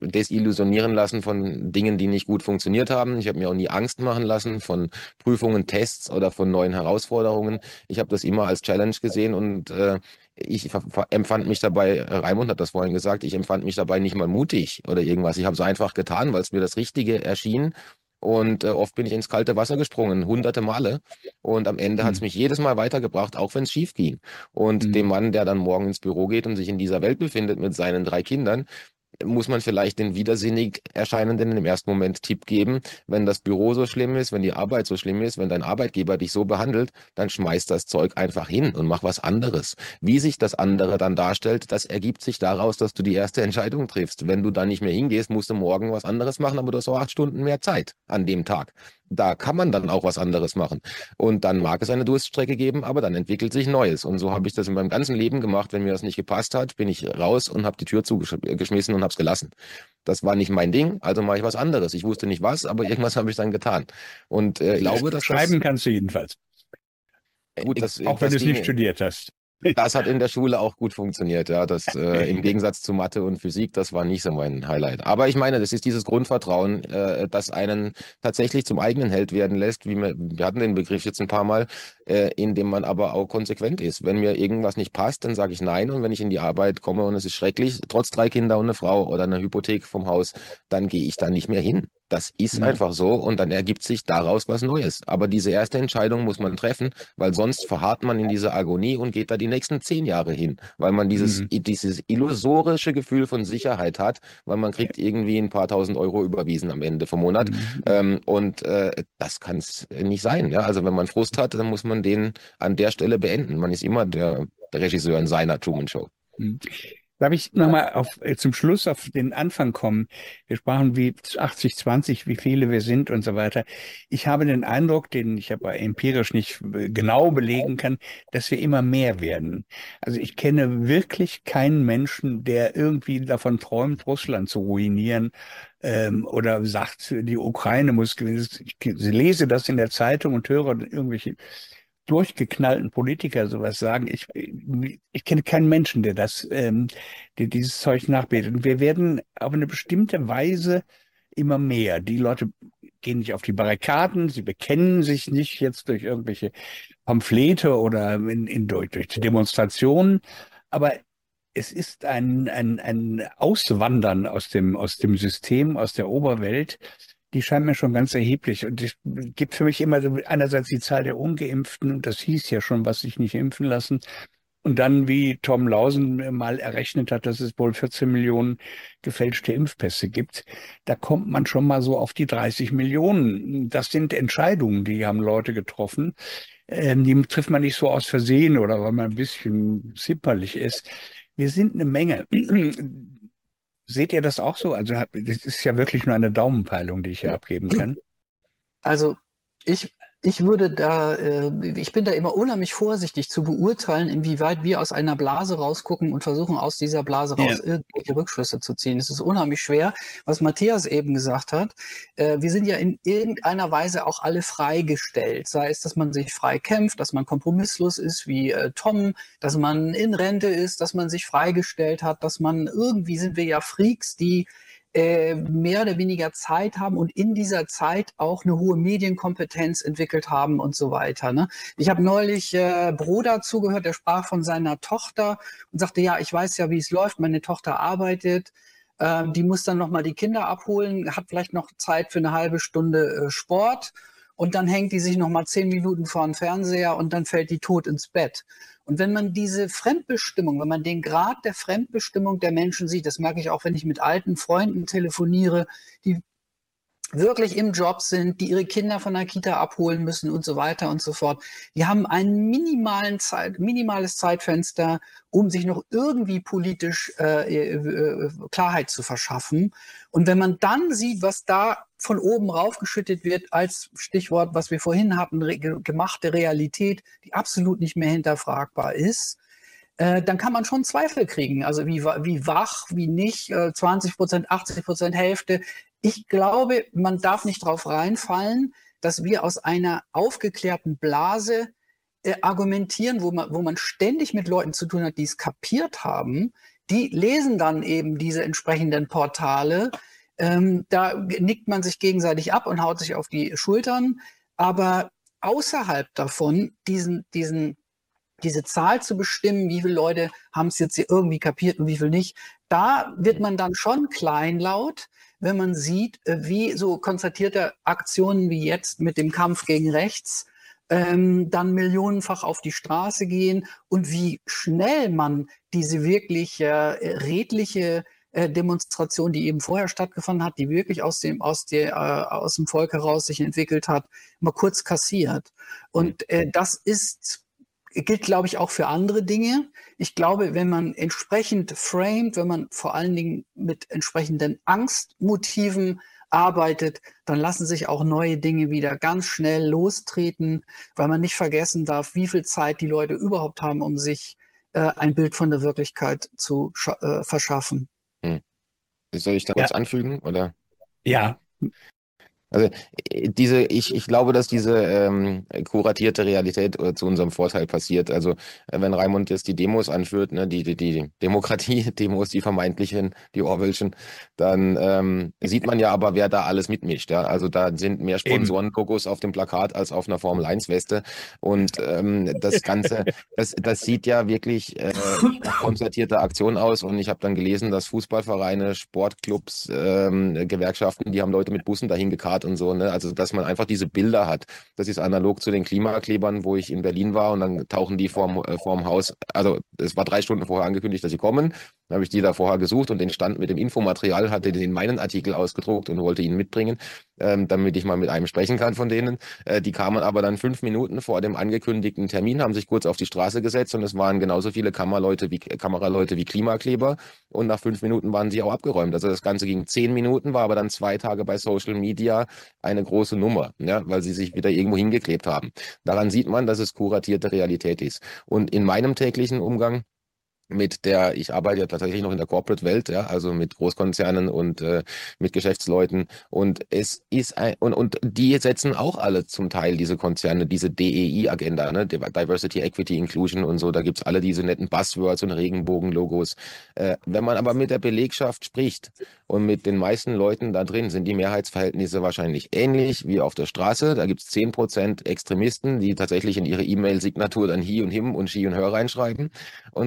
[0.00, 3.18] desillusionieren lassen von Dingen, die nicht gut funktioniert haben.
[3.18, 7.60] Ich habe mir auch nie Angst machen lassen von Prüfungen, Tests oder von neuen Herausforderungen.
[7.88, 10.00] Ich habe das immer als Challenge gesehen und äh,
[10.34, 10.70] ich
[11.10, 14.82] empfand mich dabei, Raimund hat das vorhin gesagt, ich empfand mich dabei nicht mal mutig
[14.88, 15.36] oder irgendwas.
[15.36, 17.72] Ich habe es einfach getan, weil es mir das Richtige erschien
[18.24, 21.00] und äh, oft bin ich ins kalte Wasser gesprungen, hunderte Male.
[21.42, 22.06] Und am Ende mhm.
[22.06, 24.18] hat es mich jedes Mal weitergebracht, auch wenn es schief ging.
[24.52, 24.92] Und mhm.
[24.92, 27.74] dem Mann, der dann morgen ins Büro geht und sich in dieser Welt befindet mit
[27.74, 28.64] seinen drei Kindern,
[29.22, 33.86] muss man vielleicht den widersinnig Erscheinenden im ersten Moment Tipp geben, wenn das Büro so
[33.86, 37.28] schlimm ist, wenn die Arbeit so schlimm ist, wenn dein Arbeitgeber dich so behandelt, dann
[37.30, 39.74] schmeiß das Zeug einfach hin und mach was anderes.
[40.00, 43.88] Wie sich das andere dann darstellt, das ergibt sich daraus, dass du die erste Entscheidung
[43.88, 44.26] triffst.
[44.26, 46.88] Wenn du da nicht mehr hingehst, musst du morgen was anderes machen, aber du hast
[46.88, 48.72] auch acht Stunden mehr Zeit an dem Tag
[49.10, 50.80] da kann man dann auch was anderes machen.
[51.16, 54.04] Und dann mag es eine Durststrecke geben, aber dann entwickelt sich Neues.
[54.04, 55.72] Und so habe ich das in meinem ganzen Leben gemacht.
[55.72, 59.02] Wenn mir das nicht gepasst hat, bin ich raus und habe die Tür zugeschmissen und
[59.02, 59.50] habe es gelassen.
[60.04, 61.94] Das war nicht mein Ding, also mache ich was anderes.
[61.94, 63.86] Ich wusste nicht was, aber irgendwas habe ich dann getan.
[64.28, 66.36] Und äh, ich glaube, dass schreiben das, kannst du jedenfalls.
[67.62, 69.32] Gut, das, auch wenn du es nicht studiert hast.
[69.60, 71.64] Das hat in der Schule auch gut funktioniert, ja.
[71.64, 75.06] Das äh, im Gegensatz zu Mathe und Physik, das war nicht so mein Highlight.
[75.06, 79.56] Aber ich meine, das ist dieses Grundvertrauen, äh, das einen tatsächlich zum eigenen Held werden
[79.56, 81.66] lässt, wie wir, wir hatten den Begriff jetzt ein paar Mal,
[82.06, 84.04] äh, in dem man aber auch konsequent ist.
[84.04, 85.90] Wenn mir irgendwas nicht passt, dann sage ich nein.
[85.90, 88.66] Und wenn ich in die Arbeit komme und es ist schrecklich, trotz drei Kinder und
[88.66, 90.32] eine Frau oder einer Hypothek vom Haus,
[90.68, 91.88] dann gehe ich da nicht mehr hin.
[92.08, 92.66] Das ist ja.
[92.66, 95.00] einfach so und dann ergibt sich daraus was Neues.
[95.06, 99.12] Aber diese erste Entscheidung muss man treffen, weil sonst verharrt man in dieser Agonie und
[99.12, 101.48] geht da die nächsten zehn Jahre hin, weil man dieses, mhm.
[101.50, 106.70] dieses illusorische Gefühl von Sicherheit hat, weil man kriegt irgendwie ein paar tausend Euro überwiesen
[106.70, 107.50] am Ende vom Monat.
[107.50, 107.82] Mhm.
[107.86, 110.50] Ähm, und äh, das kann es nicht sein.
[110.50, 110.60] Ja?
[110.60, 113.56] Also wenn man Frust hat, dann muss man den an der Stelle beenden.
[113.56, 116.08] Man ist immer der, Regisseur in seiner Truman Show.
[116.38, 116.58] Mhm.
[117.24, 120.08] Darf ich nochmal auf, äh, zum Schluss auf den Anfang kommen?
[120.46, 123.64] Wir sprachen wie 80, 20, wie viele wir sind und so weiter.
[124.10, 127.96] Ich habe den Eindruck, den ich aber empirisch nicht äh, genau belegen kann,
[128.32, 129.64] dass wir immer mehr werden.
[130.02, 135.30] Also ich kenne wirklich keinen Menschen, der irgendwie davon träumt, Russland zu ruinieren
[135.82, 138.46] ähm, oder sagt, die Ukraine muss gewinnen.
[138.60, 141.36] Ich lese das in der Zeitung und höre irgendwelche
[142.06, 144.08] durchgeknallten Politiker sowas sagen.
[144.08, 144.26] Ich,
[145.12, 146.88] ich kenne keinen Menschen, der das, ähm,
[147.38, 148.54] der dieses Zeug nachbetet.
[148.54, 150.84] Und wir werden auf eine bestimmte Weise
[151.34, 152.00] immer mehr.
[152.00, 152.50] Die Leute
[153.00, 156.52] gehen nicht auf die Barrikaden, sie bekennen sich nicht jetzt durch irgendwelche
[157.04, 160.20] Pamphlete oder in, in, durch, durch Demonstrationen,
[160.70, 160.94] aber
[161.54, 166.78] es ist ein, ein, ein Auswandern aus dem, aus dem System, aus der Oberwelt,
[167.34, 168.64] die scheint mir schon ganz erheblich.
[168.64, 172.60] Und es gibt für mich immer einerseits die Zahl der Ungeimpften, und das hieß ja
[172.60, 174.00] schon, was sich nicht impfen lassen.
[174.62, 178.56] Und dann, wie Tom Lausen mal errechnet hat, dass es wohl 14 Millionen
[179.02, 180.44] gefälschte Impfpässe gibt,
[180.86, 183.68] da kommt man schon mal so auf die 30 Millionen.
[183.68, 186.14] Das sind Entscheidungen, die haben Leute getroffen.
[186.66, 190.88] Ähm, die trifft man nicht so aus Versehen oder weil man ein bisschen zipperlich ist.
[191.36, 192.26] Wir sind eine Menge.
[193.86, 194.72] Seht ihr das auch so?
[194.72, 197.96] Also das ist ja wirklich nur eine Daumenpeilung, die ich hier abgeben kann.
[198.82, 199.16] Also
[199.64, 199.94] ich,
[200.24, 204.90] ich würde da, äh, ich bin da immer unheimlich vorsichtig zu beurteilen, inwieweit wir aus
[204.90, 207.72] einer Blase rausgucken und versuchen, aus dieser Blase raus ja.
[207.74, 208.98] irgendwelche Rückschlüsse zu ziehen.
[208.98, 209.92] Es ist unheimlich schwer,
[210.24, 211.74] was Matthias eben gesagt hat.
[212.16, 215.46] Äh, wir sind ja in irgendeiner Weise auch alle freigestellt.
[215.46, 219.58] Sei es, dass man sich frei kämpft, dass man kompromisslos ist wie äh, Tom, dass
[219.58, 223.60] man in Rente ist, dass man sich freigestellt hat, dass man irgendwie sind wir ja
[223.60, 224.46] Freaks, die
[224.94, 230.30] äh, mehr oder weniger Zeit haben und in dieser Zeit auch eine hohe Medienkompetenz entwickelt
[230.30, 231.32] haben und so weiter.
[231.32, 231.48] Ne?
[231.76, 235.38] Ich habe neulich äh, Bruder zugehört, der sprach von seiner Tochter
[235.72, 238.52] und sagte, ja, ich weiß ja, wie es läuft, meine Tochter arbeitet,
[238.98, 242.60] äh, die muss dann nochmal die Kinder abholen, hat vielleicht noch Zeit für eine halbe
[242.60, 243.92] Stunde äh, Sport
[244.36, 247.58] und dann hängt die sich nochmal zehn Minuten vor den Fernseher und dann fällt die
[247.58, 248.44] tot ins Bett.
[248.84, 253.18] Und wenn man diese Fremdbestimmung, wenn man den Grad der Fremdbestimmung der Menschen sieht, das
[253.18, 255.66] merke ich auch, wenn ich mit alten Freunden telefoniere,
[256.04, 256.20] die
[257.12, 260.90] wirklich im Job sind, die ihre Kinder von der Kita abholen müssen und so weiter
[260.90, 261.42] und so fort.
[261.74, 265.00] Die haben ein minimalen Zeit, minimales Zeitfenster,
[265.30, 269.72] um sich noch irgendwie politisch äh, äh, Klarheit zu verschaffen.
[270.10, 274.78] Und wenn man dann sieht, was da von oben raufgeschüttet wird, als Stichwort, was wir
[274.78, 279.38] vorhin hatten, re gemachte Realität, die absolut nicht mehr hinterfragbar ist,
[279.96, 281.64] äh, dann kann man schon Zweifel kriegen.
[281.64, 285.60] Also wie, wie wach, wie nicht, äh, 20 Prozent, 80 Prozent, Hälfte.
[286.02, 291.68] Ich glaube, man darf nicht darauf reinfallen, dass wir aus einer aufgeklärten Blase
[292.22, 296.04] äh, argumentieren, wo man, wo man ständig mit Leuten zu tun hat, die es kapiert
[296.04, 296.52] haben.
[296.90, 299.90] Die lesen dann eben diese entsprechenden Portale.
[300.38, 304.20] Ähm, da nickt man sich gegenseitig ab und haut sich auf die Schultern.
[304.56, 307.76] Aber außerhalb davon, diesen, diesen,
[308.42, 312.10] diese Zahl zu bestimmen, wie viele Leute haben es jetzt irgendwie kapiert und wie viel
[312.10, 312.36] nicht,
[312.68, 315.08] da wird man dann schon kleinlaut
[315.44, 320.46] wenn man sieht, äh, wie so konstatierte Aktionen wie jetzt mit dem Kampf gegen rechts
[320.90, 328.04] ähm, dann millionenfach auf die Straße gehen und wie schnell man diese wirklich äh, redliche
[328.34, 332.56] äh, Demonstration, die eben vorher stattgefunden hat, die wirklich aus dem, aus, der, äh, aus
[332.56, 334.06] dem Volk heraus sich entwickelt hat,
[334.40, 335.52] mal kurz kassiert.
[335.92, 337.44] Und äh, das ist
[337.94, 339.70] gilt, glaube ich, auch für andere Dinge.
[339.98, 347.00] Ich glaube, wenn man entsprechend framed, wenn man vor allen Dingen mit entsprechenden Angstmotiven arbeitet,
[347.24, 350.64] dann lassen sich auch neue Dinge wieder ganz schnell lostreten,
[350.96, 354.36] weil man nicht vergessen darf, wie viel Zeit die Leute überhaupt haben, um sich
[354.72, 357.88] äh, ein Bild von der Wirklichkeit zu äh, verschaffen.
[359.18, 359.64] Soll ich da ja.
[359.64, 360.18] was anfügen?
[360.20, 360.54] Oder?
[361.04, 361.40] Ja,
[362.54, 362.70] also
[363.10, 368.10] äh, diese, ich, ich glaube, dass diese ähm, kuratierte Realität äh, zu unserem Vorteil passiert.
[368.10, 368.30] Also
[368.68, 373.42] äh, wenn Raimund jetzt die Demos anführt, ne, die, die, die Demokratie-Demos, die vermeintlichen, die
[373.42, 373.96] Orwellschen,
[374.36, 377.10] dann ähm, sieht man ja aber, wer da alles mitmischt.
[377.10, 377.22] Ja?
[377.22, 381.02] Also da sind mehr Sponsoren-Kokos auf dem Plakat als auf einer Formel-1-Weste.
[381.40, 383.04] Und ähm, das Ganze,
[383.36, 384.92] das, das sieht ja wirklich äh,
[385.60, 386.84] konzertierte Aktion aus.
[386.84, 391.88] Und ich habe dann gelesen, dass Fußballvereine, Sportclubs, ähm, Gewerkschaften, die haben Leute mit Bussen
[391.88, 392.74] dahin gekarrt und so.
[392.74, 392.90] Ne?
[392.92, 394.44] Also, dass man einfach diese Bilder hat.
[394.76, 398.08] Das ist analog zu den Klimaklebern, wo ich in Berlin war und dann tauchen die
[398.08, 401.54] vorm, äh, vorm Haus, also es war drei Stunden vorher angekündigt, dass sie kommen.
[401.88, 404.62] Dann habe ich die da vorher gesucht und den Stand mit dem Infomaterial, hatte den
[404.62, 406.78] in meinen Artikel ausgedruckt und wollte ihn mitbringen,
[407.20, 409.18] ähm, damit ich mal mit einem sprechen kann von denen.
[409.44, 412.96] Äh, die kamen aber dann fünf Minuten vor dem angekündigten Termin, haben sich kurz auf
[412.96, 416.96] die Straße gesetzt und es waren genauso viele Kameraleute wie, Kameraleute wie Klimakleber
[417.28, 418.94] und nach fünf Minuten waren sie auch abgeräumt.
[418.94, 422.26] Also das Ganze ging zehn Minuten, war aber dann zwei Tage bei Social Media
[422.62, 425.50] eine große Nummer, ja, weil sie sich wieder irgendwo hingeklebt haben.
[425.84, 428.00] Daran sieht man, dass es kuratierte Realität ist.
[428.26, 429.82] Und in meinem täglichen Umgang
[430.48, 434.60] mit der, ich arbeite ja tatsächlich noch in der Corporate-Welt, ja, also mit Großkonzernen und
[434.60, 434.82] äh,
[435.18, 436.06] mit Geschäftsleuten.
[436.30, 440.70] Und es ist ein, und, und die setzen auch alle zum Teil diese Konzerne, diese
[440.70, 446.34] DEI-Agenda, ne, Diversity, Equity, Inclusion und so, da gibt's alle diese netten Buzzwords und Regenbogen-Logos.
[446.74, 448.90] Äh, wenn man aber mit der Belegschaft spricht
[449.34, 453.46] und mit den meisten Leuten da drin, sind die Mehrheitsverhältnisse wahrscheinlich ähnlich wie auf der
[453.46, 453.96] Straße.
[453.96, 458.30] Da gibt's zehn Prozent Extremisten, die tatsächlich in ihre E-Mail-Signatur dann He und Him und
[458.30, 459.30] She und Her reinschreiben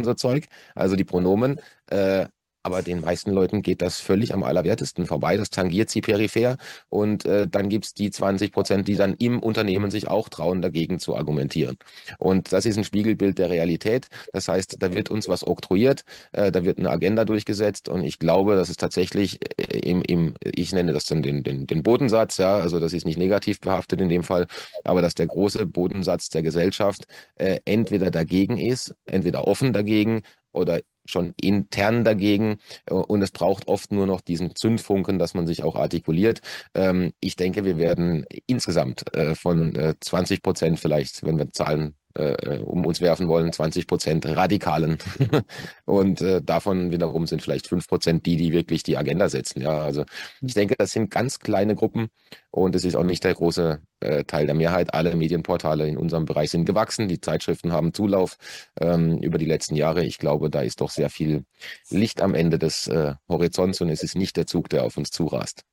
[0.04, 1.62] so Zeug also die Pronomen.
[1.90, 2.28] Äh,
[2.68, 5.38] aber den meisten Leuten geht das völlig am allerwertesten vorbei.
[5.38, 6.58] Das tangiert sie peripher.
[6.90, 11.00] Und äh, dann gibt's die 20 Prozent, die dann im Unternehmen sich auch trauen, dagegen
[11.00, 11.78] zu argumentieren.
[12.18, 14.08] Und das ist ein Spiegelbild der Realität.
[14.34, 16.04] Das heißt, da wird uns was oktroyiert,
[16.34, 17.88] äh, da wird eine Agenda durchgesetzt.
[17.88, 21.68] Und ich glaube, dass es tatsächlich äh, im, im ich nenne das dann den, den,
[21.68, 24.46] den Bodensatz, ja, also das ist nicht negativ behaftet in dem Fall,
[24.84, 30.82] aber dass der große Bodensatz der Gesellschaft äh, entweder dagegen ist, entweder offen dagegen oder
[31.08, 35.64] schon intern dagegen äh, und es braucht oft nur noch diesen Zündfunken, dass man sich
[35.64, 36.42] auch artikuliert.
[36.74, 41.96] Ähm, ich denke, wir werden insgesamt äh, von 20 äh, Prozent vielleicht, wenn wir Zahlen
[42.18, 44.98] äh, um uns werfen wollen, 20 Prozent Radikalen.
[45.86, 49.62] und äh, davon wiederum sind vielleicht fünf Prozent die, die wirklich die Agenda setzen.
[49.62, 50.04] Ja, also
[50.42, 52.08] ich denke, das sind ganz kleine Gruppen
[52.52, 54.94] und es ist auch nicht der große äh, Teil der Mehrheit.
[54.94, 57.08] Alle Medienportale in unserem Bereich sind gewachsen.
[57.08, 58.38] Die Zeitschriften haben Zulauf
[58.80, 60.04] ähm, über die letzten Jahre.
[60.06, 61.46] Ich glaube, da ist doch sehr viel
[61.90, 65.12] Licht am Ende des äh, Horizonts und es ist nicht der Zug, der auf uns
[65.12, 65.64] zurast.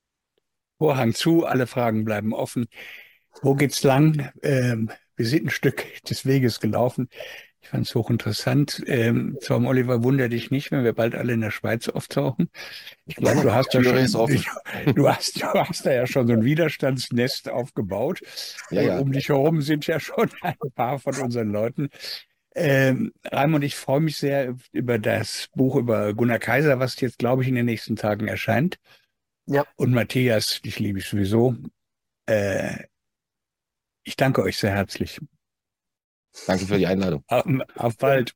[0.78, 2.66] Vorhang zu, alle Fragen bleiben offen.
[3.42, 4.30] Wo geht's lang?
[4.42, 7.08] Ähm, wir sind ein Stück des Weges gelaufen.
[7.60, 8.82] Ich fand es hochinteressant.
[8.86, 12.50] Ähm, Tom Oliver, wundere dich nicht, wenn wir bald alle in der Schweiz auftauchen.
[13.06, 13.94] Ich glaube, du hast ja schon,
[14.94, 18.20] du hast, du hast da ja schon so ein Widerstandsnest aufgebaut.
[18.70, 18.98] Ja, ja.
[18.98, 21.88] Um dich herum sind ja schon ein paar von unseren Leuten.
[22.54, 27.42] Ähm, Raimund, ich freue mich sehr über das Buch über Gunnar Kaiser, was jetzt, glaube
[27.42, 28.76] ich, in den nächsten Tagen erscheint.
[29.46, 29.64] Ja.
[29.76, 31.56] Und Matthias, dich liebe ich sowieso.
[32.26, 32.84] Äh,
[34.04, 35.20] ich danke euch sehr herzlich.
[36.46, 37.24] Danke für die Einladung.
[37.28, 37.44] Auf,
[37.76, 38.34] auf bald.